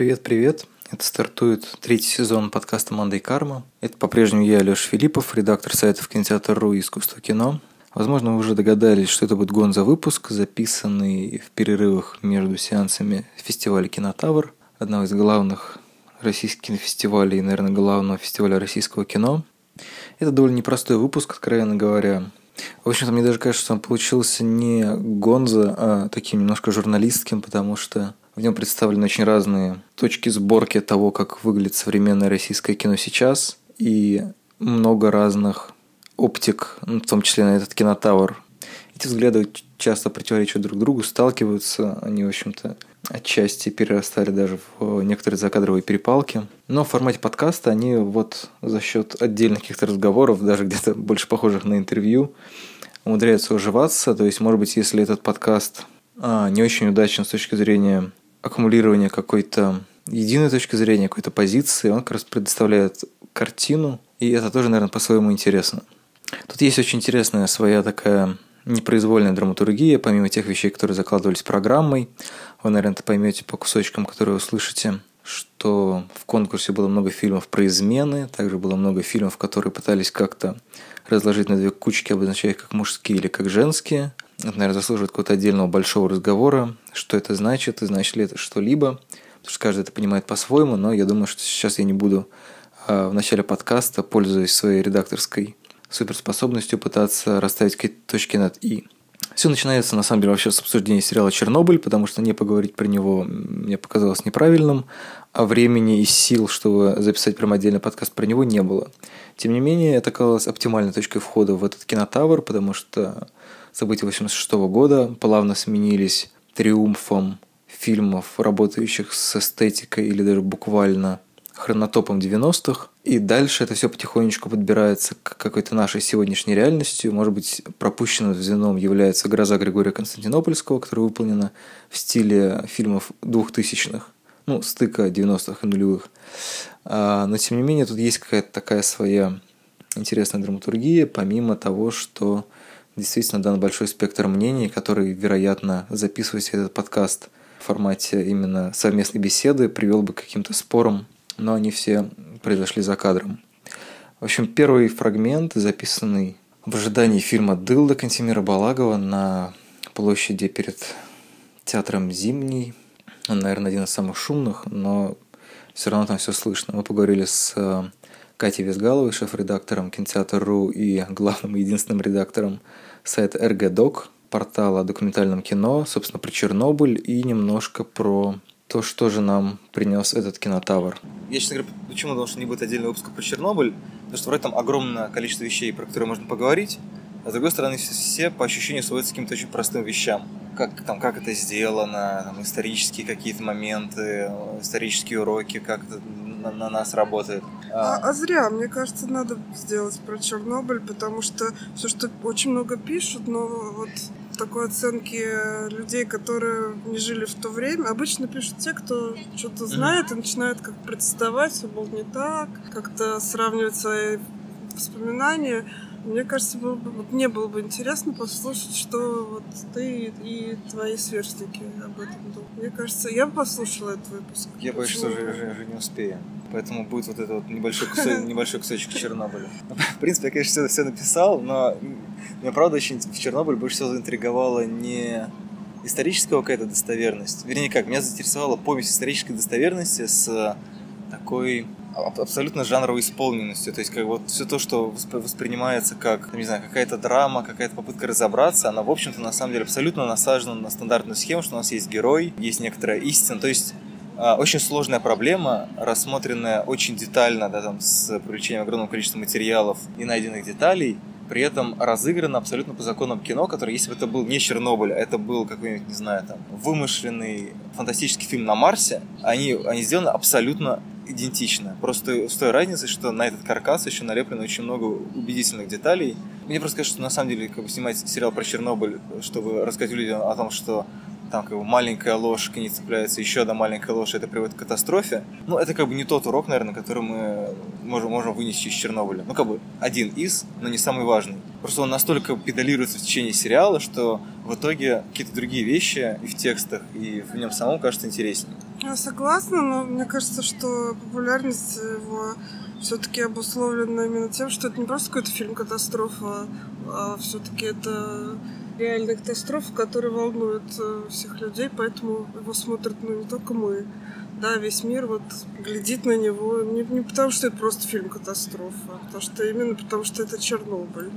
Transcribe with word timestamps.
Привет-привет. 0.00 0.64
Это 0.90 1.04
стартует 1.04 1.76
третий 1.82 2.08
сезон 2.08 2.50
подкаста 2.50 2.94
«Мандай 2.94 3.20
Карма». 3.20 3.66
Это 3.82 3.98
по-прежнему 3.98 4.42
я, 4.46 4.60
Леша 4.60 4.88
Филиппов, 4.88 5.34
редактор 5.34 5.76
сайтов 5.76 6.08
кинотеатр.ру 6.08 6.72
и 6.72 6.80
«Искусство 6.80 7.20
кино». 7.20 7.60
Возможно, 7.92 8.32
вы 8.32 8.38
уже 8.38 8.54
догадались, 8.54 9.10
что 9.10 9.26
это 9.26 9.36
будет 9.36 9.50
гонза-выпуск, 9.50 10.30
записанный 10.30 11.42
в 11.44 11.50
перерывах 11.50 12.18
между 12.22 12.56
сеансами 12.56 13.26
фестиваля 13.36 13.88
«Кинотавр», 13.88 14.54
одного 14.78 15.04
из 15.04 15.12
главных 15.12 15.76
российских 16.22 16.62
кинофестивалей 16.62 17.36
и, 17.36 17.42
наверное, 17.42 17.70
главного 17.70 18.16
фестиваля 18.16 18.58
российского 18.58 19.04
кино. 19.04 19.44
Это 20.18 20.30
довольно 20.30 20.56
непростой 20.56 20.96
выпуск, 20.96 21.32
откровенно 21.32 21.76
говоря. 21.76 22.24
В 22.84 22.88
общем-то, 22.88 23.12
мне 23.12 23.22
даже 23.22 23.38
кажется, 23.38 23.66
что 23.66 23.74
он 23.74 23.80
получился 23.80 24.44
не 24.44 24.82
гонза, 24.96 25.74
а 25.76 26.08
таким 26.08 26.40
немножко 26.40 26.72
журналистским, 26.72 27.42
потому 27.42 27.76
что 27.76 28.14
в 28.40 28.42
нем 28.42 28.54
представлены 28.54 29.04
очень 29.04 29.24
разные 29.24 29.82
точки 29.94 30.30
сборки 30.30 30.80
того, 30.80 31.10
как 31.10 31.44
выглядит 31.44 31.74
современное 31.74 32.30
российское 32.30 32.74
кино 32.74 32.96
сейчас, 32.96 33.58
и 33.78 34.24
много 34.58 35.10
разных 35.10 35.72
оптик, 36.16 36.78
ну, 36.86 37.00
в 37.00 37.06
том 37.06 37.20
числе 37.22 37.44
на 37.44 37.56
этот 37.56 37.74
кинотавр. 37.74 38.42
Эти 38.96 39.06
взгляды 39.06 39.48
часто 39.76 40.08
противоречат 40.08 40.62
друг 40.62 40.78
другу, 40.78 41.02
сталкиваются, 41.02 41.98
они, 42.00 42.24
в 42.24 42.28
общем-то, 42.28 42.76
отчасти 43.08 43.68
перерастали 43.68 44.30
даже 44.30 44.58
в 44.78 45.02
некоторые 45.02 45.38
закадровые 45.38 45.82
перепалки. 45.82 46.46
Но 46.66 46.84
в 46.84 46.88
формате 46.88 47.18
подкаста 47.18 47.70
они 47.70 47.96
вот 47.96 48.48
за 48.62 48.80
счет 48.80 49.20
отдельных 49.20 49.60
каких-то 49.60 49.86
разговоров, 49.86 50.42
даже 50.42 50.64
где-то 50.64 50.94
больше 50.94 51.28
похожих 51.28 51.64
на 51.64 51.76
интервью, 51.76 52.32
умудряются 53.04 53.54
уживаться. 53.54 54.14
То 54.14 54.24
есть, 54.24 54.40
может 54.40 54.60
быть, 54.60 54.76
если 54.76 55.02
этот 55.02 55.22
подкаст 55.22 55.84
а, 56.18 56.50
не 56.50 56.62
очень 56.62 56.88
удачен 56.88 57.24
с 57.24 57.28
точки 57.28 57.54
зрения 57.54 58.10
аккумулирования 58.42 59.08
какой-то 59.08 59.80
единой 60.06 60.50
точки 60.50 60.76
зрения, 60.76 61.08
какой-то 61.08 61.30
позиции, 61.30 61.90
он 61.90 62.00
как 62.00 62.12
раз 62.12 62.24
предоставляет 62.24 63.04
картину, 63.32 64.00
и 64.18 64.30
это 64.30 64.50
тоже, 64.50 64.68
наверное, 64.68 64.90
по-своему 64.90 65.32
интересно. 65.32 65.82
Тут 66.46 66.60
есть 66.60 66.78
очень 66.78 66.98
интересная 66.98 67.46
своя 67.46 67.82
такая 67.82 68.36
непроизвольная 68.64 69.32
драматургия, 69.32 69.98
помимо 69.98 70.28
тех 70.28 70.46
вещей, 70.46 70.70
которые 70.70 70.94
закладывались 70.94 71.42
программой. 71.42 72.08
Вы, 72.62 72.70
наверное, 72.70 72.92
это 72.92 73.02
поймете 73.02 73.44
по 73.44 73.56
кусочкам, 73.56 74.04
которые 74.04 74.36
услышите, 74.36 75.00
что 75.22 76.04
в 76.14 76.24
конкурсе 76.24 76.72
было 76.72 76.88
много 76.88 77.10
фильмов 77.10 77.48
про 77.48 77.66
измены, 77.66 78.28
также 78.28 78.58
было 78.58 78.76
много 78.76 79.02
фильмов, 79.02 79.36
которые 79.38 79.72
пытались 79.72 80.10
как-то 80.10 80.56
разложить 81.08 81.48
на 81.48 81.56
две 81.56 81.70
кучки, 81.70 82.12
обозначая 82.12 82.52
их 82.52 82.58
как 82.58 82.72
мужские 82.72 83.18
или 83.18 83.28
как 83.28 83.48
женские. 83.48 84.12
Это, 84.42 84.58
наверное, 84.58 84.74
заслуживает 84.74 85.10
какого-то 85.10 85.34
отдельного 85.34 85.66
большого 85.66 86.08
разговора, 86.08 86.76
что 86.92 87.16
это 87.16 87.34
значит 87.34 87.82
и 87.82 87.86
значит 87.86 88.16
ли 88.16 88.24
это 88.24 88.38
что-либо. 88.38 89.00
Потому 89.40 89.50
что 89.50 89.58
каждый 89.58 89.80
это 89.82 89.92
понимает 89.92 90.26
по-своему, 90.26 90.76
но 90.76 90.92
я 90.92 91.04
думаю, 91.04 91.26
что 91.26 91.40
сейчас 91.42 91.78
я 91.78 91.84
не 91.84 91.92
буду 91.92 92.28
а, 92.86 93.08
в 93.08 93.14
начале 93.14 93.42
подкаста, 93.42 94.02
пользуясь 94.02 94.52
своей 94.52 94.82
редакторской 94.82 95.56
суперспособностью 95.88 96.78
пытаться 96.78 97.40
расставить 97.40 97.76
какие-то 97.76 97.98
точки 98.06 98.36
над 98.36 98.62
«и». 98.62 98.86
Все 99.34 99.48
начинается, 99.48 99.96
на 99.96 100.02
самом 100.02 100.22
деле, 100.22 100.32
вообще 100.32 100.50
с 100.50 100.58
обсуждения 100.58 101.00
сериала 101.00 101.30
«Чернобыль», 101.30 101.78
потому 101.78 102.06
что 102.06 102.20
не 102.20 102.32
поговорить 102.32 102.74
про 102.74 102.86
него 102.86 103.24
мне 103.24 103.78
показалось 103.78 104.24
неправильным, 104.24 104.86
а 105.32 105.44
времени 105.44 106.00
и 106.00 106.04
сил, 106.04 106.48
чтобы 106.48 106.96
записать 106.98 107.36
прям 107.36 107.52
отдельный 107.52 107.80
подкаст 107.80 108.12
про 108.12 108.26
него, 108.26 108.44
не 108.44 108.62
было. 108.62 108.90
Тем 109.36 109.52
не 109.52 109.60
менее, 109.60 109.94
это 109.94 110.10
казалось 110.10 110.46
оптимальной 110.46 110.92
точкой 110.92 111.20
входа 111.20 111.54
в 111.54 111.64
этот 111.64 111.84
кинотавр, 111.84 112.42
потому 112.42 112.74
что 112.74 113.28
события 113.72 114.06
86 114.06 114.52
года 114.52 115.14
плавно 115.20 115.54
сменились 115.54 116.30
триумфом 116.54 117.38
фильмов, 117.66 118.38
работающих 118.38 119.12
с 119.12 119.36
эстетикой 119.36 120.08
или 120.08 120.22
даже 120.22 120.42
буквально 120.42 121.20
хронотопом 121.60 122.18
90-х. 122.18 122.88
И 123.04 123.18
дальше 123.18 123.64
это 123.64 123.74
все 123.74 123.88
потихонечку 123.88 124.48
подбирается 124.50 125.14
к 125.22 125.36
какой-то 125.36 125.74
нашей 125.74 126.00
сегодняшней 126.00 126.54
реальности. 126.54 127.06
Может 127.06 127.32
быть, 127.32 127.62
пропущенным 127.78 128.34
звеном 128.34 128.76
является 128.76 129.28
«Гроза 129.28 129.56
Григория 129.58 129.92
Константинопольского», 129.92 130.80
которая 130.80 131.04
выполнена 131.04 131.52
в 131.88 131.96
стиле 131.96 132.64
фильмов 132.66 133.10
двухтысячных, 133.22 134.10
ну, 134.46 134.62
стыка 134.62 135.08
90-х 135.08 135.58
и 135.62 135.66
нулевых. 135.66 136.08
А, 136.84 137.26
но, 137.26 137.36
тем 137.36 137.58
не 137.58 137.62
менее, 137.62 137.86
тут 137.86 137.98
есть 137.98 138.18
какая-то 138.18 138.52
такая 138.52 138.82
своя 138.82 139.38
интересная 139.96 140.40
драматургия, 140.40 141.06
помимо 141.06 141.56
того, 141.56 141.90
что 141.90 142.46
действительно 142.96 143.42
дан 143.42 143.60
большой 143.60 143.88
спектр 143.88 144.26
мнений, 144.26 144.68
который, 144.68 145.12
вероятно, 145.12 145.86
записываясь 145.90 146.50
этот 146.50 146.74
подкаст 146.74 147.28
в 147.58 147.64
формате 147.64 148.24
именно 148.28 148.72
совместной 148.72 149.20
беседы, 149.20 149.68
привел 149.68 150.02
бы 150.02 150.12
к 150.12 150.22
каким-то 150.22 150.52
спорам 150.54 151.06
но 151.40 151.54
они 151.54 151.70
все 151.70 152.08
произошли 152.42 152.82
за 152.82 152.96
кадром. 152.96 153.40
В 154.20 154.24
общем, 154.24 154.46
первый 154.46 154.88
фрагмент, 154.88 155.54
записанный 155.54 156.36
в 156.66 156.76
ожидании 156.76 157.20
фильма 157.20 157.56
«Дылда» 157.56 157.94
Кантемира 157.94 158.42
Балагова 158.42 158.96
на 158.96 159.54
площади 159.94 160.46
перед 160.48 160.94
театром 161.64 162.12
«Зимний». 162.12 162.74
Он, 163.28 163.38
наверное, 163.38 163.70
один 163.70 163.84
из 163.84 163.90
самых 163.90 164.16
шумных, 164.16 164.66
но 164.66 165.16
все 165.72 165.90
равно 165.90 166.06
там 166.06 166.18
все 166.18 166.32
слышно. 166.32 166.76
Мы 166.76 166.82
поговорили 166.82 167.24
с 167.24 167.54
э, 167.56 167.84
Катей 168.40 168.64
Визгаловой, 168.64 169.12
шеф-редактором 169.12 169.90
кинотеатра.ру 169.90 170.70
и 170.70 171.04
главным 171.10 171.56
единственным 171.56 172.00
редактором 172.00 172.60
сайта 173.04 173.46
РГДОК, 173.46 174.08
портала 174.30 174.80
о 174.80 174.84
документальном 174.84 175.42
кино, 175.42 175.84
собственно, 175.84 176.18
про 176.18 176.30
Чернобыль 176.30 176.98
и 177.04 177.22
немножко 177.22 177.84
про 177.84 178.36
то, 178.66 178.80
что 178.80 179.10
же 179.10 179.20
нам 179.20 179.58
принес 179.72 180.14
этот 180.14 180.38
кинотавр. 180.38 180.98
Я, 181.28 181.38
честно 181.38 181.56
говоря, 181.56 181.74
почему 181.86 182.14
думал, 182.14 182.28
что 182.28 182.38
не 182.38 182.46
будет 182.46 182.62
отдельного 182.62 182.92
выпуска 182.92 183.10
про 183.10 183.20
Чернобыль, 183.20 183.74
потому 184.04 184.16
что 184.16 184.28
вроде 184.30 184.42
там 184.42 184.54
огромное 184.54 185.08
количество 185.10 185.44
вещей, 185.44 185.70
про 185.74 185.84
которые 185.84 186.08
можно 186.08 186.26
поговорить, 186.26 186.78
а 187.26 187.28
с 187.28 187.32
другой 187.32 187.50
стороны, 187.50 187.76
все 187.76 188.30
по 188.30 188.46
ощущению 188.46 188.82
сводятся 188.82 189.12
к 189.12 189.16
каким-то 189.16 189.34
очень 189.34 189.48
простым 189.48 189.84
вещам. 189.84 190.26
Как, 190.56 190.82
там, 190.86 190.98
как 190.98 191.18
это 191.18 191.34
сделано, 191.34 192.22
там, 192.24 192.40
исторические 192.40 193.06
какие-то 193.06 193.42
моменты, 193.42 194.32
исторические 194.62 195.20
уроки, 195.20 195.58
как 195.58 195.84
это 195.84 196.00
на, 196.40 196.50
на 196.50 196.70
нас 196.70 196.94
работает. 196.94 197.42
А, 197.72 197.96
а 197.96 198.12
зря, 198.12 198.50
мне 198.50 198.68
кажется, 198.68 199.06
надо 199.06 199.38
сделать 199.54 199.98
про 200.00 200.18
Чернобыль, 200.18 200.80
потому 200.80 201.22
что 201.22 201.46
все, 201.74 201.88
что 201.88 202.10
очень 202.22 202.50
много 202.50 202.76
пишут, 202.76 203.28
но 203.28 203.46
вот 203.46 203.90
такой 204.36 204.66
оценки 204.66 205.70
людей, 205.70 206.04
которые 206.04 206.74
не 206.86 206.98
жили 206.98 207.26
в 207.26 207.34
то 207.34 207.50
время. 207.50 207.88
Обычно 207.88 208.26
пишут 208.26 208.58
те, 208.58 208.72
кто 208.72 209.14
что-то 209.36 209.66
знает 209.66 210.10
и 210.12 210.14
начинают 210.14 210.60
как 210.60 210.74
протестовать, 210.76 211.52
все 211.52 211.68
было 211.68 211.86
не 211.86 212.04
так, 212.04 212.48
как-то 212.72 213.20
сравнивать 213.20 213.76
свои 213.76 214.18
воспоминания. 214.74 215.64
Мне 216.04 216.24
кажется, 216.24 216.56
было 216.56 216.74
бы, 216.74 216.90
вот 216.90 217.12
мне 217.12 217.28
было 217.28 217.46
бы 217.46 217.60
интересно 217.60 218.14
послушать, 218.14 218.74
что 218.74 219.26
вот 219.30 219.42
ты 219.74 220.12
и 220.22 220.56
твои 220.70 220.96
сверстники 220.96 221.62
об 221.84 222.00
этом 222.00 222.32
думают. 222.32 222.56
Мне 222.56 222.70
кажется, 222.70 223.10
я 223.10 223.26
бы 223.26 223.32
послушала 223.32 223.90
этот 223.90 224.08
выпуск. 224.08 224.48
Я 224.58 224.72
боюсь, 224.72 224.90
что 224.90 225.08
уже, 225.08 225.30
уже, 225.30 225.50
уже 225.50 225.66
не 225.66 225.74
успею. 225.74 226.18
Поэтому 226.52 226.84
будет 226.84 227.06
вот 227.06 227.18
этот 227.18 227.30
вот 227.30 227.48
небольшой, 227.48 227.88
кусочек, 227.90 228.24
небольшой 228.24 228.60
кусочек 228.60 228.92
Чернобыля. 228.94 229.48
В 229.96 229.98
принципе, 229.98 230.28
я, 230.28 230.32
конечно, 230.32 230.50
все, 230.50 230.68
все 230.68 230.84
написал, 230.84 231.40
но 231.40 231.76
меня, 232.40 232.52
правда, 232.52 232.76
очень 232.76 232.98
в 232.98 233.18
Чернобыль 233.18 233.56
больше 233.56 233.76
всего 233.76 233.90
заинтриговала 233.90 234.64
не 234.64 235.28
историческая 235.84 236.36
какая-то 236.36 236.66
достоверность. 236.66 237.44
Вернее, 237.44 237.70
как, 237.70 237.86
меня 237.86 238.00
заинтересовала 238.00 238.56
повесть 238.56 238.90
исторической 238.90 239.32
достоверности 239.32 240.06
с 240.06 240.56
такой 241.10 241.66
абсолютно 241.94 242.64
жанровой 242.64 243.00
исполненностью. 243.00 243.72
То 243.72 243.80
есть, 243.80 243.90
как 243.92 244.04
вот 244.04 244.22
все 244.28 244.44
то, 244.44 244.58
что 244.58 244.94
воспринимается 245.12 245.94
как, 245.94 246.32
не 246.34 246.44
знаю, 246.44 246.62
какая-то 246.62 246.96
драма, 246.98 247.42
какая-то 247.42 247.74
попытка 247.74 248.06
разобраться, 248.06 248.68
она, 248.68 248.82
в 248.82 248.90
общем-то, 248.90 249.20
на 249.20 249.32
самом 249.32 249.52
деле 249.52 249.64
абсолютно 249.64 250.06
насажена 250.06 250.54
на 250.54 250.70
стандартную 250.70 251.16
схему, 251.16 251.42
что 251.42 251.54
у 251.54 251.58
нас 251.58 251.72
есть 251.72 251.88
герой, 251.88 252.32
есть 252.38 252.60
некоторая 252.60 252.98
истина. 253.00 253.40
То 253.40 253.48
есть, 253.48 253.74
а, 254.16 254.36
очень 254.36 254.60
сложная 254.60 255.00
проблема, 255.00 255.68
рассмотренная 255.76 256.62
очень 256.62 256.96
детально, 256.96 257.48
да, 257.48 257.62
там, 257.62 257.80
с 257.80 258.18
привлечением 258.20 258.62
огромного 258.62 258.90
количества 258.90 259.18
материалов 259.18 259.78
и 259.98 260.04
найденных 260.04 260.44
деталей, 260.44 260.98
при 261.30 261.42
этом 261.42 261.80
разыграно 261.80 262.38
абсолютно 262.38 262.74
по 262.74 262.82
законам 262.82 263.20
кино, 263.20 263.46
который, 263.46 263.72
если 263.72 263.88
бы 263.88 263.96
это 263.96 264.08
был 264.08 264.26
не 264.26 264.40
Чернобыль, 264.40 264.92
а 264.92 264.96
это 264.96 265.16
был 265.16 265.46
какой-нибудь, 265.46 265.86
не 265.86 265.94
знаю, 265.94 266.26
там, 266.26 266.38
вымышленный 266.50 267.52
фантастический 267.76 268.26
фильм 268.26 268.44
на 268.44 268.56
Марсе, 268.56 269.00
они, 269.22 269.52
они 269.52 269.80
сделаны 269.82 270.08
абсолютно 270.08 270.82
идентично. 271.10 271.76
Просто 271.80 272.28
с 272.28 272.36
той 272.36 272.50
разницей, 272.50 272.88
что 272.88 273.10
на 273.10 273.26
этот 273.26 273.42
каркас 273.42 273.86
еще 273.86 274.04
налеплено 274.04 274.42
очень 274.42 274.64
много 274.64 274.84
убедительных 274.84 275.68
деталей. 275.68 276.16
Мне 276.46 276.60
просто 276.60 276.78
кажется, 276.78 276.96
что 276.96 277.02
на 277.02 277.10
самом 277.10 277.30
деле 277.30 277.48
как 277.48 277.64
бы 277.64 277.70
снимать 277.70 277.98
сериал 277.98 278.32
про 278.32 278.44
Чернобыль, 278.44 279.00
чтобы 279.20 279.64
рассказать 279.64 279.94
людям 279.94 280.22
о 280.22 280.34
том, 280.34 280.50
что 280.50 280.86
там 281.30 281.44
как 281.44 281.56
бы 281.56 281.64
маленькая 281.64 282.16
ложь 282.16 282.50
к 282.50 282.56
ней 282.56 282.68
цепляется, 282.68 283.20
еще 283.20 283.42
одна 283.42 283.54
маленькая 283.54 283.92
ложь, 283.92 284.14
это 284.14 284.26
приводит 284.26 284.54
к 284.54 284.58
катастрофе. 284.58 285.22
Ну, 285.46 285.58
это 285.58 285.74
как 285.74 285.88
бы 285.88 285.94
не 285.94 286.04
тот 286.04 286.26
урок, 286.26 286.48
наверное, 286.48 286.74
который 286.74 287.02
мы 287.02 287.54
можем, 287.84 288.10
можем 288.10 288.34
вынести 288.34 288.68
из 288.68 288.74
Чернобыля. 288.74 289.24
Ну, 289.26 289.34
как 289.34 289.46
бы 289.46 289.60
один 289.78 290.08
из, 290.08 290.44
но 290.60 290.68
не 290.68 290.78
самый 290.78 291.04
важный. 291.04 291.36
Просто 291.60 291.82
он 291.82 291.90
настолько 291.90 292.36
педалируется 292.36 292.98
в 292.98 293.02
течение 293.02 293.32
сериала, 293.32 293.80
что 293.80 294.20
в 294.44 294.54
итоге 294.54 295.04
какие-то 295.10 295.34
другие 295.34 295.64
вещи 295.64 296.18
и 296.22 296.26
в 296.26 296.36
текстах, 296.36 296.82
и 296.94 297.20
в 297.20 297.36
нем 297.36 297.52
самом 297.52 297.78
кажутся 297.78 298.06
интереснее. 298.06 298.56
Я 298.82 298.96
согласна, 298.96 299.60
но 299.60 299.84
мне 299.84 300.06
кажется, 300.06 300.42
что 300.42 300.94
популярность 300.94 301.76
его 301.76 302.34
все-таки 302.80 303.20
обусловлена 303.20 304.06
именно 304.06 304.28
тем, 304.30 304.48
что 304.48 304.68
это 304.68 304.80
не 304.80 304.86
просто 304.86 305.08
какой-то 305.08 305.30
фильм 305.30 305.54
катастрофа, 305.54 306.46
а 306.88 307.16
все-таки 307.18 307.66
это 307.66 308.38
реальная 308.78 309.16
катастрофа, 309.16 309.72
которая 309.72 310.10
волнует 310.10 310.62
э, 310.78 311.02
всех 311.10 311.40
людей, 311.40 311.68
поэтому 311.74 312.26
его 312.34 312.54
смотрят 312.54 312.96
ну, 313.02 313.18
не 313.18 313.24
только 313.24 313.52
мы. 313.52 313.86
Да, 314.40 314.56
весь 314.56 314.84
мир 314.84 315.06
вот 315.06 315.22
глядит 315.58 316.06
на 316.06 316.16
него 316.16 316.62
не, 316.62 316.82
не 316.82 317.02
потому, 317.02 317.30
что 317.30 317.48
это 317.48 317.56
просто 317.58 317.86
фильм 317.86 318.08
катастрофа, 318.08 318.74
а 318.88 318.98
потому 319.04 319.20
что 319.20 319.44
именно 319.44 319.74
потому, 319.74 320.04
что 320.04 320.22
это 320.22 320.40
Чернобыль. 320.40 321.10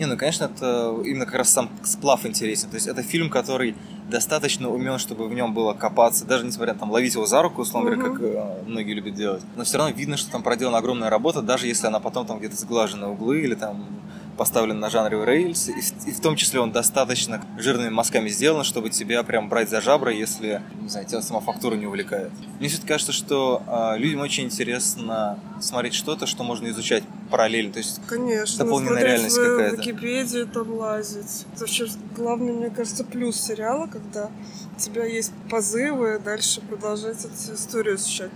Не, 0.00 0.06
ну, 0.06 0.16
конечно, 0.16 0.46
это 0.52 0.92
именно 1.04 1.24
как 1.24 1.36
раз 1.36 1.50
сам 1.50 1.70
сплав 1.84 2.26
интересен. 2.26 2.70
То 2.70 2.74
есть 2.74 2.88
это 2.88 3.02
фильм, 3.02 3.30
который 3.30 3.76
достаточно 4.08 4.68
умен, 4.68 4.98
чтобы 4.98 5.28
в 5.28 5.34
нем 5.34 5.54
было 5.54 5.72
копаться, 5.72 6.24
даже 6.24 6.44
несмотря 6.44 6.74
на 6.74 6.80
там 6.80 6.90
ловить 6.90 7.14
его 7.14 7.26
за 7.26 7.42
руку, 7.42 7.62
условно 7.62 7.92
говоря, 7.92 8.10
как 8.10 8.22
э, 8.22 8.62
многие 8.66 8.92
любят 8.92 9.14
делать. 9.14 9.42
Но 9.56 9.64
все 9.64 9.78
равно 9.78 9.94
видно, 9.94 10.16
что 10.16 10.30
там 10.30 10.42
проделана 10.42 10.78
огромная 10.78 11.10
работа, 11.10 11.42
даже 11.42 11.66
если 11.66 11.86
она 11.86 12.00
потом 12.00 12.26
там 12.26 12.38
где-то 12.38 12.56
сглажена 12.56 13.08
углы 13.08 13.40
или 13.40 13.54
там 13.54 13.86
поставлен 14.36 14.80
на 14.80 14.90
жанре 14.90 15.24
рейлс, 15.24 15.68
и, 15.68 15.72
и 16.08 16.12
в 16.12 16.20
том 16.20 16.36
числе 16.36 16.60
он 16.60 16.72
достаточно 16.72 17.44
жирными 17.58 17.90
мазками 17.90 18.28
сделан, 18.28 18.64
чтобы 18.64 18.90
тебя 18.90 19.22
прям 19.22 19.48
брать 19.48 19.70
за 19.70 19.80
жабры, 19.80 20.14
если, 20.14 20.62
не 20.80 20.88
знаю, 20.88 21.06
тебя 21.06 21.22
сама 21.22 21.40
фактура 21.40 21.74
не 21.74 21.86
увлекает. 21.86 22.30
Мне 22.58 22.68
все-таки 22.68 22.88
кажется, 22.88 23.12
что 23.12 23.62
э, 23.66 23.98
людям 23.98 24.20
очень 24.20 24.44
интересно 24.44 25.38
смотреть 25.60 25.94
что-то, 25.94 26.26
что 26.26 26.44
можно 26.44 26.68
изучать 26.68 27.04
параллельно, 27.30 27.72
то 27.72 27.78
есть 27.78 28.00
Конечно, 28.06 28.64
дополненная 28.64 29.02
реальность 29.02 29.36
в 29.36 29.44
какая-то. 29.44 29.76
Википедию 29.76 30.46
там 30.46 30.72
лазить. 30.74 31.46
Это 31.52 31.60
вообще 31.60 31.86
главный, 32.16 32.52
мне 32.52 32.70
кажется, 32.70 33.04
плюс 33.04 33.40
сериала, 33.40 33.86
когда 33.86 34.30
у 34.76 34.80
тебя 34.80 35.04
есть 35.04 35.32
позывы 35.50 36.18
дальше 36.18 36.60
продолжать 36.60 37.24
эту 37.24 37.54
историю 37.54 37.96
изучать. 37.96 38.30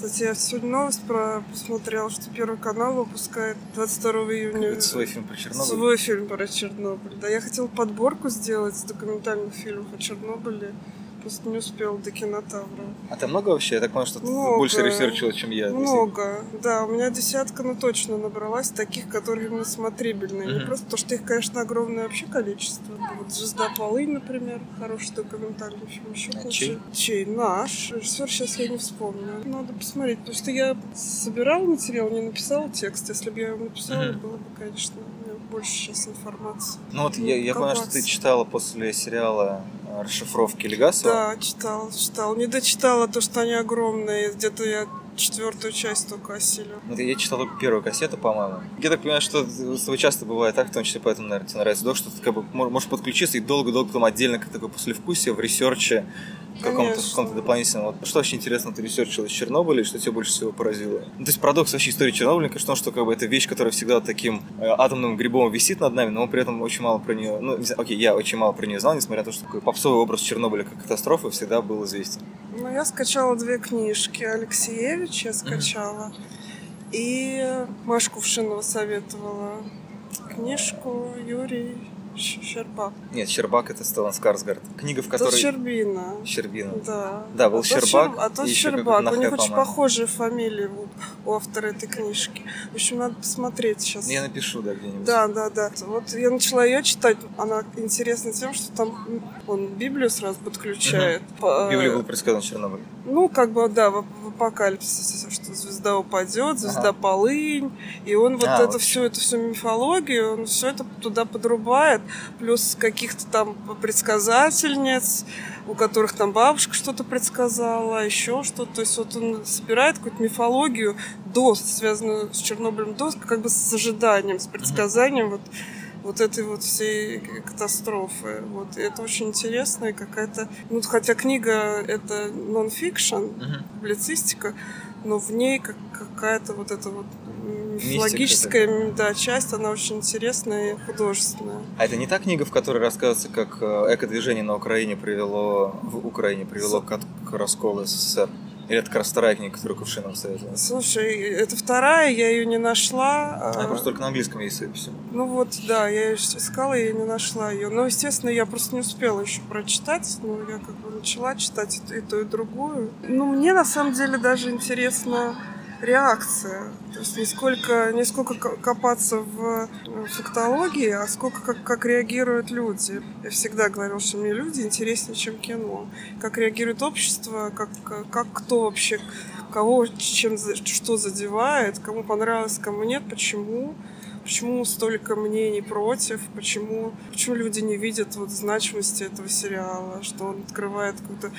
Кстати, 0.00 0.22
я 0.22 0.34
сегодня 0.36 0.70
новость 0.70 1.02
про 1.08 1.42
посмотрела, 1.50 2.08
что 2.08 2.30
Первый 2.30 2.56
канал 2.56 2.94
выпускает 2.94 3.56
22 3.74 4.12
июня 4.32 4.68
Это 4.68 4.80
свой 4.80 5.06
фильм 5.06 5.24
про 5.24 5.34
Чернобыль. 5.34 5.66
свой 5.66 5.96
фильм 5.96 6.28
про 6.28 6.46
Чернобыль. 6.46 7.16
Да, 7.20 7.26
я 7.26 7.40
хотела 7.40 7.66
подборку 7.66 8.28
сделать 8.28 8.80
документальных 8.86 9.52
фильмов 9.54 9.86
о 9.92 9.98
Чернобыле. 9.98 10.72
Просто 11.20 11.48
не 11.48 11.58
успела 11.58 11.98
до 11.98 12.10
кинотавра. 12.10 12.84
А 13.10 13.16
там 13.16 13.30
много 13.30 13.48
вообще? 13.50 13.76
Я 13.76 13.80
так 13.80 13.90
понял, 13.92 14.06
что 14.06 14.20
ты 14.20 14.26
Много. 14.26 14.56
больше 14.56 14.82
ресерчила, 14.82 15.32
чем 15.32 15.50
я. 15.50 15.70
Много. 15.70 16.44
Да, 16.62 16.84
у 16.84 16.88
меня 16.92 17.10
десятка, 17.10 17.62
ну 17.62 17.74
точно 17.74 18.18
набралась 18.18 18.70
таких, 18.70 19.08
которые 19.08 19.48
именно 19.48 19.64
смотрибельные. 19.64 20.46
Не 20.46 20.54
Мгм. 20.58 20.66
просто 20.66 20.86
то, 20.90 20.96
что 20.96 21.14
их, 21.14 21.24
конечно, 21.24 21.60
огромное 21.60 22.04
вообще 22.04 22.26
количество. 22.26 22.94
Вот 23.18 23.32
«Звезда 23.32 23.68
полынь», 23.76 24.12
например, 24.12 24.60
хороший 24.78 25.14
документальный 25.14 25.86
фильм. 25.86 26.12
Еще 26.12 26.30
А 26.32 26.48
чей? 26.48 26.78
Чей? 26.92 27.24
Наш. 27.26 27.90
Режиссер 27.90 28.30
сейчас 28.30 28.56
я 28.58 28.68
не 28.68 28.78
вспомню. 28.78 29.42
Надо 29.44 29.72
посмотреть, 29.72 30.18
потому 30.20 30.36
что 30.36 30.50
я 30.50 30.76
собирала 30.94 31.64
материал, 31.64 32.08
не 32.10 32.20
написала 32.22 32.68
текст. 32.68 33.08
Если 33.08 33.30
бы 33.30 33.40
я 33.40 33.48
его 33.48 33.64
написала, 33.64 34.02
Мгм. 34.04 34.18
было 34.20 34.36
бы, 34.36 34.44
конечно, 34.58 34.96
больше 35.50 35.70
сейчас 35.70 36.06
информации. 36.08 36.78
Ну 36.92 37.02
вот 37.04 37.16
Ну, 37.18 37.24
я, 37.26 37.36
я 37.36 37.54
понял, 37.54 37.74
что 37.74 37.90
ты 37.90 38.02
читала 38.02 38.44
после 38.44 38.92
сериала 38.92 39.64
расшифровки 40.02 40.66
Легасова. 40.66 41.12
Да, 41.14 41.36
читала, 41.38 41.90
читала. 41.92 42.34
Не 42.36 42.46
дочитала 42.46 43.08
то, 43.08 43.20
что 43.20 43.40
они 43.40 43.52
огромные. 43.54 44.30
Где-то 44.32 44.64
я 44.64 44.86
четвертую 45.16 45.72
часть 45.72 46.08
только 46.08 46.34
осилю. 46.34 46.80
Ну, 46.86 46.96
я 46.96 47.14
читал 47.16 47.38
только 47.38 47.58
первую 47.58 47.82
кассету, 47.82 48.16
по-моему. 48.16 48.60
Я 48.78 48.88
так 48.90 49.00
понимаю, 49.00 49.20
что 49.20 49.44
с 49.44 49.82
тобой 49.84 49.98
часто 49.98 50.24
бывает 50.24 50.54
так, 50.54 50.68
в 50.68 50.72
том 50.72 50.84
числе 50.84 51.00
поэтому, 51.00 51.28
наверное, 51.28 51.48
тебе 51.48 51.60
нравится 51.60 51.84
док, 51.84 51.96
что 51.96 52.10
ты 52.10 52.20
как 52.22 52.34
бы 52.34 52.42
мо- 52.52 52.70
можешь 52.70 52.88
подключиться 52.88 53.36
и 53.38 53.40
долго-долго 53.40 53.88
потом 53.88 54.04
отдельно 54.04 54.38
как 54.38 54.50
такое 54.50 54.68
послевкусие 54.68 55.34
в 55.34 55.40
ресерче 55.40 56.06
каком-то, 56.62 57.00
в 57.00 57.10
каком-то 57.10 57.34
дополнительном. 57.34 57.86
Вот 57.86 58.06
что 58.06 58.20
очень 58.20 58.38
интересно 58.38 58.72
ты 58.72 58.82
ресерчил 58.82 59.24
из 59.24 59.30
Чернобыля, 59.30 59.82
и 59.82 59.84
что 59.84 59.98
тебя 59.98 60.12
больше 60.12 60.32
всего 60.32 60.52
поразило? 60.52 61.02
Ну, 61.18 61.24
то 61.24 61.30
есть 61.30 61.40
парадокс 61.40 61.72
вообще 61.72 61.90
истории 61.90 62.12
Чернобыля, 62.12 62.48
конечно, 62.48 62.76
что 62.76 62.92
как 62.92 63.04
бы 63.04 63.12
это 63.12 63.26
вещь, 63.26 63.48
которая 63.48 63.72
всегда 63.72 64.00
таким 64.00 64.42
э, 64.60 64.66
атомным 64.66 65.16
грибом 65.16 65.50
висит 65.50 65.80
над 65.80 65.94
нами, 65.94 66.10
но 66.10 66.22
мы 66.22 66.28
при 66.28 66.42
этом 66.42 66.60
очень 66.62 66.82
мало 66.82 66.98
про 66.98 67.14
нее, 67.14 67.38
ну, 67.40 67.56
не 67.56 67.64
знаю, 67.64 67.80
окей, 67.80 67.96
я 67.96 68.14
очень 68.14 68.38
мало 68.38 68.52
про 68.52 68.66
нее 68.66 68.80
знал, 68.80 68.94
несмотря 68.94 69.22
на 69.22 69.24
то, 69.24 69.32
что 69.32 69.44
такой 69.44 69.60
попсовый 69.60 70.00
образ 70.00 70.20
Чернобыля 70.20 70.64
как 70.64 70.82
катастрофы 70.82 71.30
всегда 71.30 71.62
был 71.62 71.84
известен. 71.84 72.22
Ну, 72.56 72.68
я 72.70 72.84
скачала 72.84 73.36
две 73.36 73.58
книжки. 73.58 74.24
Алексеевич 74.24 75.24
я 75.24 75.32
скачала. 75.32 76.12
И 76.90 77.66
Маша 77.84 78.10
Кувшинова 78.10 78.62
советовала 78.62 79.62
книжку 80.34 81.08
Юрий 81.26 81.76
Щербак. 82.18 82.92
Нет, 83.12 83.28
Щербак 83.28 83.70
это 83.70 83.84
Стеллан 83.84 84.12
Скарсгард. 84.12 84.60
Книга, 84.76 85.02
в 85.02 85.08
которой... 85.08 85.36
Щербина. 85.36 86.16
Щербина. 86.24 86.72
Да. 86.84 87.26
Да, 87.34 87.50
был 87.50 87.60
а 87.60 87.62
Щербак 87.64 87.88
Щер- 88.16 88.32
А 88.38 88.42
еще 88.44 88.54
Щербак. 88.54 89.04
какой-то 89.04 89.18
У 89.18 89.22
них 89.22 89.32
очень 89.32 89.54
похожие 89.54 90.06
фамилии 90.06 90.70
у 91.24 91.32
автора 91.34 91.68
этой 91.68 91.88
книжки. 91.88 92.42
В 92.72 92.74
общем, 92.74 92.98
надо 92.98 93.14
посмотреть 93.14 93.80
сейчас. 93.80 94.08
Я 94.10 94.22
напишу, 94.22 94.62
да, 94.62 94.74
где-нибудь. 94.74 95.04
Да, 95.04 95.28
да, 95.28 95.50
да. 95.50 95.70
Вот 95.86 96.08
я 96.14 96.30
начала 96.30 96.64
ее 96.64 96.82
читать. 96.82 97.16
Она 97.36 97.62
интересна 97.76 98.32
тем, 98.32 98.52
что 98.54 98.72
там 98.72 99.22
он 99.46 99.66
Библию 99.68 100.10
сразу 100.10 100.38
подключает. 100.40 101.22
По- 101.40 101.66
В 101.66 101.70
Библии 101.70 101.90
был 101.90 102.02
предсказан 102.02 102.40
Чернобыль. 102.40 102.80
Ну, 103.04 103.28
как 103.28 103.52
бы, 103.52 103.68
да, 103.68 103.90
в, 103.90 104.04
в 104.22 104.28
апокалипсисе, 104.28 105.30
что 105.30 105.54
звезда 105.54 105.96
упадет, 105.96 106.58
звезда 106.58 106.80
Ага. 106.90 106.92
полынь, 106.92 107.70
и 108.04 108.14
он 108.14 108.36
вот 108.36 108.46
А, 108.48 108.56
это 108.62 108.72
вот. 108.72 108.82
всю 108.82 109.02
эту 109.02 109.18
всю 109.20 109.38
мифологию, 109.38 110.34
он 110.34 110.46
все 110.46 110.68
это 110.68 110.84
туда 111.00 111.24
подрубает, 111.24 112.02
плюс 112.38 112.76
каких-то 112.78 113.26
там 113.26 113.56
предсказательниц, 113.80 115.24
у 115.66 115.74
которых 115.74 116.12
там 116.12 116.32
бабушка 116.32 116.74
что-то 116.74 117.04
предсказала, 117.04 118.04
еще 118.04 118.42
что-то. 118.42 118.74
То 118.76 118.80
есть 118.82 118.96
вот 118.98 119.16
он 119.16 119.44
собирает 119.44 119.98
какую-то 119.98 120.22
мифологию 120.22 120.96
до, 121.26 121.54
связанную 121.54 122.32
с 122.32 122.38
Чернобылем, 122.38 122.94
до, 122.94 123.10
как 123.12 123.42
бы 123.42 123.48
с 123.48 123.72
ожиданием, 123.72 124.38
с 124.38 124.46
предсказанием 124.46 125.30
вот 125.30 125.40
вот 126.02 126.20
этой 126.20 126.44
вот 126.44 126.62
всей 126.62 127.18
катастрофы. 127.44 128.42
Вот. 128.48 128.76
И 128.76 128.80
это 128.80 129.02
очень 129.02 129.28
интересно 129.28 129.86
и 129.86 129.92
какая-то... 129.92 130.48
Ну, 130.70 130.80
хотя 130.80 131.14
книга— 131.14 131.50
это 131.86 132.28
нон-фикшн, 132.32 133.26
публицистика, 133.74 134.54
но 135.04 135.18
в 135.18 135.30
ней 135.30 135.58
как, 135.58 135.76
какая-то 135.92 136.54
вот 136.54 136.70
эта 136.70 136.90
вот 136.90 137.06
мифологическая 137.74 138.92
да, 138.92 139.14
часть, 139.14 139.52
она 139.52 139.70
очень 139.70 139.96
интересная 139.96 140.74
и 140.74 140.78
художественная. 140.78 141.60
А 141.78 141.84
это 141.84 141.96
не 141.96 142.06
та 142.06 142.18
книга, 142.18 142.44
в 142.44 142.50
которой 142.50 142.78
рассказывается, 142.78 143.28
как 143.28 143.58
э, 143.60 143.94
эко-движение 143.94 144.42
на 144.42 144.56
Украине 144.56 144.96
привело, 144.96 145.78
в 145.82 146.06
Украине 146.06 146.44
привело 146.44 146.80
к, 146.80 146.98
к 146.98 147.32
расколу 147.32 147.84
СССР? 147.84 148.28
Или 148.68 148.78
это 148.78 148.88
как 148.88 148.98
раз 148.98 149.10
вторая 149.10 149.34
книга, 149.34 149.54
которую 149.54 149.78
Кувшинов 149.78 150.16
советовал? 150.16 150.56
Слушай, 150.56 151.20
это 151.20 151.56
вторая, 151.56 152.10
я 152.10 152.28
ее 152.28 152.44
не 152.44 152.58
нашла. 152.58 153.34
Она 153.54 153.64
а, 153.64 153.68
просто 153.68 153.86
только 153.86 154.00
на 154.00 154.08
английском 154.08 154.40
есть, 154.40 154.56
всему. 154.74 154.96
Ну 155.10 155.26
вот, 155.26 155.58
да, 155.66 155.88
я 155.88 156.10
ее 156.10 156.16
искала, 156.16 156.74
я 156.74 156.92
не 156.92 157.04
нашла 157.04 157.50
ее. 157.50 157.70
Но, 157.70 157.86
естественно, 157.86 158.28
я 158.28 158.44
просто 158.44 158.74
не 158.74 158.82
успела 158.82 159.20
еще 159.22 159.40
прочитать. 159.42 160.18
Ну, 160.22 160.40
я 160.48 160.58
как 160.58 160.74
бы 160.76 160.90
начала 160.90 161.34
читать 161.34 161.80
и, 161.90 162.00
ту, 162.00 162.20
и 162.20 162.24
другую. 162.24 162.90
Ну, 163.02 163.26
мне 163.26 163.54
на 163.54 163.64
самом 163.64 163.94
деле 163.94 164.18
даже 164.18 164.50
интересна 164.50 165.34
реакция. 165.80 166.72
То 166.92 167.00
есть 167.00 167.16
не 167.16 167.24
сколько, 167.24 167.92
не 167.92 168.04
сколько 168.04 168.34
ко- 168.34 168.56
копаться 168.56 169.18
в 169.18 169.68
фактологии, 170.08 170.90
а 170.90 171.06
сколько 171.06 171.40
как, 171.40 171.62
как 171.62 171.84
реагируют 171.84 172.50
люди. 172.50 173.02
Я 173.22 173.30
всегда 173.30 173.68
говорила, 173.68 174.00
что 174.00 174.18
мне 174.18 174.32
люди 174.32 174.62
интереснее, 174.62 175.16
чем 175.16 175.38
кино. 175.38 175.88
Как 176.20 176.38
реагирует 176.38 176.82
общество, 176.82 177.50
как, 177.54 177.68
как 178.10 178.26
кто 178.32 178.62
вообще, 178.62 179.00
кого 179.52 179.86
чем, 179.86 180.36
что 180.64 180.96
задевает, 180.96 181.78
кому 181.78 182.02
понравилось, 182.02 182.58
кому 182.58 182.84
нет, 182.84 183.02
почему. 183.08 183.74
Почему 184.22 184.62
столько 184.66 185.16
мнений 185.16 185.62
против? 185.62 186.20
Почему, 186.34 186.92
почему 187.10 187.34
люди 187.34 187.60
не 187.60 187.78
видят 187.78 188.14
вот 188.16 188.28
значимости 188.30 189.04
этого 189.04 189.26
сериала? 189.26 190.02
Что 190.02 190.26
он 190.26 190.42
открывает 190.46 191.00
какую-то 191.00 191.32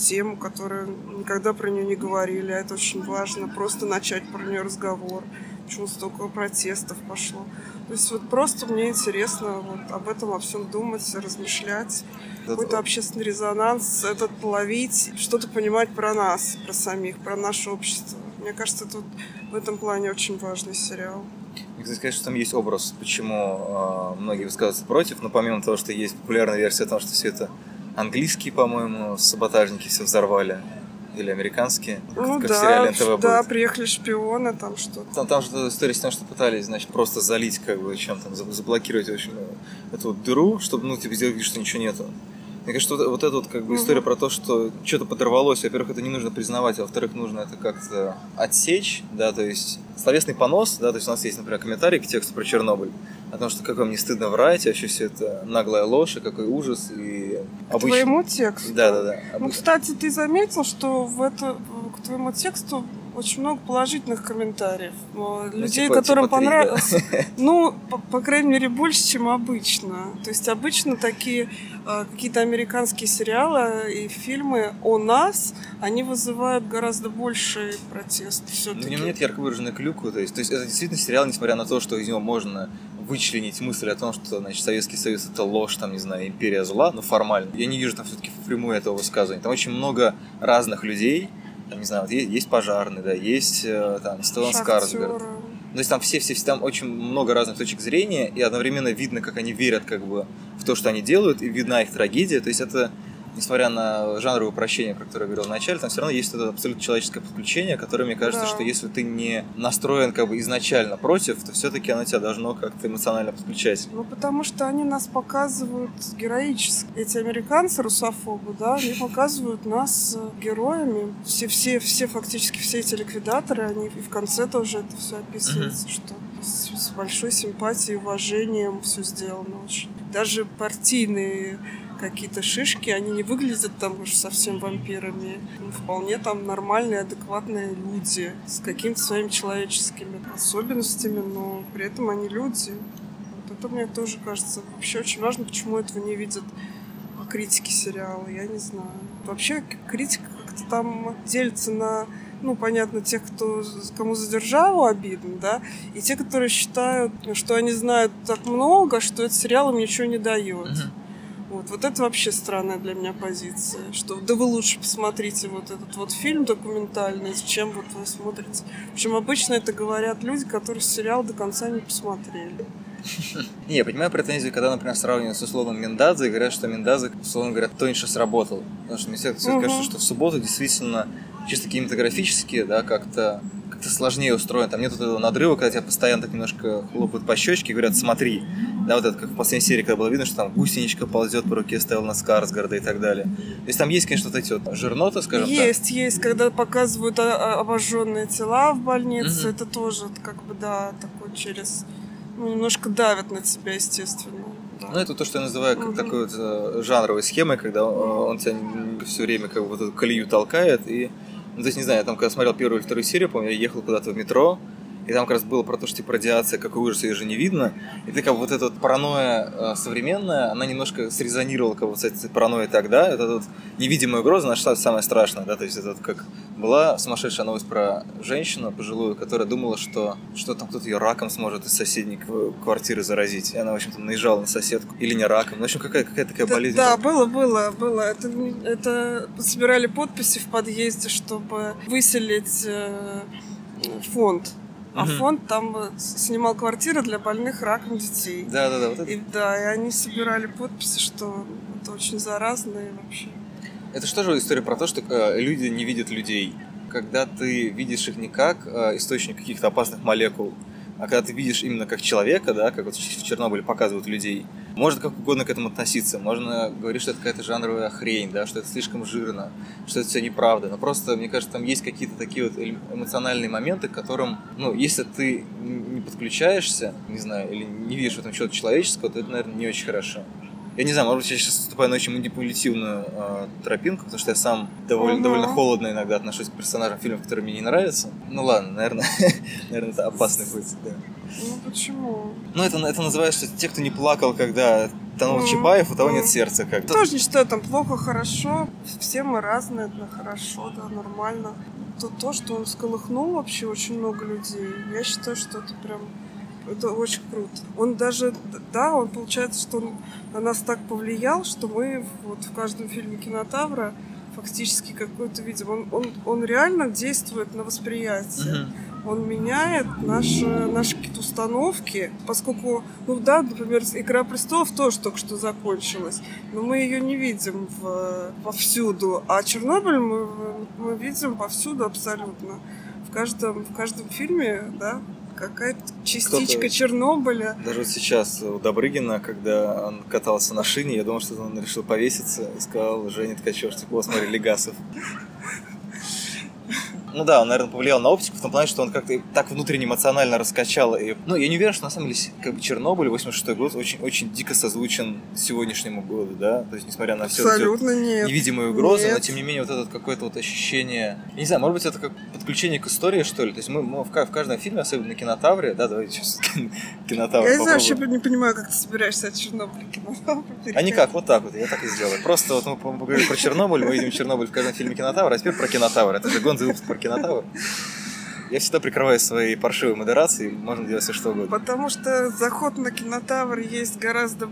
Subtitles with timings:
[0.00, 0.88] тему, которую
[1.18, 5.22] никогда про нее не говорили, а это очень важно, просто начать про нее разговор.
[5.66, 7.46] Почему столько протестов пошло?
[7.86, 12.04] То есть вот просто мне интересно вот об этом во всем думать, размышлять,
[12.46, 18.18] какой-то общественный резонанс, этот ловить, что-то понимать про нас, про самих, про наше общество.
[18.38, 19.04] Мне кажется, тут
[19.52, 21.24] в этом плане очень важный сериал.
[21.74, 25.76] Мне, кстати, сказать, что там есть образ, почему э, многие высказываются против, но помимо того,
[25.76, 27.50] что есть популярная версия о том, что все это
[28.00, 30.58] английские, по-моему, саботажники все взорвали,
[31.16, 33.48] или американские, Ну как в да, сериале НТВ да, будет.
[33.48, 35.12] приехали шпионы, там что-то.
[35.14, 38.34] Там, там же история с тем, что пытались, значит, просто залить, как бы, чем там,
[38.34, 41.82] за- заблокировать, в общем, э, эту вот дыру, чтобы, ну, типа, сделать вид, что ничего
[41.82, 42.06] нету.
[42.64, 43.82] Мне кажется, вот, вот эта вот как бы Мгм.
[43.82, 47.56] история про то, что что-то подорвалось, во-первых, это не нужно признавать, а во-вторых, нужно это
[47.56, 51.98] как-то отсечь, да, то есть словесный понос, да, то есть у нас есть, например, комментарий
[52.00, 52.90] к тексту про Чернобыль,
[53.32, 56.46] о том, что как вам не стыдно врать, вообще все это наглая ложь, и какой
[56.46, 57.38] ужас, и
[57.70, 57.88] К обычно...
[57.88, 58.74] твоему тексту.
[58.74, 59.20] Да, да, да.
[59.38, 61.56] Ну, кстати, ты заметил, что в это,
[61.96, 62.84] к твоему тексту
[63.20, 64.92] очень много положительных комментариев.
[65.14, 66.94] Э, Людей, типа- которым типа понравилось.
[67.36, 70.14] Ну, по, по крайней мере, больше, чем обычно.
[70.24, 71.48] То есть обычно такие
[71.86, 78.86] э, какие-то американские сериалы и фильмы о нас, они вызывают гораздо больший протест Ну, все-таки.
[78.86, 81.64] в нем нет ярко выраженной клюквы, то есть, то есть это действительно сериал, несмотря на
[81.64, 82.68] то, что из него можно
[83.08, 86.92] вычленить мысль о том, что значит, Советский Союз это ложь, там, не знаю, империя зла,
[86.92, 87.50] ну формально.
[87.56, 89.42] Я не вижу там все-таки впрямую этого высказывания.
[89.42, 91.28] Там очень много разных людей,
[91.70, 95.12] там, не знаю, вот есть, есть пожарный, да, есть э, там Стеллан Скарсгард.
[95.12, 95.40] Шахтеры.
[95.72, 99.20] То есть там все, все, все, там очень много разных точек зрения, и одновременно видно,
[99.20, 100.26] как они верят как бы
[100.58, 102.40] в то, что они делают, и видна их трагедия.
[102.40, 102.90] То есть это,
[103.36, 106.82] несмотря на жанровое упрощение, про которое я говорил вначале, там все равно есть это абсолютно
[106.82, 108.46] человеческое подключение, которое, мне кажется, Да.
[108.46, 112.86] что если ты не настроен как бы изначально против, то все-таки оно тебя должно как-то
[112.86, 113.88] эмоционально подключать.
[113.92, 116.88] Ну, потому что они нас показывают героически.
[116.96, 121.14] Эти американцы, русофобы, да, они показывают нас э, героями.
[121.24, 125.88] Все, все, все, фактически все эти ликвидаторы, они и в конце тоже это все описывается,
[125.88, 129.90] что с, с большой симпатией, уважением все сделано очень.
[130.12, 131.58] Даже партийные
[132.00, 135.38] какие-то шишки, они не выглядят там уж совсем вампирами.
[135.70, 142.72] Вполне там нормальные, адекватные люди с какими-то своими человеческими особенностями, но при этом они люди.
[143.42, 146.44] Вот это мне тоже кажется вообще очень важно, почему этого не видят
[147.28, 148.90] критики сериала, я не знаю.
[149.24, 152.06] Вообще критика как-то там делится на
[152.42, 153.62] ну, понятно, тех, кто,
[153.98, 155.60] кому за державу обидно, да,
[155.94, 160.16] и те, которые считают, что они знают так много, что этот сериал им ничего не
[160.16, 160.68] дает.
[161.50, 165.96] Вот, вот это вообще странная для меня позиция, что да вы лучше посмотрите вот этот
[165.96, 168.62] вот фильм документальный, чем вот вы смотрите.
[168.92, 172.64] Причем обычно это говорят люди, которые сериал до конца не посмотрели.
[173.68, 177.50] Не, я понимаю претензию, когда, например, сравнивают с условным Миндадзе и говорят, что Миндадзе, условно
[177.50, 178.62] говоря, тоньше сработал.
[178.82, 181.08] Потому что мне все кажется, что в субботу действительно
[181.48, 183.42] чисто кинематографически, да, как-то
[183.80, 184.68] как-то сложнее устроен.
[184.68, 188.42] Там нет этого надрыва, когда тебя постоянно так немножко хлопают по щечке и говорят, смотри.
[188.86, 191.54] Да, вот это как в последней серии, когда было видно, что там гусеничка ползет по
[191.56, 193.24] руке Стеллана Скарсгарда и так далее.
[193.24, 198.26] То есть там есть, конечно, вот эти вот жирноты, скажем есть, есть, когда показывают обожженные
[198.26, 199.54] тела в больнице, Мгм.
[199.54, 201.86] это тоже как бы, да, такой через...
[202.36, 204.44] Ну, немножко давят на тебя, естественно.
[204.80, 204.92] так.
[204.92, 205.96] Ну, это то, что я называю как Мгм.
[205.96, 208.56] такой вот э, жанровой схемой, когда э, он тебя
[209.06, 211.10] все время как бы вот эту колею толкает и
[211.56, 213.56] Ну, то есть, не знаю, я там, когда смотрел первую или вторую серию, помню, я
[213.56, 214.58] ехал куда-то в метро,
[215.10, 217.34] и там как раз было про то, что типа радиация, какой ужас, ее же не
[217.34, 217.72] видно.
[218.06, 221.96] И ты как бы вот эта вот паранойя э, современная, она немножко срезонировала как бы
[221.96, 223.08] с этой паранойей тогда.
[223.08, 223.42] Это вот
[223.78, 226.24] невидимая угроза, она что самое страшное, да, то есть это вот как
[226.56, 231.66] была сумасшедшая новость про женщину пожилую, которая думала, что, что там кто-то ее раком сможет
[231.66, 233.52] из соседней кв- квартиры заразить.
[233.54, 234.94] И она, в общем-то, наезжала на соседку.
[235.00, 235.54] Или не раком.
[235.56, 236.76] Ну, в общем, какая, какая такая Да, болезнь.
[236.76, 237.26] да, была.
[237.26, 238.00] было, было, было.
[238.02, 238.28] Это,
[238.64, 243.22] это собирали подписи в подъезде, чтобы выселить э,
[244.12, 244.52] фонд.
[244.94, 248.44] А фонд там э, снимал квартиры для больных раком детей.
[248.50, 248.88] Да, да, да.
[248.88, 251.46] Вот это И да, и они собирали подписи, что
[251.80, 253.28] это очень заразно и вообще.
[253.92, 256.54] Это что же история про то, что э, люди не видят людей?
[256.88, 260.54] Когда ты видишь их не как э, источник каких-то опасных молекул,
[261.00, 264.44] а когда ты видишь именно как человека, да, как вот в Чернобыле показывают людей,
[264.76, 266.18] можно как угодно к этому относиться.
[266.18, 269.50] Можно говорить, что это какая-то жанровая хрень, да, что это слишком жирно,
[269.86, 270.68] что это все неправда.
[270.68, 275.04] Но просто, мне кажется, там есть какие-то такие вот эмоциональные моменты, к которым, ну, если
[275.04, 279.54] ты не подключаешься, не знаю, или не видишь в этом чего-то человеческого, то это, наверное,
[279.54, 280.22] не очень хорошо.
[280.80, 284.30] Я не знаю, может быть, я сейчас вступаю на очень манипулятивную э, тропинку, потому что
[284.30, 285.22] я сам довольно, Мгм.
[285.24, 288.08] довольно холодно иногда отношусь к персонажам фильмов, которые мне не нравятся.
[288.30, 289.04] Ну ладно, наверное,
[289.68, 290.64] наверное, это опасный путь.
[290.82, 290.92] Да.
[291.38, 292.32] Ну почему?
[292.54, 295.46] Ну, это, это называется, что те, кто не плакал, когда тонул Мгм.
[295.48, 296.30] Чапаев, у того нет Мгм.
[296.30, 296.64] сердца.
[296.64, 298.66] Как Тоже не считаю там плохо, хорошо.
[299.00, 301.52] Все мы разные, это хорошо, да, нормально.
[302.00, 306.00] То, то, что он сколыхнул вообще очень много людей, я считаю, что это прям
[306.68, 307.62] это очень круто.
[307.76, 308.34] Он даже,
[308.72, 309.94] да, он получается, что он
[310.32, 313.94] на нас так повлиял, что мы вот в каждом фильме Кинотавра
[314.34, 315.70] фактически какой-то видим.
[315.70, 318.68] Он, он, он реально действует на восприятие.
[319.04, 325.36] Он меняет наши, наши какие-то установки, поскольку, ну да, например, «Игра престолов» тоже только что
[325.36, 326.20] закончилась,
[326.52, 330.28] но мы ее не видим в, повсюду, а «Чернобыль» мы,
[330.76, 332.60] мы видим повсюду абсолютно.
[333.08, 335.00] В каждом, в каждом фильме, да,
[335.40, 337.56] какая-то частичка Чернобыля.
[337.64, 341.82] Даже вот сейчас у Добрыгина, когда он катался на шине, я думал, что он решил
[341.82, 344.74] повеситься и сказал Женя Ткачев, типа, смотри, Легасов.
[347.14, 349.84] Ну да, он, наверное, повлиял на оптику в том плане, что он как-то так внутренне
[349.84, 350.96] эмоционально раскачал.
[350.96, 354.00] И, ну, я не уверен, что на самом деле как бы Чернобыль, 86 год, очень,
[354.00, 356.64] очень дико созвучен сегодняшнему году, да?
[356.64, 358.28] То есть, несмотря на все эти Абсолютно нет.
[358.28, 359.22] невидимые угрозы, но Нет.
[359.22, 362.12] тем не менее вот это какое-то вот ощущение, я не знаю, может быть это как
[362.32, 365.14] подключение к истории что ли, то есть мы, мы в, в каждом фильме, особенно на
[365.14, 366.38] кинотавре, да, давайте сейчас
[367.08, 371.12] кинотавр Я не знаю, вообще не понимаю, как ты собираешься от Чернобыля кино А никак,
[371.12, 372.22] вот так вот, я так и сделаю.
[372.22, 375.38] Просто вот мы по- поговорили про Чернобыль, мы видим Чернобыль в каждом фильме кинотавра, а
[375.38, 376.14] теперь про кинотавр.
[376.14, 377.44] Это же гонзый выпуск про кинотавр.
[378.50, 381.56] Я всегда прикрываю свои паршивые модерации, можно делать все что угодно.
[381.56, 384.48] Потому что заход на кинотавр есть гораздо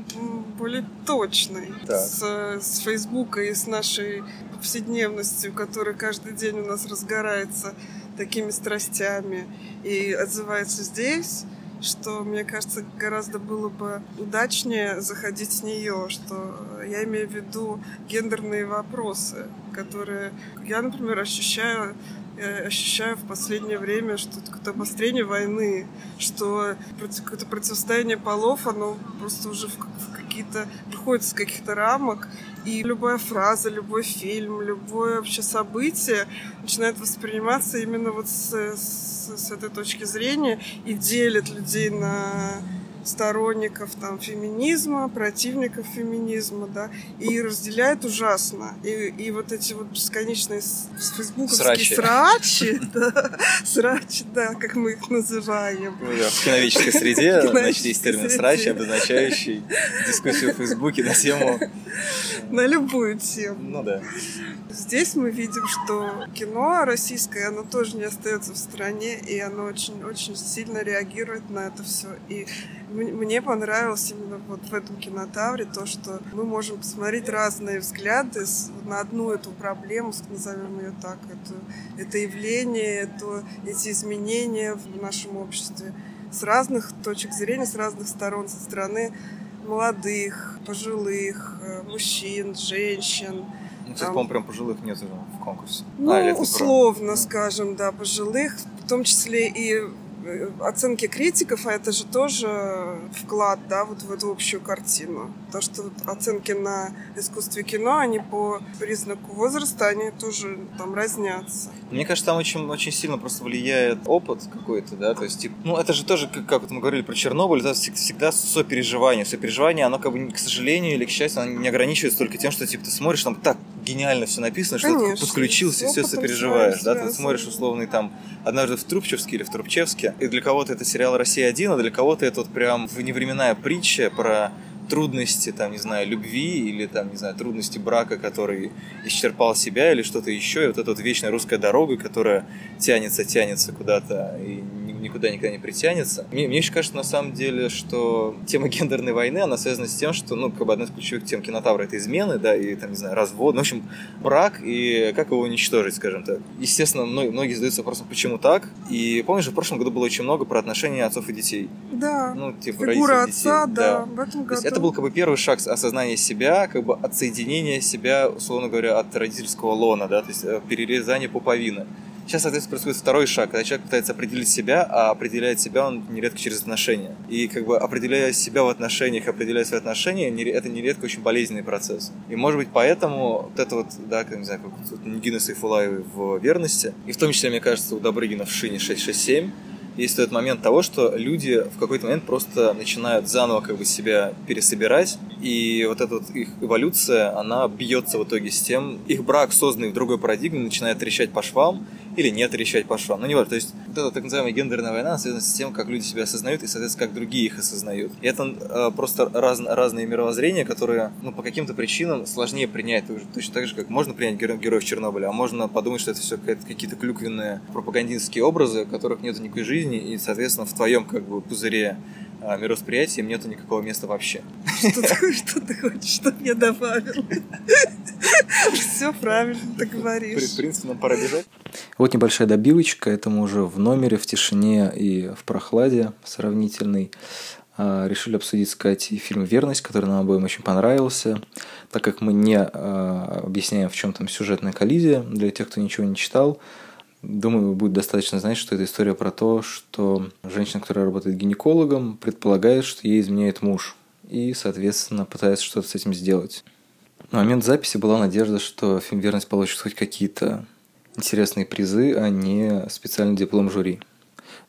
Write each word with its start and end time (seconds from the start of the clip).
более 0.56 0.84
точный. 1.04 1.72
Так. 1.84 1.98
С, 1.98 2.22
с 2.60 2.78
Фейсбука 2.84 3.42
и 3.42 3.52
с 3.52 3.66
нашей 3.66 4.22
повседневностью, 4.54 5.52
которая 5.52 5.94
каждый 5.94 6.32
день 6.32 6.60
у 6.60 6.66
нас 6.66 6.86
разгорается 6.86 7.74
такими 8.16 8.50
страстями 8.50 9.48
и 9.82 10.12
отзывается 10.12 10.84
здесь, 10.84 11.44
что, 11.80 12.24
мне 12.24 12.44
кажется, 12.44 12.84
гораздо 12.98 13.38
было 13.38 13.68
бы 13.68 14.02
удачнее 14.18 15.00
заходить 15.00 15.52
с 15.52 15.62
нее, 15.62 16.06
что 16.08 16.56
я 16.86 17.04
имею 17.04 17.28
в 17.28 17.32
виду 17.32 17.80
гендерные 18.08 18.66
вопросы, 18.66 19.46
которые 19.72 20.32
я, 20.64 20.82
например, 20.82 21.18
ощущаю 21.20 21.94
ощущаю 22.66 23.16
в 23.16 23.26
последнее 23.26 23.78
время, 23.78 24.16
что 24.16 24.40
какое-то 24.40 24.70
обострение 24.70 25.24
войны, 25.24 25.86
что 26.18 26.76
какое-то 27.16 27.46
противостояние 27.46 28.16
полов, 28.16 28.66
оно 28.66 28.96
просто 29.20 29.48
уже 29.48 29.68
в, 29.68 29.76
в 29.76 30.12
какие-то 30.16 30.68
выходит 30.92 31.24
из 31.24 31.32
каких-то 31.32 31.74
рамок, 31.74 32.28
и 32.64 32.82
любая 32.82 33.18
фраза, 33.18 33.70
любой 33.70 34.02
фильм, 34.02 34.60
любое 34.60 35.16
вообще 35.16 35.42
событие 35.42 36.26
начинает 36.62 36.98
восприниматься 36.98 37.78
именно 37.78 38.10
вот 38.10 38.28
с, 38.28 38.52
с- 38.52 39.36
с 39.36 39.50
этой 39.50 39.70
точки 39.70 40.04
зрения 40.04 40.60
и 40.84 40.92
делит 40.94 41.48
людей 41.48 41.90
на 41.90 42.60
сторонников 43.08 43.90
там 44.00 44.18
феминизма, 44.18 45.08
противников 45.08 45.86
феминизма, 45.94 46.66
да, 46.68 46.90
и 47.18 47.40
разделяет 47.40 48.04
ужасно. 48.04 48.74
И, 48.84 48.88
и 49.18 49.30
вот 49.30 49.52
эти 49.52 49.72
вот 49.72 49.86
бесконечные 49.86 50.60
фейсбуковские 50.60 51.58
Срачи. 51.66 51.94
срачи, 51.94 52.80
да, 52.94 53.38
срачи, 53.64 54.24
да, 54.34 54.54
как 54.54 54.76
мы 54.76 54.92
их 54.92 55.10
называем. 55.10 55.96
Ну 56.00 56.06
В 56.12 56.44
киноведческой 56.44 56.92
среде, 56.92 57.42
значит, 57.42 57.84
есть 57.84 58.02
термин 58.02 58.30
срач, 58.30 58.66
обозначающий 58.66 59.62
дискуссию 60.06 60.54
в 60.54 60.58
Фейсбуке 60.58 61.02
на 61.02 61.14
тему... 61.14 61.58
На 62.50 62.66
любую 62.66 63.18
тему. 63.18 63.56
Ну 63.58 63.82
да. 63.82 64.00
Здесь 64.70 65.16
мы 65.16 65.30
видим, 65.30 65.66
что 65.66 66.26
кино 66.34 66.84
российское, 66.84 67.48
оно 67.48 67.62
тоже 67.62 67.96
не 67.96 68.04
остается 68.04 68.52
в 68.52 68.56
стране, 68.56 69.18
и 69.18 69.38
оно 69.38 69.64
очень-очень 69.64 70.36
сильно 70.36 70.82
реагирует 70.82 71.50
на 71.50 71.66
это 71.66 71.82
все. 71.82 72.08
И 72.28 72.46
мне 73.04 73.40
понравилось 73.42 74.10
именно 74.10 74.38
вот 74.48 74.60
в 74.68 74.74
этом 74.74 74.96
кинотавре 74.96 75.64
то, 75.64 75.86
что 75.86 76.20
мы 76.32 76.44
можем 76.44 76.78
посмотреть 76.78 77.28
разные 77.28 77.80
взгляды 77.80 78.44
на 78.86 79.00
одну 79.00 79.30
эту 79.30 79.50
проблему, 79.52 80.12
назовем 80.30 80.78
ее 80.80 80.92
так, 81.00 81.18
это, 81.26 81.54
это 82.02 82.18
явление, 82.18 83.02
это, 83.02 83.44
эти 83.66 83.90
изменения 83.90 84.74
в 84.74 85.02
нашем 85.02 85.36
обществе 85.36 85.92
с 86.30 86.42
разных 86.42 86.92
точек 87.02 87.32
зрения, 87.32 87.66
с 87.66 87.74
разных 87.74 88.08
сторон, 88.08 88.48
со 88.48 88.60
стороны 88.60 89.12
молодых, 89.66 90.58
пожилых, 90.66 91.58
э, 91.62 91.82
мужчин, 91.82 92.54
женщин, 92.54 93.44
Ну, 93.86 93.94
кстати, 93.94 94.08
по-моему, 94.08 94.28
прям 94.28 94.44
пожилых 94.44 94.82
нет 94.82 94.98
в 95.00 95.44
конкурсе. 95.44 95.84
ну, 95.98 96.10
А, 96.12 96.18
это 96.18 96.34
про- 96.36 96.42
условно, 96.42 97.10
Ну. 97.12 97.16
скажем, 97.16 97.76
да, 97.76 97.92
пожилых, 97.92 98.56
в 98.84 98.88
том 98.88 99.04
числе 99.04 99.48
и 99.48 99.82
оценки 100.60 101.06
критиков, 101.06 101.66
а 101.66 101.72
это 101.72 101.92
же 101.92 102.04
тоже 102.04 102.98
вклад, 103.12 103.58
да, 103.68 103.84
вот 103.84 104.02
в 104.02 104.12
эту 104.12 104.30
общую 104.30 104.60
картину. 104.60 105.30
То, 105.52 105.60
что 105.60 105.90
оценки 106.06 106.52
на 106.52 106.90
искусстве 107.16 107.62
кино, 107.62 107.98
они 107.98 108.20
по 108.20 108.60
признаку 108.78 109.32
возраста, 109.32 109.88
они 109.88 110.10
тоже 110.10 110.58
там 110.76 110.94
разнятся. 110.94 111.70
Мне 111.90 112.04
кажется, 112.04 112.26
там 112.26 112.36
очень, 112.38 112.66
очень 112.68 112.92
сильно 112.92 113.18
просто 113.18 113.44
влияет 113.44 113.98
опыт 114.06 114.42
какой-то, 114.52 114.96
да, 114.96 115.14
то 115.14 115.24
есть, 115.24 115.40
типа, 115.40 115.54
ну, 115.64 115.76
это 115.76 115.92
же 115.92 116.04
тоже, 116.04 116.28
как, 116.28 116.46
как 116.46 116.62
вот 116.62 116.70
мы 116.70 116.80
говорили 116.80 117.02
про 117.02 117.14
Чернобыль, 117.14 117.60
это 117.60 117.70
всег- 117.70 117.94
всегда 117.94 118.32
сопереживание. 118.32 119.24
Сопереживание, 119.24 119.86
оно, 119.86 119.98
как 119.98 120.12
бы, 120.12 120.30
к 120.30 120.38
сожалению 120.38 120.94
или 120.94 121.04
к 121.04 121.10
счастью, 121.10 121.42
оно 121.42 121.52
не 121.52 121.68
ограничивается 121.68 122.18
только 122.18 122.38
тем, 122.38 122.50
что, 122.50 122.66
типа, 122.66 122.84
ты 122.84 122.90
смотришь, 122.90 123.24
там 123.24 123.34
так 123.34 123.56
гениально 123.88 124.26
все 124.26 124.40
написано, 124.40 124.78
что 124.78 124.88
ты 124.88 124.94
Конечно, 124.94 125.26
подключился 125.26 125.86
и 125.86 125.88
все 125.88 126.04
сопереживаешь, 126.04 126.82
да, 126.82 126.94
ты 126.94 127.10
смотришь 127.10 127.46
условный 127.46 127.86
там 127.86 128.12
однажды 128.44 128.76
в 128.76 128.84
Трубчевске 128.84 129.36
или 129.36 129.42
в 129.42 129.50
Трубчевске, 129.50 130.14
и 130.20 130.28
для 130.28 130.40
кого-то 130.40 130.72
это 130.72 130.84
сериал 130.84 131.16
«Россия-1», 131.16 131.74
а 131.74 131.76
для 131.76 131.90
кого-то 131.90 132.26
это 132.26 132.40
вот 132.40 132.50
прям 132.50 132.86
вневременная 132.86 133.54
притча 133.54 134.10
про 134.14 134.52
трудности, 134.88 135.52
там, 135.52 135.72
не 135.72 135.78
знаю, 135.78 136.08
любви 136.08 136.68
или, 136.68 136.86
там, 136.86 137.10
не 137.10 137.16
знаю, 137.16 137.34
трудности 137.34 137.78
брака, 137.78 138.16
который 138.16 138.72
исчерпал 139.04 139.54
себя 139.54 139.92
или 139.92 140.02
что-то 140.02 140.30
еще, 140.30 140.64
и 140.64 140.66
вот 140.68 140.78
эта 140.78 140.90
вот 140.90 141.00
вечная 141.00 141.30
русская 141.30 141.58
дорога, 141.58 141.96
которая 141.96 142.46
тянется, 142.78 143.24
тянется 143.24 143.72
куда-то 143.72 144.38
и 144.40 144.62
никуда 145.00 145.30
никогда 145.30 145.50
не 145.50 145.58
притянется. 145.58 146.26
Мне, 146.32 146.48
мне 146.48 146.58
еще 146.58 146.72
кажется, 146.72 146.96
на 146.96 147.02
самом 147.02 147.32
деле, 147.32 147.68
что 147.68 148.36
тема 148.46 148.68
гендерной 148.68 149.12
войны, 149.12 149.38
она 149.38 149.56
связана 149.56 149.86
с 149.86 149.94
тем, 149.94 150.12
что, 150.12 150.34
ну, 150.36 150.50
как 150.50 150.66
бы 150.66 150.72
одна 150.72 150.84
из 150.84 150.90
ключевых 150.90 151.24
тем 151.24 151.42
кинотавра 151.42 151.84
это 151.84 151.96
измены, 151.96 152.38
да, 152.38 152.54
и, 152.56 152.74
там, 152.74 152.90
не 152.90 152.96
знаю, 152.96 153.14
развод, 153.14 153.54
ну, 153.54 153.60
в 153.60 153.62
общем, 153.62 153.82
брак 154.22 154.60
и 154.62 155.12
как 155.16 155.30
его 155.30 155.40
уничтожить, 155.40 155.94
скажем 155.96 156.22
так. 156.24 156.40
Естественно, 156.58 157.04
мно- 157.04 157.30
многие 157.30 157.54
задаются 157.54 157.80
вопросом, 157.82 158.06
почему 158.08 158.38
так, 158.38 158.68
и 158.90 159.22
помнишь, 159.26 159.46
в 159.48 159.54
прошлом 159.54 159.78
году 159.78 159.90
было 159.90 160.04
очень 160.04 160.24
много 160.24 160.44
про 160.44 160.58
отношения 160.58 161.04
отцов 161.04 161.28
и 161.28 161.32
детей. 161.32 161.68
Да, 161.92 162.34
Ну, 162.34 162.52
типа, 162.52 162.86
фигура 162.92 163.22
отца, 163.24 163.66
детей. 163.66 163.76
да, 163.76 164.04
в 164.04 164.18
этом 164.20 164.44
То 164.44 164.52
есть 164.52 164.62
году. 164.64 164.66
это 164.74 164.80
был 164.80 164.92
как 164.92 165.02
бы 165.02 165.10
первый 165.10 165.36
шаг 165.36 165.58
осознания 165.66 166.16
себя, 166.16 166.66
как 166.66 166.84
бы 166.84 166.94
отсоединения 166.94 167.80
себя, 167.80 168.28
условно 168.28 168.68
говоря, 168.68 168.98
от 168.98 169.14
родительского 169.16 169.72
лона, 169.72 170.08
да, 170.08 170.22
то 170.22 170.28
есть 170.28 170.44
э, 170.44 170.60
перерезание 170.68 171.28
пуповины. 171.28 171.86
Сейчас, 172.28 172.42
соответственно, 172.42 172.72
происходит 172.72 172.98
второй 172.98 173.26
шаг, 173.26 173.52
когда 173.52 173.64
человек 173.64 173.86
пытается 173.86 174.12
определить 174.12 174.50
себя, 174.50 174.82
а 174.82 175.08
определяет 175.08 175.60
себя 175.60 175.86
он 175.86 176.04
нередко 176.10 176.38
через 176.38 176.60
отношения. 176.60 177.16
И 177.30 177.48
как 177.48 177.64
бы 177.64 177.78
определяя 177.78 178.32
себя 178.32 178.64
в 178.64 178.68
отношениях, 178.68 179.28
определяя 179.28 179.64
свои 179.64 179.78
отношения, 179.78 180.28
это 180.52 180.68
нередко 180.68 181.06
очень 181.06 181.22
болезненный 181.22 181.62
процесс. 181.62 182.12
И 182.28 182.36
может 182.36 182.58
быть 182.58 182.68
поэтому 182.70 183.44
вот 183.44 183.58
это 183.58 183.76
вот, 183.76 183.86
да, 184.10 184.24
как, 184.24 184.36
не 184.36 184.44
знаю, 184.44 184.60
как 184.60 184.72
вот 184.72 185.06
Нигина 185.06 185.40
Сайфулаевой 185.40 186.02
в 186.02 186.38
верности, 186.40 186.92
и 187.06 187.12
в 187.12 187.16
том 187.16 187.32
числе, 187.32 187.48
мне 187.48 187.60
кажется, 187.60 187.96
у 187.96 187.98
Добрыгина 187.98 188.44
в 188.44 188.52
шине 188.52 188.78
667, 188.78 189.50
есть 189.98 190.16
тот 190.16 190.30
момент 190.30 190.62
того, 190.62 190.82
что 190.82 191.14
люди 191.16 191.62
в 191.74 191.78
какой-то 191.78 192.06
момент 192.06 192.24
просто 192.24 192.72
начинают 192.72 193.28
заново 193.28 193.60
как 193.60 193.76
бы 193.76 193.84
себя 193.84 194.32
пересобирать, 194.46 195.18
и 195.42 195.84
вот 195.88 196.00
эта 196.00 196.14
вот 196.14 196.30
их 196.30 196.48
эволюция, 196.60 197.36
она 197.38 197.68
бьется 197.68 198.18
в 198.18 198.24
итоге 198.24 198.50
с 198.50 198.60
тем, 198.60 198.98
их 199.06 199.24
брак, 199.24 199.52
созданный 199.52 199.90
в 199.90 199.94
другой 199.94 200.18
парадигме, 200.18 200.60
начинает 200.60 200.98
трещать 200.98 201.30
по 201.30 201.42
швам 201.42 201.86
или 202.16 202.30
не 202.30 202.48
трещать 202.48 202.86
по 202.86 202.98
швам. 202.98 203.20
Ну, 203.20 203.26
не 203.26 203.34
важно. 203.36 203.50
То 203.50 203.54
есть 203.54 203.74
вот 203.86 203.96
эта 203.96 204.10
так 204.10 204.24
называемая 204.24 204.52
гендерная 204.52 204.90
война 204.90 205.16
связана 205.18 205.40
с 205.40 205.52
тем, 205.52 205.72
как 205.72 205.88
люди 205.88 206.04
себя 206.04 206.24
осознают 206.24 206.64
и, 206.64 206.66
соответственно, 206.66 207.06
как 207.06 207.14
другие 207.14 207.46
их 207.46 207.58
осознают. 207.58 208.12
И 208.20 208.26
это 208.26 208.44
э, 208.44 208.90
просто 208.96 209.30
раз- 209.32 209.60
разные 209.60 210.06
мировоззрения, 210.06 210.64
которые, 210.64 211.12
ну, 211.22 211.30
по 211.30 211.42
каким-то 211.42 211.74
причинам 211.74 212.26
сложнее 212.26 212.66
принять. 212.66 213.04
Точно 213.34 213.54
так 213.54 213.66
же, 213.68 213.74
как 213.76 213.88
можно 213.88 214.14
принять 214.14 214.40
геро- 214.40 214.58
героев 214.58 214.84
Чернобыля, 214.84 215.28
а 215.28 215.32
можно 215.32 215.68
подумать, 215.68 216.00
что 216.00 216.10
это 216.10 216.20
все 216.20 216.36
какие-то 216.38 216.96
клюквенные 216.96 217.60
пропагандистские 217.72 218.42
образы, 218.42 218.84
которых 218.84 219.20
нет 219.20 219.38
никакой 219.38 219.62
жизни, 219.62 219.87
и, 219.96 220.18
соответственно, 220.18 220.66
в 220.66 220.72
твоем 220.74 221.04
как 221.04 221.24
бы 221.26 221.40
пузыре 221.40 221.96
а, 222.40 222.56
мировосприятия 222.56 223.22
им 223.22 223.28
нету 223.28 223.48
никакого 223.48 223.82
места 223.82 224.06
вообще. 224.06 224.42
Что 224.78 225.02
ты, 225.02 225.32
что 225.32 225.60
ты 225.60 225.74
хочешь, 225.74 226.10
чтобы 226.10 226.36
я 226.44 226.54
добавил? 226.54 227.24
Все 228.74 229.12
правильно 229.12 229.60
ты 229.76 229.86
В 229.86 229.90
говоришь. 229.90 230.56
принципе, 230.56 230.88
нам 230.88 230.98
пора 230.98 231.16
бежать. 231.16 231.46
Вот 231.96 232.14
небольшая 232.14 232.46
добивочка, 232.48 233.10
это 233.10 233.30
мы 233.30 233.42
уже 233.42 233.62
в 233.62 233.78
номере, 233.78 234.16
в 234.16 234.26
тишине 234.26 234.92
и 234.94 235.28
в 235.28 235.44
прохладе 235.44 236.12
сравнительной. 236.24 237.10
А, 237.76 238.06
Решили 238.06 238.36
обсудить 238.36 238.70
с 238.70 238.74
Катей 238.74 239.18
фильм 239.18 239.44
«Верность», 239.44 239.82
который 239.82 240.06
нам 240.06 240.20
обоим 240.20 240.44
очень 240.44 240.62
понравился. 240.62 241.40
Так 241.90 242.02
как 242.02 242.20
мы 242.20 242.32
не 242.32 242.58
а, 242.58 243.42
объясняем, 243.44 243.88
в 243.88 243.94
чем 243.94 244.12
там 244.12 244.28
сюжетная 244.28 244.72
коллизия, 244.72 245.20
для 245.20 245.50
тех, 245.50 245.68
кто 245.68 245.80
ничего 245.80 246.06
не 246.06 246.16
читал, 246.16 246.60
Думаю, 247.22 247.74
будет 247.74 247.92
достаточно 247.92 248.38
знать, 248.38 248.56
что 248.56 248.74
это 248.74 248.84
история 248.84 249.14
про 249.14 249.30
то, 249.30 249.62
что 249.62 250.28
женщина, 250.44 250.80
которая 250.80 251.04
работает 251.04 251.36
гинекологом, 251.36 252.16
предполагает, 252.16 252.84
что 252.84 253.08
ей 253.08 253.20
изменяет 253.20 253.60
муж. 253.60 253.96
И, 254.28 254.54
соответственно, 254.54 255.24
пытается 255.24 255.64
что-то 255.64 255.88
с 255.88 255.94
этим 255.94 256.14
сделать. 256.14 256.64
На 257.32 257.38
момент 257.38 257.64
записи 257.64 257.96
была 257.96 258.18
надежда, 258.18 258.58
что 258.58 259.00
фильм 259.00 259.20
«Верность» 259.20 259.48
получит 259.48 259.80
хоть 259.80 259.94
какие-то 259.94 260.64
интересные 261.16 261.66
призы, 261.66 262.14
а 262.14 262.28
не 262.28 262.88
специальный 262.88 263.36
диплом 263.36 263.70
жюри. 263.70 264.00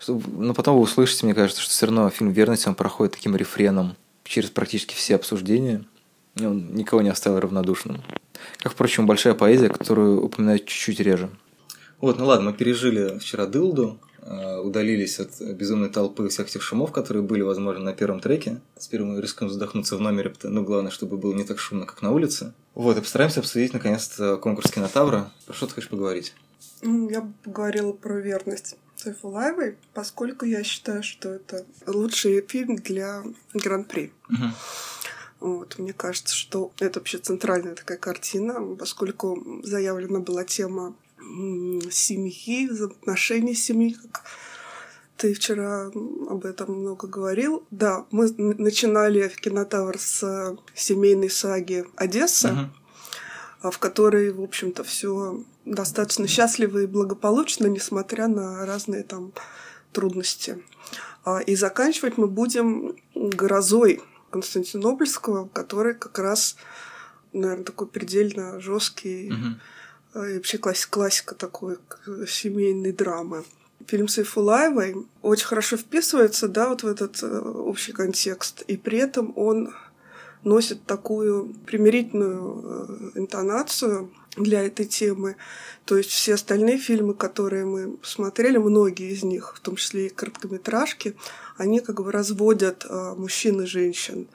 Но 0.07 0.53
потом 0.53 0.75
вы 0.75 0.81
услышите, 0.81 1.25
мне 1.25 1.35
кажется, 1.35 1.61
что 1.61 1.71
все 1.71 1.85
равно 1.85 2.09
фильм 2.09 2.31
«Верность» 2.31 2.67
он 2.67 2.75
проходит 2.75 3.13
таким 3.13 3.35
рефреном 3.35 3.95
через 4.23 4.49
практически 4.49 4.95
все 4.95 5.15
обсуждения. 5.15 5.85
И 6.35 6.45
он 6.45 6.73
никого 6.73 7.01
не 7.01 7.09
оставил 7.09 7.39
равнодушным. 7.39 8.01
Как, 8.57 8.73
впрочем, 8.73 9.05
большая 9.05 9.33
поэзия, 9.33 9.69
которую 9.69 10.23
упоминают 10.23 10.65
чуть-чуть 10.65 10.99
реже. 10.99 11.29
Вот, 12.01 12.17
ну 12.17 12.25
ладно, 12.25 12.51
мы 12.51 12.57
пережили 12.57 13.19
вчера 13.19 13.45
дылду, 13.45 13.99
э, 14.21 14.57
удалились 14.59 15.19
от 15.19 15.41
безумной 15.41 15.89
толпы 15.89 16.29
всех 16.29 16.49
тех 16.49 16.61
шумов, 16.61 16.91
которые 16.91 17.23
были, 17.23 17.41
возможно, 17.41 17.83
на 17.83 17.93
первом 17.93 18.21
треке. 18.21 18.61
Теперь 18.77 19.03
мы 19.03 19.21
рискуем 19.21 19.51
задохнуться 19.51 19.97
в 19.97 20.01
номере, 20.01 20.33
ну, 20.43 20.63
главное, 20.63 20.91
чтобы 20.91 21.17
было 21.17 21.33
не 21.33 21.43
так 21.43 21.59
шумно, 21.59 21.85
как 21.85 22.01
на 22.01 22.11
улице. 22.11 22.53
Вот, 22.73 22.97
и 22.97 23.01
постараемся 23.01 23.41
обсудить, 23.41 23.73
наконец-то, 23.73 24.37
конкурс 24.37 24.71
кинотавра. 24.71 25.31
Про 25.45 25.53
что 25.53 25.67
ты 25.67 25.75
хочешь 25.75 25.89
поговорить? 25.89 26.33
Я 26.81 27.21
бы 27.21 27.33
поговорила 27.43 27.91
про 27.91 28.19
верность 28.21 28.77
Сайфулаевой, 28.95 29.77
поскольку 29.93 30.45
я 30.45 30.63
считаю, 30.63 31.03
что 31.03 31.29
это 31.29 31.65
лучший 31.85 32.41
фильм 32.47 32.75
для 32.75 33.23
Гран-при. 33.53 34.13
Вот, 35.39 35.79
мне 35.79 35.93
кажется, 35.93 36.35
что 36.35 36.73
это 36.79 36.99
вообще 36.99 37.17
центральная 37.17 37.73
такая 37.73 37.97
картина, 37.97 38.75
поскольку 38.75 39.61
заявлена 39.63 40.19
была 40.19 40.43
тема 40.43 40.95
семьи, 41.91 42.67
взаимоотношений 42.67 43.55
семьи, 43.55 43.93
как 43.93 44.23
ты 45.19 45.33
вчера 45.33 45.91
об 46.29 46.45
этом 46.45 46.79
много 46.79 47.07
говорил. 47.07 47.65
Да, 47.71 48.05
мы 48.09 48.31
начинали 48.37 49.27
в 49.27 49.35
кинотавр 49.35 49.99
с 49.99 50.55
семейной 50.73 51.29
саги 51.29 51.85
Одесса, 51.97 52.71
uh-huh. 53.61 53.71
в 53.71 53.79
которой, 53.79 54.31
в 54.31 54.41
общем-то, 54.41 54.83
все 54.85 55.43
достаточно 55.65 56.25
счастливо 56.25 56.79
и 56.79 56.87
благополучно, 56.87 57.67
несмотря 57.67 58.27
на 58.27 58.65
разные 58.65 59.03
там 59.03 59.33
трудности. 59.91 60.63
А, 61.25 61.39
и 61.39 61.55
заканчивать 61.55 62.17
мы 62.17 62.27
будем 62.27 62.95
грозой 63.13 64.01
Константинопольского, 64.29 65.49
который 65.49 65.95
как 65.95 66.17
раз, 66.17 66.55
наверное, 67.33 67.65
такой 67.65 67.87
предельно 67.87 68.61
жесткий 68.61 69.29
uh-huh. 69.29 69.55
И 70.25 70.35
вообще 70.35 70.57
классика, 70.57 70.91
классика 70.91 71.35
такой 71.35 71.77
семейной 72.27 72.91
драмы. 72.91 73.43
Фильм 73.87 74.07
Сайфулаевой 74.07 75.07
очень 75.21 75.45
хорошо 75.47 75.77
вписывается, 75.77 76.47
да, 76.47 76.69
вот 76.69 76.83
в 76.83 76.87
этот 76.87 77.23
э, 77.23 77.39
общий 77.39 77.91
контекст, 77.91 78.61
и 78.67 78.77
при 78.77 78.99
этом 78.99 79.33
он 79.35 79.73
носит 80.43 80.85
такую 80.85 81.53
примирительную 81.65 83.11
э, 83.15 83.19
интонацию 83.19 84.11
для 84.35 84.63
этой 84.63 84.85
темы. 84.85 85.35
То 85.85 85.97
есть 85.97 86.11
все 86.11 86.35
остальные 86.35 86.77
фильмы, 86.77 87.13
которые 87.13 87.65
мы 87.65 87.97
смотрели, 88.03 88.57
многие 88.57 89.11
из 89.11 89.23
них, 89.23 89.53
в 89.55 89.59
том 89.59 89.75
числе 89.75 90.07
и 90.07 90.09
короткометражки, 90.09 91.15
они 91.57 91.79
как 91.79 92.01
бы 92.01 92.11
разводят 92.11 92.85
э, 92.87 93.13
мужчин 93.17 93.61
и 93.61 93.65
женщин 93.65 94.27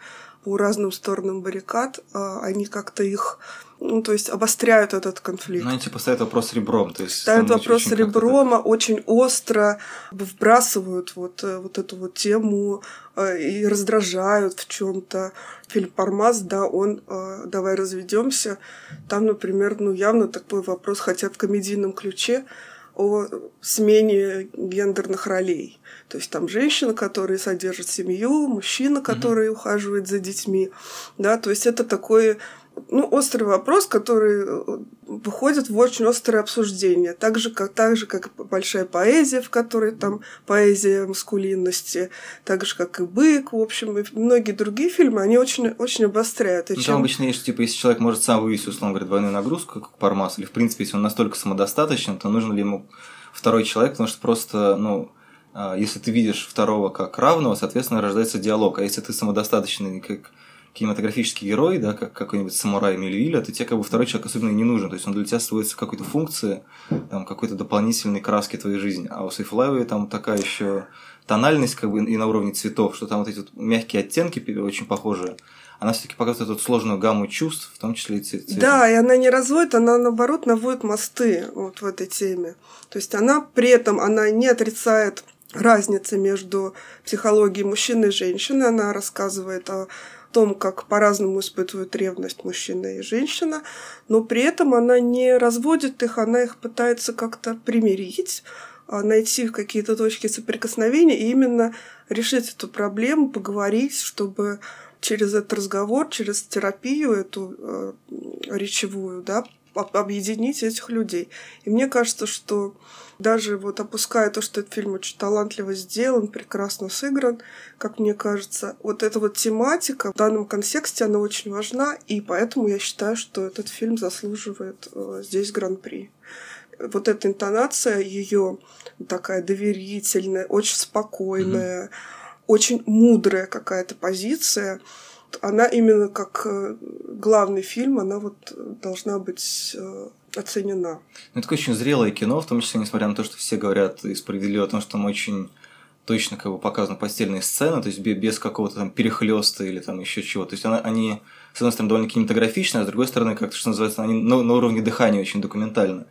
по 0.43 0.57
разным 0.59 0.93
сторонам 0.93 1.41
баррикад, 1.41 2.01
э, 2.13 2.39
они 2.43 2.67
как-то 2.67 3.03
их 3.03 3.39
ну, 3.87 4.03
то 4.03 4.13
есть 4.13 4.31
обостряют 4.31 4.95
этот 4.95 5.21
конфликт. 5.21 5.65
Ну, 5.65 5.71
они 5.71 5.79
типа 5.79 5.99
ставят 5.99 6.21
вопрос 6.21 6.55
ребром. 6.55 6.95
То 6.95 7.03
есть 7.03 7.21
ставят 7.21 7.51
вопрос 7.51 7.87
очень 7.87 7.97
ребром, 7.97 8.63
очень 8.65 9.03
остро 9.07 9.79
вбрасывают 10.11 11.13
вот, 11.17 11.45
э, 11.45 11.59
вот 11.59 11.77
эту 11.77 11.97
вот 11.97 12.15
тему 12.15 12.83
э, 13.15 13.39
и 13.39 13.67
раздражают 13.67 14.61
в 14.61 14.69
чем 14.69 15.03
то 15.03 15.33
Фильм 15.69 15.91
«Пармаз», 15.91 16.41
да, 16.41 16.65
он 16.65 17.03
э, 17.07 17.43
«Давай 17.47 17.75
разведемся 17.75 18.59
Там, 19.09 19.27
например, 19.27 19.77
ну, 19.81 19.93
явно 19.93 20.29
такой 20.29 20.63
вопрос, 20.63 21.01
хотя 21.01 21.29
в 21.29 21.37
комедийном 21.37 21.93
ключе, 21.93 22.45
о 22.97 23.27
смене 23.61 24.49
гендерных 24.53 25.27
ролей. 25.27 25.81
То 26.09 26.19
есть 26.19 26.31
там 26.31 26.49
женщина, 26.49 26.95
которая 26.95 27.39
содержит 27.39 27.89
семью, 27.89 28.47
мужчина, 28.47 29.01
который 29.01 29.49
mm-hmm. 29.49 29.53
ухаживает 29.53 30.07
за 30.07 30.21
детьми. 30.21 30.71
Да, 31.19 31.37
то 31.37 31.51
есть 31.51 31.67
это 31.67 31.83
такой 31.83 32.39
ну, 32.91 33.09
острый 33.11 33.45
вопрос, 33.45 33.87
который 33.87 34.45
э, 34.47 34.79
выходит 35.07 35.69
в 35.69 35.77
очень 35.77 36.07
острое 36.07 36.43
обсуждение. 36.43 37.13
Так 37.13 37.39
же, 37.39 37.51
как, 37.51 37.73
так 37.73 37.97
же, 37.97 38.07
как 38.07 38.31
большая 38.37 38.85
поэзия, 38.85 39.41
в 39.41 39.51
которой 39.51 39.93
там 39.93 40.21
поэзия 40.47 41.07
маскулинности, 41.07 42.11
так 42.45 42.65
же, 42.65 42.77
как 42.77 43.01
и 43.01 43.05
«Бык», 43.05 43.53
в 43.53 43.61
общем, 43.61 43.99
и 43.99 44.05
многие 44.13 44.53
другие 44.53 44.91
фильмы, 44.91 45.23
они 45.23 45.39
очень, 45.39 45.69
очень 45.71 46.07
обостряют. 46.07 46.71
И 46.71 46.75
ну, 46.75 46.81
чем... 46.81 46.95
Там 46.95 47.01
обычно 47.01 47.25
есть, 47.25 47.45
типа, 47.45 47.63
если 47.63 47.77
человек 47.77 48.01
может 48.01 48.23
сам 48.23 48.43
вывести, 48.43 48.69
условно 48.69 48.91
говоря, 48.91 49.07
двойную 49.07 49.33
нагрузку, 49.33 49.81
как 49.81 49.99
Пармас, 49.99 50.39
или, 50.39 50.47
в 50.47 50.53
принципе, 50.53 50.85
если 50.85 50.97
он 50.97 51.03
настолько 51.03 51.37
самодостаточен, 51.37 52.19
то 52.19 52.29
нужен 52.29 52.53
ли 52.53 52.61
ему 52.61 52.87
второй 53.33 53.65
человек, 53.65 53.93
потому 53.93 54.09
что 54.09 54.21
просто, 54.21 54.77
ну, 54.77 55.13
а, 55.55 55.77
если 55.77 56.01
ты 56.01 56.11
видишь 56.11 56.47
второго 56.51 56.89
как 56.89 57.19
равного, 57.19 57.55
соответственно, 57.55 58.01
рождается 58.01 58.39
диалог. 58.39 58.79
А 58.79 58.83
если 58.83 59.01
ты 59.01 59.13
самодостаточный, 59.13 60.01
как 60.01 60.33
кинематографический 60.75 61.49
герой, 61.49 61.79
да, 61.79 61.95
как 61.95 62.13
какой-нибудь 62.13 62.55
самурай 62.55 62.97
Мельвиля, 62.97 63.41
то 63.41 63.53
тебе 63.53 63.65
как 63.65 63.79
бы 63.79 63.85
второй 63.85 64.07
человек 64.07 64.27
особенно 64.27 64.51
не 64.51 64.65
нужен. 64.65 64.91
То 64.91 64.95
есть 64.95 65.07
он 65.07 65.15
для 65.15 65.25
тебя 65.25 65.41
сводится 65.41 65.77
какой-то 65.77 66.05
функции, 66.05 66.63
там, 67.11 67.25
какой-то 67.25 67.55
дополнительной 67.55 68.21
краски 68.21 68.57
твоей 68.57 68.79
жизни. 68.79 69.09
А 69.11 69.25
у 69.25 69.31
Сейфулаевой 69.31 69.85
там 69.85 70.09
такая 70.09 70.39
еще 70.39 70.87
тональность 71.27 71.77
как 71.77 71.91
бы 71.91 72.05
и 72.05 72.17
на 72.17 72.27
уровне 72.27 72.53
цветов, 72.53 72.97
что 72.97 73.07
там 73.07 73.21
вот 73.21 73.29
эти 73.29 73.39
вот 73.39 73.51
мягкие 73.55 74.01
оттенки 74.01 74.41
очень 74.59 74.87
похожие. 74.87 75.37
Она 75.79 75.93
все-таки 75.93 76.17
показывает 76.17 76.51
эту 76.51 76.61
сложную 76.61 76.99
гамму 76.99 77.29
чувств, 77.29 77.71
в 77.73 77.79
том 77.79 77.95
числе 77.95 78.19
и 78.19 78.21
цвет. 78.21 78.59
Да, 78.59 78.91
и 78.91 78.95
она 78.95 79.17
не 79.17 79.31
разводит, 79.31 79.75
она 79.75 79.97
наоборот 79.97 80.45
наводит 80.47 80.83
мосты 80.83 81.47
вот 81.55 81.83
в 81.83 81.87
этой 81.87 82.07
теме. 82.07 82.57
То 82.89 82.99
есть 82.99 83.15
она 83.15 83.41
при 83.41 83.69
этом 83.69 84.01
она 84.01 84.31
не 84.31 84.49
отрицает 84.49 85.25
разницы 85.53 86.19
между 86.19 86.75
психологией 87.05 87.67
мужчины 87.67 88.07
и 88.07 88.11
женщины. 88.11 88.65
Она 88.65 88.93
рассказывает 88.93 89.71
о 89.71 89.89
том, 90.35 90.57
как 90.57 90.87
по-разному 90.87 91.39
испытывают 91.39 91.95
ревность 91.95 92.45
мужчина 92.45 92.99
и 92.99 93.03
женщина, 93.03 93.63
но 94.09 94.23
при 94.23 94.43
этом 94.43 94.75
она 94.75 94.99
не 94.99 95.39
разводит 95.39 96.03
их, 96.03 96.19
она 96.19 96.43
их 96.43 96.57
пытается 96.57 97.13
как-то 97.13 97.57
примирить, 97.65 98.43
а, 98.89 99.05
найти 99.05 99.49
какие-то 99.49 99.95
точки 99.95 100.27
соприкосновения 100.27 101.17
и 101.17 101.31
именно 101.31 101.73
решить 102.09 102.51
эту 102.51 102.67
проблему, 102.67 103.31
поговорить, 103.31 103.97
чтобы 103.97 104.59
через 105.01 105.35
этот 105.35 105.53
разговор, 105.53 106.09
через 106.11 106.43
терапию 106.43 107.13
эту 107.13 107.55
э, 107.59 107.93
речевую, 108.49 109.23
да, 109.23 109.45
объединить 109.75 110.63
этих 110.63 110.89
людей. 110.91 111.29
И 111.65 111.71
мне 111.71 111.87
кажется, 111.89 112.27
что 112.27 112.75
даже 113.19 113.57
вот 113.57 113.81
опуская 113.81 114.31
то, 114.31 114.41
что 114.41 114.61
этот 114.61 114.73
фильм 114.75 114.93
очень 114.93 115.19
талантливо 115.19 115.75
сделан, 115.75 116.29
прекрасно 116.29 116.89
сыгран, 116.89 117.41
как 117.79 117.99
мне 117.99 118.15
кажется, 118.15 118.77
вот 118.83 119.03
эта 119.03 119.19
вот 119.21 119.37
тематика 119.37 120.13
в 120.13 120.17
данном 120.17 120.47
контексте, 120.47 121.05
она 121.05 121.19
очень 121.19 121.51
важна, 121.51 121.97
и 122.07 122.21
поэтому 122.21 122.69
я 122.69 122.79
считаю, 122.79 123.17
что 123.17 123.47
этот 123.47 123.69
фильм 123.69 123.97
заслуживает 123.97 124.89
э, 124.93 125.23
здесь 125.25 125.53
гран-при. 125.53 126.11
Вот 126.79 127.09
эта 127.09 127.29
интонация 127.29 128.01
ее 128.01 128.59
такая 129.09 129.43
доверительная, 129.43 130.47
очень 130.47 130.77
спокойная, 130.77 131.85
mm-hmm. 131.85 132.45
очень 132.49 132.83
мудрая 132.87 133.47
какая-то 133.47 133.95
позиция 133.95 134.81
она 135.41 135.67
именно 135.67 136.09
как 136.09 136.47
э, 136.47 136.77
главный 137.09 137.63
фильм, 137.63 137.99
она 137.99 138.19
вот 138.19 138.37
должна 138.81 139.19
быть 139.19 139.75
э, 139.79 140.09
оценена. 140.37 141.01
Ну, 141.35 141.41
это 141.41 141.53
очень 141.53 141.75
зрелое 141.75 142.11
кино, 142.11 142.41
в 142.41 142.47
том 142.47 142.61
числе, 142.61 142.81
несмотря 142.81 143.09
на 143.09 143.15
то, 143.15 143.25
что 143.25 143.37
все 143.37 143.57
говорят 143.57 144.05
и 144.05 144.15
справедливо 144.15 144.65
о 144.65 144.69
том, 144.69 144.81
что 144.81 144.93
там 144.93 145.05
очень 145.05 145.51
точно 146.05 146.37
как 146.37 146.53
бы 146.53 146.59
показаны 146.59 146.99
постельные 146.99 147.43
сцены, 147.43 147.81
то 147.81 147.89
есть 147.89 148.01
без 148.01 148.39
какого-то 148.39 148.77
там 148.77 148.91
перехлеста 148.91 149.65
или 149.65 149.79
там 149.81 150.01
еще 150.01 150.23
чего. 150.23 150.45
То 150.45 150.55
есть 150.55 150.65
она, 150.65 150.79
они, 150.79 151.21
с 151.55 151.57
одной 151.57 151.73
стороны, 151.73 151.89
довольно 151.89 152.09
кинематографичны, 152.09 152.79
а 152.79 152.85
с 152.85 152.87
другой 152.87 153.09
стороны, 153.09 153.37
как-то, 153.37 153.57
что 153.57 153.71
называется, 153.71 154.03
они 154.03 154.15
на, 154.15 154.43
на 154.43 154.55
уровне 154.55 154.83
дыхания 154.83 155.21
очень 155.21 155.41
документальны. 155.41 156.05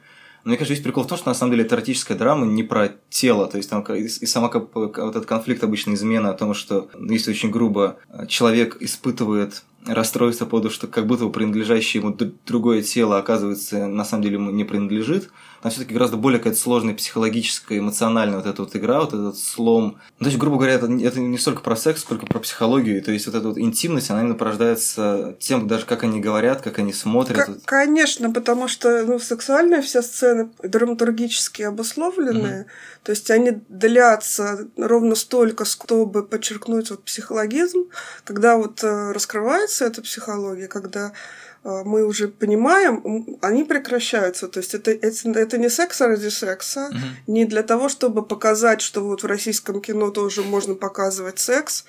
Мне 0.43 0.57
кажется, 0.57 0.73
весь 0.73 0.83
прикол 0.83 1.03
в 1.03 1.07
том, 1.07 1.17
что 1.17 1.29
на 1.29 1.35
самом 1.35 1.53
деле 1.53 1.63
это 1.63 1.75
эротическая 1.75 2.17
драма 2.17 2.45
не 2.45 2.63
про 2.63 2.89
тело. 3.09 3.47
То 3.47 3.57
есть 3.57 3.69
там 3.69 3.81
и, 3.83 4.07
сама 4.07 4.49
как, 4.49 4.75
вот 4.75 4.97
этот 4.97 5.25
конфликт 5.25 5.63
обычно 5.63 5.93
измена 5.93 6.31
о 6.31 6.33
том, 6.33 6.53
что, 6.53 6.89
ну, 6.95 7.13
если 7.13 7.31
очень 7.31 7.49
грубо, 7.49 7.97
человек 8.27 8.75
испытывает 8.81 9.63
расстройство 9.85 10.45
по 10.45 10.51
поводу, 10.51 10.69
что 10.69 10.87
как 10.87 11.07
будто 11.07 11.25
бы 11.25 11.31
принадлежащее 11.31 12.01
ему 12.01 12.15
другое 12.45 12.81
тело, 12.81 13.17
оказывается, 13.17 13.87
на 13.87 14.05
самом 14.05 14.23
деле 14.23 14.35
ему 14.35 14.51
не 14.51 14.63
принадлежит. 14.63 15.29
там 15.61 15.71
все-таки 15.71 15.93
гораздо 15.93 16.17
более 16.17 16.39
какая-то 16.39 16.59
сложная 16.59 16.93
психологическая, 16.93 17.79
эмоциональная 17.79 18.37
вот 18.37 18.45
эта 18.45 18.61
вот 18.61 18.75
игра, 18.75 19.01
вот 19.01 19.13
этот 19.13 19.37
слом. 19.37 19.99
Ну, 20.19 20.23
то 20.23 20.25
есть, 20.25 20.37
грубо 20.37 20.57
говоря, 20.57 20.73
это, 20.73 20.85
это 20.85 21.19
не 21.19 21.37
столько 21.37 21.61
про 21.61 21.75
секс, 21.75 22.01
сколько 22.01 22.25
про 22.25 22.39
психологию. 22.39 23.01
То 23.01 23.11
есть, 23.11 23.25
вот 23.25 23.35
эта 23.35 23.47
вот 23.47 23.57
интимность, 23.57 24.09
она 24.09 24.21
именно 24.21 24.35
порождается 24.35 25.35
тем, 25.39 25.67
даже 25.67 25.85
как 25.85 26.03
они 26.03 26.19
говорят, 26.19 26.61
как 26.61 26.79
они 26.79 26.93
смотрят. 26.93 27.45
К- 27.45 27.65
конечно, 27.65 28.31
потому 28.31 28.67
что 28.67 29.05
ну, 29.05 29.19
сексуальные 29.19 29.81
все 29.81 30.01
сцены 30.01 30.49
драматургически 30.61 31.63
обусловленные, 31.63 32.61
угу. 32.61 32.69
то 33.03 33.11
есть 33.11 33.29
они 33.31 33.61
длятся 33.69 34.67
ровно 34.77 35.15
столько, 35.15 35.65
чтобы 35.65 36.23
подчеркнуть 36.23 36.89
вот 36.89 37.03
психологизм, 37.03 37.85
когда 38.23 38.57
вот 38.57 38.83
э, 38.83 39.11
раскрывается 39.73 39.85
эта 39.85 40.01
психология, 40.01 40.67
когда 40.67 41.11
э, 41.63 41.83
мы 41.85 42.05
уже 42.05 42.27
понимаем, 42.27 43.37
они 43.41 43.63
прекращаются. 43.63 44.47
То 44.47 44.59
есть 44.59 44.73
это, 44.75 44.91
это, 44.91 45.39
это 45.39 45.57
не 45.57 45.69
секс 45.69 46.01
ради 46.01 46.29
секса, 46.29 46.89
uh 46.91 46.97
не 47.27 47.45
для 47.45 47.63
того, 47.63 47.89
чтобы 47.89 48.25
показать, 48.25 48.81
что 48.81 49.01
вот 49.01 49.23
в 49.23 49.27
российском 49.27 49.81
кино 49.81 50.11
тоже 50.11 50.43
можно 50.43 50.75
показывать 50.75 51.39
секс, 51.39 51.85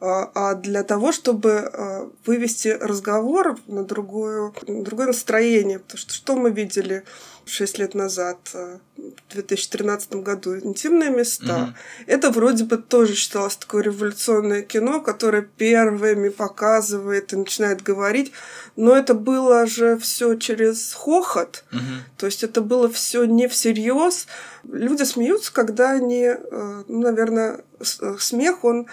а, 0.00 0.30
а 0.34 0.54
для 0.54 0.82
того, 0.82 1.12
чтобы 1.12 1.50
э, 1.50 2.08
вывести 2.26 2.68
разговор 2.80 3.58
на 3.66 3.82
другое, 3.82 4.52
на 4.68 4.84
другое 4.84 5.06
настроение. 5.06 5.78
Потому 5.78 5.98
что 5.98 6.12
что 6.14 6.36
мы 6.36 6.50
видели 6.50 7.02
шесть 7.48 7.78
лет 7.78 7.94
назад, 7.94 8.38
э, 8.54 8.78
в 8.96 9.32
2013 9.32 10.22
году, 10.22 10.58
«Интимные 10.58 11.10
места». 11.10 11.46
Mm-hmm. 11.46 12.04
Это 12.06 12.30
вроде 12.30 12.64
бы 12.64 12.76
тоже 12.76 13.14
считалось 13.14 13.56
такое 13.56 13.82
революционное 13.82 14.62
кино, 14.62 15.00
которое 15.00 15.42
первыми 15.42 16.28
показывает 16.28 17.32
и 17.32 17.36
начинает 17.36 17.82
говорить, 17.82 18.32
но 18.76 18.96
это 18.96 19.14
было 19.14 19.66
же 19.66 19.98
все 19.98 20.34
через 20.36 20.92
хохот, 20.92 21.64
mm-hmm. 21.72 21.98
то 22.16 22.26
есть 22.26 22.44
это 22.44 22.60
было 22.60 22.88
все 22.88 23.24
не 23.24 23.48
всерьез. 23.48 24.26
Люди 24.64 25.04
смеются, 25.04 25.52
когда 25.52 25.92
они, 25.92 26.24
э, 26.24 26.82
ну, 26.86 27.00
наверное, 27.00 27.60
смех, 28.18 28.64
он 28.64 28.86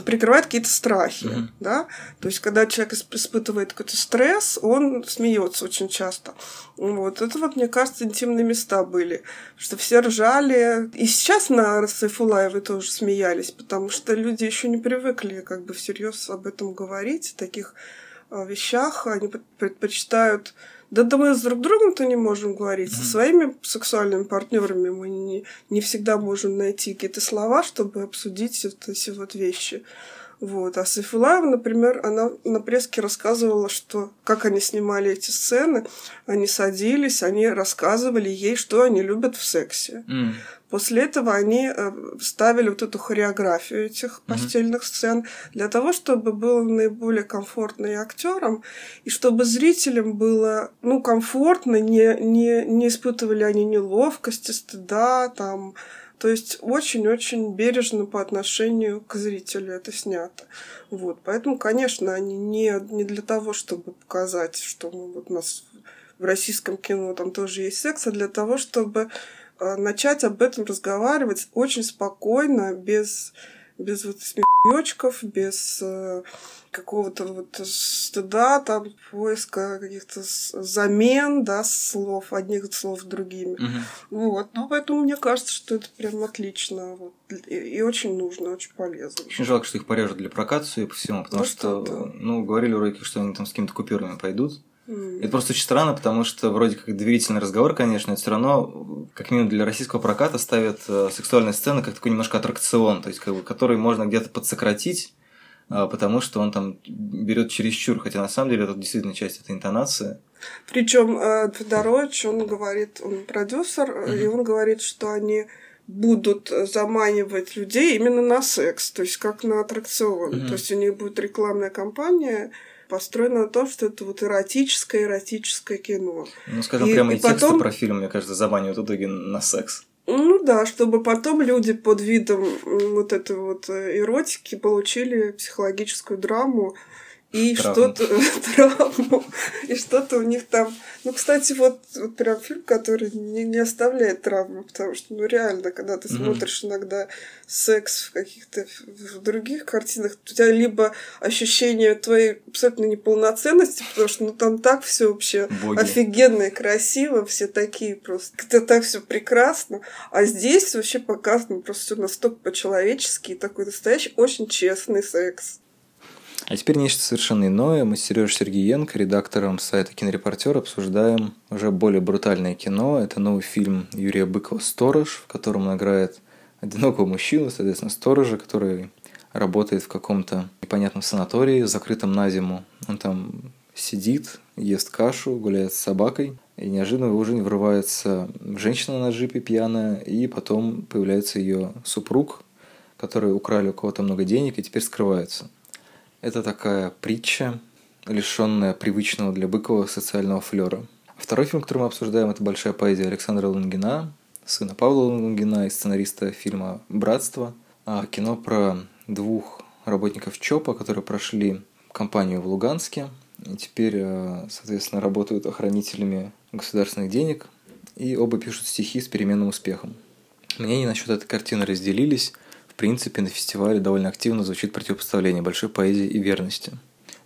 прикрывает 0.00 0.46
какие-то 0.46 0.68
страхи, 0.68 1.26
mm-hmm. 1.26 1.48
да, 1.60 1.86
то 2.20 2.28
есть 2.28 2.40
когда 2.40 2.66
человек 2.66 2.94
испытывает 2.94 3.72
какой-то 3.72 3.96
стресс, 3.96 4.58
он 4.62 5.04
смеется 5.04 5.64
очень 5.64 5.88
часто. 5.88 6.34
Вот 6.76 7.20
это 7.20 7.38
вот, 7.38 7.56
мне 7.56 7.68
кажется, 7.68 8.04
интимные 8.04 8.44
места 8.44 8.84
были, 8.84 9.22
что 9.56 9.76
все 9.76 10.00
ржали, 10.00 10.90
и 10.94 11.06
сейчас 11.06 11.50
на 11.50 11.86
Сайфулаевой 11.86 12.60
тоже 12.60 12.90
смеялись, 12.90 13.50
потому 13.50 13.90
что 13.90 14.14
люди 14.14 14.44
еще 14.44 14.68
не 14.68 14.78
привыкли 14.78 15.40
как 15.40 15.64
бы 15.64 15.74
всерьез 15.74 16.30
об 16.30 16.46
этом 16.46 16.72
говорить, 16.72 17.34
о 17.34 17.38
таких 17.38 17.74
а, 18.30 18.44
вещах, 18.44 19.06
они 19.06 19.28
предпочитают 19.58 20.54
да, 20.92 21.04
да 21.04 21.16
мы 21.16 21.34
с 21.34 21.40
друг 21.40 21.60
другом-то 21.62 22.04
не 22.04 22.16
можем 22.16 22.54
говорить. 22.54 22.92
Mm-hmm. 22.92 23.02
Со 23.02 23.10
своими 23.10 23.56
сексуальными 23.62 24.24
партнерами 24.24 24.90
мы 24.90 25.08
не, 25.08 25.44
не 25.70 25.80
всегда 25.80 26.18
можем 26.18 26.58
найти 26.58 26.92
какие-то 26.92 27.22
слова, 27.22 27.62
чтобы 27.62 28.02
обсудить 28.02 28.62
вот 28.62 28.88
эти 28.88 29.08
вот 29.08 29.34
вещи. 29.34 29.84
Вот. 30.38 30.76
А 30.76 30.84
Сайфулаева, 30.84 31.46
например, 31.46 32.04
она 32.04 32.32
на 32.44 32.60
преске 32.60 33.00
рассказывала, 33.00 33.70
что 33.70 34.10
как 34.22 34.44
они 34.44 34.60
снимали 34.60 35.12
эти 35.12 35.30
сцены, 35.30 35.86
они 36.26 36.46
садились, 36.46 37.22
они 37.22 37.48
рассказывали 37.48 38.28
ей, 38.28 38.56
что 38.56 38.82
они 38.82 39.02
любят 39.02 39.36
в 39.36 39.44
сексе. 39.44 40.04
Mm. 40.08 40.32
После 40.72 41.02
этого 41.02 41.34
они 41.34 41.68
э, 41.68 41.92
ставили 42.18 42.70
вот 42.70 42.80
эту 42.80 42.98
хореографию 42.98 43.84
этих 43.84 44.22
постельных 44.22 44.80
mm-hmm. 44.80 44.86
сцен 44.86 45.26
для 45.52 45.68
того, 45.68 45.92
чтобы 45.92 46.32
было 46.32 46.62
наиболее 46.62 47.24
комфортно 47.24 47.84
и 47.84 47.92
актерам, 47.92 48.62
и 49.04 49.10
чтобы 49.10 49.44
зрителям 49.44 50.14
было 50.14 50.72
ну, 50.80 51.02
комфортно, 51.02 51.78
не, 51.78 52.14
не, 52.18 52.64
не 52.64 52.88
испытывали 52.88 53.42
они 53.44 53.66
неловкости, 53.66 54.52
стыда, 54.52 55.28
там, 55.28 55.74
то 56.16 56.28
есть 56.28 56.56
очень-очень 56.62 57.54
бережно 57.54 58.06
по 58.06 58.22
отношению 58.22 59.02
к 59.02 59.16
зрителю 59.16 59.74
это 59.74 59.92
снято. 59.92 60.44
Вот. 60.88 61.18
Поэтому, 61.22 61.58
конечно, 61.58 62.14
они 62.14 62.38
не, 62.38 62.80
не 62.88 63.04
для 63.04 63.20
того, 63.20 63.52
чтобы 63.52 63.92
показать, 63.92 64.56
что 64.56 64.90
ну, 64.90 65.12
вот 65.12 65.30
у 65.30 65.34
нас 65.34 65.64
в 66.18 66.24
российском 66.24 66.78
кино 66.78 67.12
там 67.12 67.30
тоже 67.30 67.62
есть 67.62 67.78
секс, 67.78 68.06
а 68.06 68.10
для 68.10 68.28
того, 68.28 68.56
чтобы 68.56 69.10
начать 69.76 70.24
об 70.24 70.42
этом 70.42 70.64
разговаривать 70.64 71.48
очень 71.54 71.82
спокойно, 71.82 72.74
без, 72.74 73.32
без 73.78 74.04
вот 74.04 74.18
смеёчков, 74.20 75.22
без 75.22 75.80
э, 75.82 76.22
какого-то 76.70 77.26
вот 77.26 77.60
стыда, 77.64 78.60
там, 78.60 78.86
поиска 79.10 79.78
каких-то 79.78 80.22
замен, 80.24 81.44
да, 81.44 81.62
слов, 81.62 82.32
одних 82.32 82.72
слов 82.74 83.02
другими. 83.02 83.54
Угу. 83.54 84.18
Вот. 84.18 84.48
Ну, 84.54 84.68
поэтому 84.68 85.02
мне 85.02 85.16
кажется, 85.16 85.52
что 85.52 85.76
это 85.76 85.88
прям 85.96 86.24
отлично. 86.24 86.96
Вот. 86.96 87.12
И, 87.46 87.54
и 87.54 87.82
очень 87.82 88.16
нужно, 88.16 88.50
очень 88.50 88.72
полезно. 88.74 89.24
Очень 89.26 89.44
жалко, 89.44 89.66
что 89.66 89.78
их 89.78 89.86
порежут 89.86 90.16
для 90.16 90.30
проката, 90.30 90.64
судя 90.64 90.86
по 90.86 90.94
всему, 90.94 91.24
потому 91.24 91.42
ну, 91.42 91.48
что, 91.48 91.84
что 91.84 92.12
ну, 92.14 92.44
говорили 92.44 92.72
уроки, 92.72 93.04
что 93.04 93.20
они 93.20 93.34
там 93.34 93.46
с 93.46 93.50
какими-то 93.50 93.74
купюрами 93.74 94.18
пойдут. 94.18 94.60
Mm. 94.86 95.20
Это 95.20 95.28
просто 95.28 95.52
очень 95.52 95.62
странно, 95.62 95.92
потому 95.94 96.24
что 96.24 96.50
вроде 96.50 96.76
как 96.76 96.96
доверительный 96.96 97.40
разговор, 97.40 97.74
конечно, 97.74 98.12
это 98.12 98.20
все 98.20 98.30
равно, 98.30 99.06
как 99.14 99.30
минимум 99.30 99.48
для 99.48 99.64
российского 99.64 100.00
проката, 100.00 100.38
ставят 100.38 100.80
э, 100.88 101.08
сексуальные 101.12 101.52
сцены 101.52 101.82
как 101.82 101.94
такой 101.94 102.10
немножко 102.10 102.38
аттракцион, 102.38 103.02
то 103.02 103.08
есть 103.08 103.20
как 103.20 103.34
бы, 103.34 103.42
который 103.42 103.76
можно 103.76 104.06
где-то 104.06 104.28
подсократить, 104.28 105.14
а, 105.68 105.86
потому 105.86 106.20
что 106.20 106.40
он 106.40 106.52
там 106.52 106.78
берет 106.86 107.50
чересчур, 107.50 107.98
хотя 107.98 108.20
на 108.20 108.28
самом 108.28 108.50
деле 108.50 108.64
это 108.64 108.74
действительно 108.74 109.14
часть 109.14 109.40
этой 109.40 109.52
интонации. 109.52 110.18
Причем 110.70 111.18
э, 111.18 111.50
Федорович, 111.54 112.26
он 112.26 112.46
говорит, 112.46 113.00
он 113.02 113.24
продюсер, 113.24 113.88
mm-hmm. 113.88 114.22
и 114.22 114.26
он 114.26 114.42
говорит, 114.42 114.82
что 114.82 115.12
они 115.12 115.46
будут 115.86 116.52
заманивать 116.72 117.56
людей 117.56 117.96
именно 117.96 118.22
на 118.22 118.42
секс, 118.42 118.90
то 118.90 119.02
есть 119.02 119.16
как 119.16 119.44
на 119.44 119.60
аттракцион. 119.60 120.34
Mm-hmm. 120.34 120.46
То 120.46 120.52
есть 120.52 120.72
у 120.72 120.76
них 120.76 120.96
будет 120.96 121.18
рекламная 121.18 121.70
кампания, 121.70 122.50
построена 122.92 123.40
на 123.40 123.48
том, 123.48 123.66
что 123.66 123.86
это 123.86 124.04
вот 124.04 124.22
эротическое, 124.22 125.04
эротическое 125.04 125.78
кино. 125.78 126.26
Ну, 126.46 126.62
скажем, 126.62 126.88
и, 126.88 126.92
прямо 126.92 127.14
и, 127.14 127.16
и 127.16 127.18
тексты 127.18 127.40
потом... 127.40 127.58
про 127.58 127.70
фильм, 127.70 127.98
мне 127.98 128.08
кажется, 128.08 128.34
заманивают 128.34 128.76
в 128.76 128.84
итоге 128.84 129.06
на 129.06 129.40
секс. 129.40 129.86
Ну 130.06 130.44
да, 130.44 130.66
чтобы 130.66 131.02
потом 131.02 131.40
люди 131.40 131.72
под 131.72 132.02
видом 132.02 132.46
вот 132.64 133.14
этой 133.14 133.36
вот 133.36 133.70
э, 133.70 133.98
эротики 133.98 134.56
получили 134.56 135.30
психологическую 135.30 136.18
драму, 136.18 136.74
и 137.32 137.54
что-то 137.54 138.06
травму, 138.54 139.24
и 139.66 139.74
что-то 139.74 140.18
у 140.18 140.22
них 140.22 140.46
там. 140.46 140.74
Ну, 141.04 141.12
кстати, 141.12 141.54
вот, 141.54 141.80
вот 141.96 142.16
прям 142.16 142.38
фильм, 142.38 142.62
который 142.62 143.10
не, 143.10 143.44
не 143.44 143.58
оставляет 143.58 144.22
травмы, 144.22 144.62
потому 144.64 144.94
что, 144.94 145.14
ну, 145.14 145.24
реально, 145.24 145.70
когда 145.70 145.96
ты 145.96 146.08
mm-hmm. 146.08 146.24
смотришь 146.24 146.64
иногда 146.64 147.08
секс 147.46 148.04
в 148.04 148.12
каких-то 148.12 148.66
в 148.86 149.22
других 149.22 149.64
картинах, 149.64 150.16
у 150.22 150.28
тебя 150.28 150.52
либо 150.52 150.92
ощущение 151.20 151.94
твоей 151.94 152.42
абсолютно 152.46 152.84
неполноценности, 152.84 153.82
потому 153.90 154.08
что, 154.08 154.24
ну, 154.24 154.32
там 154.32 154.58
так 154.58 154.84
все 154.84 155.10
вообще 155.10 155.48
Боги. 155.62 155.80
офигенно 155.80 156.44
и 156.44 156.50
красиво, 156.50 157.24
все 157.24 157.46
такие 157.46 157.96
просто, 157.96 158.36
это 158.46 158.60
так 158.60 158.84
все 158.84 159.00
прекрасно, 159.00 159.80
а 160.10 160.24
здесь 160.24 160.74
вообще 160.74 160.98
показано 160.98 161.60
просто 161.60 161.82
все 161.82 161.96
настолько 161.96 162.36
по-человечески, 162.36 163.34
такой 163.34 163.64
настоящий, 163.64 164.12
очень 164.16 164.48
честный 164.48 165.02
секс. 165.02 165.61
А 166.46 166.56
теперь 166.56 166.76
нечто 166.76 167.02
совершенно 167.02 167.46
иное. 167.46 167.84
Мы 167.84 167.96
с 167.96 168.02
Сережей 168.02 168.36
Сергеенко, 168.36 168.98
редактором 168.98 169.58
сайта 169.58 169.94
«Кинорепортер», 169.94 170.58
обсуждаем 170.58 171.34
уже 171.50 171.70
более 171.70 172.00
брутальное 172.00 172.54
кино. 172.54 172.98
Это 172.98 173.20
новый 173.20 173.42
фильм 173.42 173.86
Юрия 173.92 174.26
Быкова 174.26 174.58
«Сторож», 174.58 175.22
в 175.24 175.26
котором 175.28 175.68
он 175.68 175.76
играет 175.76 176.20
одинокого 176.60 177.06
мужчину, 177.06 177.50
соответственно, 177.50 177.90
сторожа, 177.90 178.38
который 178.38 178.90
работает 179.32 179.82
в 179.84 179.88
каком-то 179.88 180.48
непонятном 180.60 181.02
санатории, 181.02 181.62
закрытом 181.62 182.12
на 182.12 182.28
зиму. 182.28 182.64
Он 182.88 182.98
там 182.98 183.52
сидит, 183.74 184.40
ест 184.56 184.90
кашу, 184.90 185.36
гуляет 185.36 185.72
с 185.72 185.78
собакой, 185.78 186.36
и 186.56 186.68
неожиданно 186.68 187.06
в 187.06 187.12
его 187.12 187.24
жизнь 187.24 187.40
врывается 187.40 188.28
женщина 188.56 188.98
на 188.98 189.10
джипе 189.10 189.40
пьяная, 189.40 190.00
и 190.00 190.26
потом 190.26 190.82
появляется 190.82 191.38
ее 191.38 191.72
супруг, 191.84 192.42
который 192.96 193.34
украли 193.34 193.68
у 193.68 193.72
кого-то 193.72 194.02
много 194.02 194.24
денег 194.24 194.58
и 194.58 194.62
теперь 194.62 194.82
скрывается– 194.82 195.48
это 196.22 196.42
такая 196.42 196.90
притча, 197.00 197.58
лишенная 198.06 198.72
привычного 198.72 199.32
для 199.32 199.46
Быкова 199.46 199.86
социального 199.86 200.40
флера. 200.40 200.86
Второй 201.16 201.46
фильм, 201.46 201.62
который 201.62 201.80
мы 201.80 201.86
обсуждаем, 201.86 202.30
это 202.30 202.42
«Большая 202.42 202.72
поэзия» 202.72 203.06
Александра 203.06 203.48
Лунгина, 203.48 204.12
сына 204.46 204.74
Павла 204.74 205.02
Лунгина 205.02 205.66
и 205.66 205.70
сценариста 205.70 206.30
фильма 206.30 206.80
«Братство». 206.88 207.54
А 207.84 208.06
кино 208.06 208.36
про 208.36 208.78
двух 209.08 209.60
работников 209.84 210.38
ЧОПа, 210.38 210.74
которые 210.74 211.02
прошли 211.02 211.60
кампанию 211.90 212.40
в 212.40 212.46
Луганске 212.46 213.08
и 213.44 213.56
теперь, 213.56 213.96
э, 213.96 214.46
соответственно, 214.48 215.00
работают 215.00 215.46
охранителями 215.46 216.30
государственных 216.52 217.10
денег 217.10 217.48
и 217.96 218.16
оба 218.16 218.38
пишут 218.38 218.66
стихи 218.66 219.00
с 219.00 219.08
переменным 219.08 219.48
успехом. 219.48 219.94
Мнения 220.58 220.86
насчет 220.86 221.10
этой 221.10 221.26
картины 221.26 221.66
разделились– 221.66 222.32
в 222.72 222.74
принципе, 222.74 223.20
на 223.20 223.28
фестивале 223.28 223.80
довольно 223.80 224.08
активно 224.08 224.44
звучит 224.44 224.72
противопоставление 224.72 225.42
большой 225.42 225.68
поэзии 225.68 226.06
и 226.06 226.18
верности. 226.18 226.72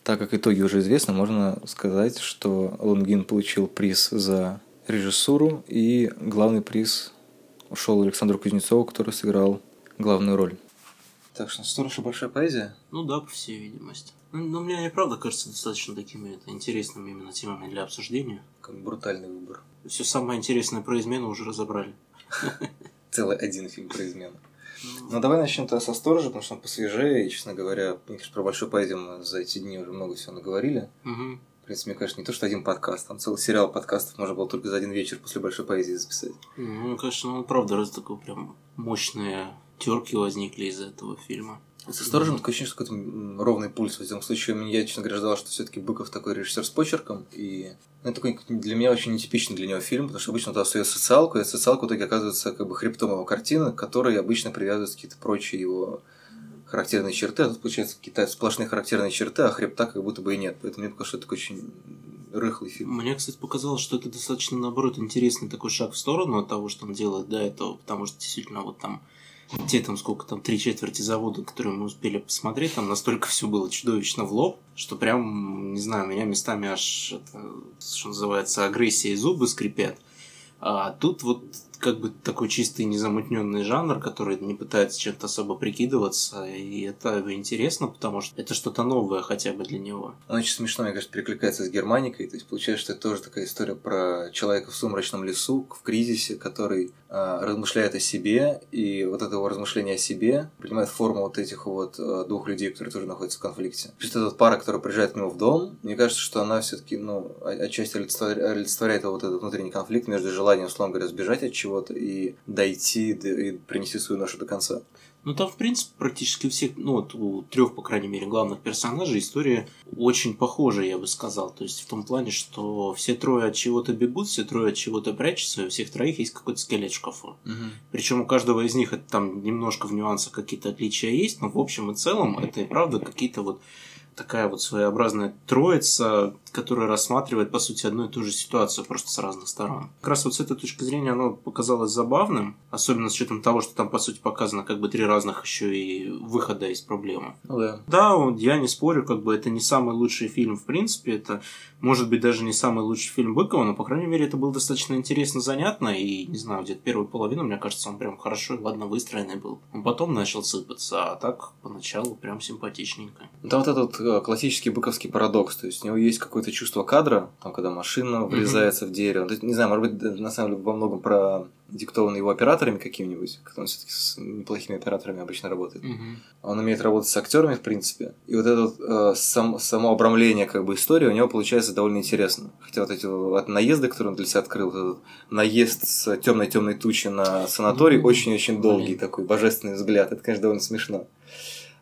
Так 0.03 0.19
как 0.19 0.35
итоги 0.35 0.61
уже 0.61 0.81
известны, 0.81 1.15
можно 1.15 1.63
сказать, 1.67 2.19
что 2.19 2.77
Лунгин 2.81 3.25
получил 3.25 3.69
приз 3.69 4.11
за 4.11 4.61
режиссуру, 4.89 5.65
и 5.69 6.13
главный 6.21 6.63
приз 6.63 7.13
ушел 7.71 8.03
Александру 8.03 8.39
Кузнецову, 8.39 8.85
который 8.85 9.13
сыграл 9.13 9.61
главную 9.99 10.37
роль. 10.37 10.57
Так 11.35 11.51
что 11.51 11.65
«Сторож» 11.65 11.99
и 11.99 12.03
«Большая 12.03 12.31
поэзия»? 12.31 12.75
Ну 12.91 13.05
да, 13.05 13.21
по 13.21 13.29
всей 13.29 13.59
видимости. 13.59 14.13
Ну, 14.33 14.45
но 14.45 14.61
мне 14.61 14.87
и 14.87 14.91
правда 14.91 15.17
кажется 15.17 15.51
достаточно 15.51 15.95
такими 15.95 16.35
это, 16.35 16.51
интересными 16.51 17.11
именно 17.11 17.33
темами 17.33 17.71
для 17.71 17.85
обсуждения. 17.85 18.43
Как 18.61 18.77
брутальный 18.77 19.29
выбор. 19.29 19.61
Все 19.87 20.03
самое 20.03 20.39
интересное 20.39 20.83
про 20.83 20.99
измену 20.99 21.29
уже 21.29 21.45
разобрали. 21.45 21.95
Целый 23.11 23.37
один 23.37 23.69
фильм 23.69 23.89
про 23.89 24.07
измену. 24.07 24.37
Ну, 25.11 25.21
давай 25.21 25.39
начнем 25.39 25.67
тогда 25.67 25.85
со 25.85 25.95
сторожа, 25.95 26.27
потому 26.27 26.43
что 26.43 26.55
он 26.55 26.61
посвежее, 26.61 27.27
и, 27.27 27.31
честно 27.31 27.55
говоря, 27.55 27.99
мне 28.07 28.19
кажется, 28.19 28.33
про 28.33 28.43
большую 28.43 28.71
поэзию 28.71 29.23
за 29.23 29.41
эти 29.41 29.59
дни 29.59 29.79
уже 29.79 29.93
много 29.93 30.15
всего 30.15 30.35
наговорили. 30.35 30.91
Угу. 31.05 31.39
В 31.63 31.67
принципе, 31.67 31.91
мне 31.91 31.99
кажется, 31.99 32.21
не 32.21 32.25
то, 32.25 32.33
что 32.33 32.47
один 32.47 32.63
подкаст, 32.63 33.09
там 33.09 33.19
целый 33.19 33.39
сериал 33.39 33.73
подкастов 33.73 34.19
можно 34.19 34.35
было 34.35 34.49
только 34.49 34.69
за 34.69 34.77
один 34.77 34.93
вечер 34.93 35.19
после 35.19 35.41
большой 35.41 35.65
поэзии 35.65 35.95
записать. 35.95 36.33
Ну, 36.57 36.97
конечно, 36.97 37.31
ну, 37.31 37.45
правда, 37.45 37.77
раз 37.77 37.91
такой 37.91 38.19
прям 38.19 38.57
мощные 38.77 39.49
терки 39.79 40.17
возникли 40.17 40.67
из 40.67 40.81
этого 40.81 41.17
фильма. 41.17 41.61
Со 41.89 42.05
сторожем 42.05 42.39
такое 42.39 42.53
ощущение, 42.53 42.73
что 42.73 42.85
какой-то 42.85 43.45
ровный 43.45 43.71
пульс. 43.71 43.99
В 43.99 44.01
этом 44.01 44.21
случае 44.21 44.71
я, 44.73 44.85
честно 44.85 45.03
говоря, 45.03 45.19
ждал, 45.19 45.37
что 45.37 45.51
все-таки 45.51 45.79
Быков 45.79 46.11
такой 46.11 46.35
режиссер 46.35 46.65
с 46.65 46.71
почерком. 46.71 47.27
И 47.33 47.73
ну, 48.03 48.11
это 48.11 48.21
такой 48.21 48.39
для 48.49 48.75
меня 48.75 48.91
очень 48.91 49.13
нетипичный 49.13 49.55
для 49.55 49.69
него 49.69 49.81
фильм, 49.81 50.07
потому 50.07 50.21
что 50.21 50.33
обычно 50.33 50.53
он 50.53 50.59
остается 50.59 50.95
социалку, 50.95 51.39
и 51.39 51.45
социалка 51.45 51.85
в 51.85 51.87
итоге 51.87 52.05
оказывается 52.05 52.53
как 52.53 52.67
бы 52.67 52.75
хребтом 52.75 53.11
его 53.13 53.25
картины, 53.25 53.73
к 53.73 53.77
которой 53.77 54.19
обычно 54.19 54.51
привязываются 54.51 54.97
какие-то 54.97 55.17
прочие 55.19 55.61
его 55.61 56.03
характерные 56.67 57.13
черты, 57.13 57.45
а 57.45 57.49
тут 57.49 57.61
получается 57.61 57.97
какие-то 57.97 58.27
сплошные 58.27 58.69
характерные 58.69 59.13
черты, 59.13 59.43
а 59.43 59.51
хребта 59.51 59.87
как 59.87 60.03
будто 60.03 60.23
бы 60.23 60.35
и 60.35 60.39
нет. 60.39 60.57
Поэтому 60.61 60.85
мне 60.85 60.91
показалось, 60.91 61.09
что 61.09 61.17
это 61.19 61.27
такой 61.27 61.39
очень 61.39 61.71
рыхлый 62.33 62.71
фильм. 62.71 62.91
Мне, 62.91 63.15
кстати, 63.15 63.37
показалось, 63.37 63.81
что 63.81 63.97
это 63.97 64.11
достаточно, 64.11 64.59
наоборот, 64.59 64.99
интересный 64.99 65.49
такой 65.49 65.71
шаг 65.71 65.93
в 65.93 65.97
сторону 65.97 66.39
от 66.39 66.49
того, 66.49 66.69
что 66.69 66.87
он 66.87 66.93
делает 66.93 67.29
до 67.29 67.39
этого, 67.39 67.77
потому 67.77 68.07
что 68.07 68.19
действительно 68.19 68.63
вот 68.63 68.79
там 68.79 69.03
те 69.69 69.81
там 69.81 69.97
сколько 69.97 70.27
там, 70.27 70.41
три 70.41 70.59
четверти 70.59 71.03
завода, 71.03 71.43
которые 71.43 71.75
мы 71.75 71.87
успели 71.87 72.19
посмотреть, 72.19 72.75
там 72.75 72.89
настолько 72.89 73.29
все 73.29 73.47
было 73.47 73.71
чудовищно 73.71 74.25
в 74.25 74.33
лоб, 74.33 74.59
что 74.75 74.97
прям, 74.97 75.75
не 75.75 75.81
знаю, 75.81 76.09
меня 76.09 76.25
местами 76.25 76.69
аж, 76.69 77.13
это, 77.13 77.53
что 77.81 78.09
называется, 78.09 78.67
агрессия 78.67 79.13
и 79.13 79.17
зубы 79.17 79.47
скрипят. 79.47 79.99
А 80.61 80.91
тут 80.93 81.23
вот 81.23 81.45
как 81.79 82.01
бы 82.01 82.11
такой 82.23 82.49
чистый 82.49 82.85
незамутненный 82.85 83.65
жанр, 83.65 84.01
который 84.01 84.39
не 84.39 84.55
пытается 84.55 84.99
чем-то 84.99 85.27
особо 85.27 85.57
прикидываться, 85.57 86.45
и 86.47 86.83
это 86.83 87.23
интересно, 87.33 87.89
потому 87.89 88.21
что 88.21 88.41
это 88.41 88.55
что-то 88.55 88.83
новое 88.83 89.23
хотя 89.23 89.53
бы 89.53 89.65
для 89.65 89.79
него. 89.79 90.15
Он 90.29 90.37
очень 90.37 90.55
смешно, 90.55 90.85
мне 90.85 90.93
кажется, 90.93 91.13
перекликается 91.13 91.65
с 91.65 91.69
Германикой, 91.69 92.29
то 92.29 92.37
есть 92.37 92.47
получается, 92.47 92.85
что 92.85 92.93
это 92.93 93.03
тоже 93.03 93.23
такая 93.23 93.45
история 93.45 93.75
про 93.75 94.31
человека 94.33 94.71
в 94.71 94.75
сумрачном 94.75 95.25
лесу, 95.25 95.67
в 95.71 95.83
кризисе, 95.83 96.37
который 96.37 96.93
э, 97.09 97.39
размышляет 97.41 97.95
о 97.95 98.01
себе, 98.01 98.61
и 98.73 99.05
вот 99.05 99.23
это 99.23 99.35
его 99.35 99.49
размышление 99.49 99.95
о 99.95 99.99
себе 99.99 100.51
принимает 100.59 100.89
форму 100.89 101.23
вот 101.23 101.39
этих 101.39 101.67
вот 101.67 101.99
э, 101.99 102.25
двух 102.29 102.49
людей, 102.49 102.71
которые 102.71 102.93
тоже 102.93 103.07
находятся 103.07 103.39
в 103.39 103.43
конфликте. 103.43 103.89
То 103.89 104.03
есть 104.03 104.17
эта 104.17 104.31
пара, 104.31 104.57
которая 104.57 104.81
приезжает 104.81 105.13
к 105.13 105.17
нему 105.17 105.31
в 105.31 105.37
дом, 105.37 105.79
мне 105.83 105.97
кажется, 105.97 106.23
что 106.23 106.43
она 106.43 106.61
все-таки, 106.61 106.97
ну, 106.97 107.37
отчасти 107.45 107.97
олицетворяет 107.97 109.05
вот 109.05 109.23
этот 109.23 109.41
внутренний 109.41 109.71
конфликт 109.71 110.09
между 110.09 110.31
желанием, 110.31 110.67
условно 110.67 110.95
говоря, 110.95 111.09
сбежать 111.09 111.43
от 111.43 111.53
чего-то 111.67 111.95
и 111.95 112.37
дойти 112.47 113.11
и 113.11 113.53
принести 113.53 113.99
свою 113.99 114.21
ношу 114.21 114.39
до 114.39 114.47
конца. 114.47 114.83
Ну, 115.25 115.35
там, 115.35 115.49
в 115.49 115.57
принципе, 115.57 115.91
практически 115.99 116.47
у 116.47 116.51
всех, 116.51 116.77
ну, 116.77 116.93
вот 116.93 117.13
у 117.17 117.43
трех, 117.43 117.75
по 117.75 117.83
крайней 117.83 118.07
мере, 118.07 118.29
главных 118.29 118.61
персонажей 118.61 119.19
история 119.19 119.69
очень 119.97 120.35
похожа, 120.35 120.83
я 120.83 120.99
бы 120.99 121.09
сказал. 121.09 121.51
То 121.51 121.65
есть, 121.65 121.81
в 121.81 121.87
том 121.87 122.05
плане, 122.05 122.31
что 122.31 122.95
все 122.95 123.17
трое 123.17 123.49
от 123.49 123.55
чего-то 123.57 123.93
бегут, 123.93 124.29
все 124.29 124.45
трое 124.45 124.69
от 124.69 124.77
чего-то 124.77 125.13
прячутся, 125.13 125.63
и 125.63 125.67
у 125.67 125.69
всех 125.69 125.91
троих 125.91 126.21
есть 126.21 126.33
какой-то 126.33 126.61
скелет 126.61 126.93
в 126.93 126.95
шкафу. 126.95 127.37
Угу. 127.45 127.55
Причем 127.91 128.21
у 128.21 128.27
каждого 128.27 128.61
из 128.61 128.77
них 128.77 128.93
это 128.93 129.03
там 129.11 129.43
немножко 129.43 129.89
в 129.89 129.93
нюансах 129.93 130.33
какие-то 130.33 130.69
отличия 130.69 131.11
есть, 131.11 131.41
но 131.41 131.49
в 131.49 131.59
общем 131.59 131.91
и 131.91 131.97
целом 131.97 132.39
это 132.39 132.61
и 132.61 132.65
правда 132.65 133.01
какие-то 133.01 133.43
вот 133.43 133.61
такая 134.15 134.49
вот 134.49 134.63
своеобразная 134.63 135.35
троица, 135.47 136.35
которая 136.57 136.89
рассматривает, 136.89 137.51
по 137.51 137.59
сути, 137.59 137.87
одну 137.87 138.07
и 138.07 138.09
ту 138.09 138.23
же 138.23 138.33
ситуацию, 138.33 138.87
просто 138.87 139.11
с 139.11 139.19
разных 139.19 139.47
сторон. 139.47 139.91
Как 140.01 140.09
раз 140.09 140.25
вот 140.25 140.35
с 140.35 140.41
этой 140.41 140.57
точки 140.57 140.85
зрения 140.85 141.13
оно 141.13 141.33
показалось 141.33 141.91
забавным, 141.91 142.57
особенно 142.71 143.11
с 143.11 143.15
учетом 143.15 143.43
того, 143.43 143.61
что 143.61 143.75
там, 143.75 143.91
по 143.91 143.99
сути, 143.99 144.19
показано 144.19 144.63
как 144.63 144.81
бы 144.81 144.89
три 144.89 145.05
разных 145.05 145.45
еще 145.45 145.77
и 145.77 146.09
выхода 146.09 146.67
из 146.69 146.81
проблемы. 146.81 147.35
Ну 147.45 147.59
да. 147.59 147.81
Да, 147.87 148.17
я 148.39 148.57
не 148.57 148.69
спорю, 148.69 149.05
как 149.05 149.23
бы 149.23 149.35
это 149.35 149.51
не 149.51 149.61
самый 149.61 149.95
лучший 149.95 150.29
фильм, 150.29 150.57
в 150.57 150.65
принципе, 150.65 151.17
это 151.17 151.43
может 151.81 152.09
быть 152.09 152.23
даже 152.23 152.43
не 152.43 152.55
самый 152.55 152.83
лучший 152.83 153.11
фильм 153.11 153.35
Быкова, 153.35 153.65
но, 153.65 153.75
по 153.75 153.85
крайней 153.85 154.07
мере, 154.07 154.25
это 154.25 154.39
было 154.39 154.53
достаточно 154.53 154.95
интересно, 154.95 155.43
занятно, 155.43 155.89
и, 155.89 156.27
не 156.27 156.39
знаю, 156.39 156.65
где-то 156.65 156.81
первую 156.81 157.07
половину, 157.07 157.45
мне 157.45 157.59
кажется, 157.59 157.91
он 157.91 157.99
прям 157.99 158.17
хорошо 158.17 158.55
и 158.55 158.59
ладно 158.59 158.87
выстроенный 158.87 159.37
был. 159.37 159.61
Он 159.75 159.83
потом 159.83 160.15
начал 160.15 160.43
сыпаться, 160.43 161.13
а 161.13 161.17
так 161.17 161.53
поначалу 161.61 162.15
прям 162.15 162.41
симпатичненько. 162.41 163.29
Да, 163.43 163.59
вот 163.59 163.69
этот 163.69 164.01
э, 164.01 164.21
классический 164.23 164.71
быковский 164.71 165.11
парадокс, 165.11 165.57
то 165.57 165.67
есть 165.67 165.85
у 165.85 165.89
него 165.89 165.97
есть 165.97 166.19
какое-то 166.47 166.53
чувство 166.53 166.83
кадра, 166.85 167.31
там, 167.43 167.53
когда 167.53 167.71
машина 167.71 168.25
врезается 168.27 168.85
mm-hmm. 168.85 168.89
в 168.89 168.93
дерево. 168.93 169.29
Не 169.43 169.55
знаю, 169.55 169.69
может 169.71 169.93
быть, 169.93 170.21
на 170.21 170.31
самом 170.31 170.53
деле 170.53 170.63
во 170.63 170.73
многом 170.73 171.01
про 171.01 171.47
диктованы 171.69 172.19
его 172.19 172.31
операторами 172.31 172.79
какими-нибудь, 172.79 173.41
как 173.43 173.59
он 173.59 173.67
все-таки 173.67 173.91
с 173.91 174.17
неплохими 174.19 174.79
операторами 174.79 175.21
обычно 175.21 175.49
работает. 175.49 175.85
Mm-hmm. 175.85 176.17
Он 176.43 176.59
умеет 176.59 176.81
работать 176.81 177.09
с 177.11 177.17
актерами, 177.17 177.55
в 177.55 177.61
принципе. 177.61 178.15
И 178.29 178.37
вот 178.37 178.47
это 178.47 178.63
вот, 178.63 178.77
э, 178.81 179.15
сам, 179.17 179.59
само 179.59 179.91
обрамление 179.91 180.47
как 180.47 180.65
бы 180.65 180.75
истории 180.75 181.09
у 181.09 181.13
него 181.13 181.27
получается 181.27 181.75
довольно 181.75 181.99
интересно. 181.99 182.51
Хотя 182.61 182.83
вот 182.83 182.91
эти 182.91 183.07
вот 183.07 183.49
наезды, 183.49 183.89
которые 183.89 184.11
он 184.11 184.17
для 184.17 184.27
себя 184.27 184.41
открыл, 184.41 184.71
вот 184.71 184.79
этот 184.79 184.99
наезд 185.31 185.87
с 185.89 186.17
темной 186.19 186.47
темной 186.47 186.75
тучи 186.75 187.09
на 187.09 187.49
санаторий, 187.49 188.01
очень-очень 188.01 188.55
mm-hmm. 188.55 188.61
долгий 188.61 188.95
mm-hmm. 188.95 188.99
такой 188.99 189.25
божественный 189.25 189.75
взгляд. 189.75 190.13
Это, 190.13 190.23
конечно, 190.23 190.43
довольно 190.43 190.63
смешно. 190.63 191.07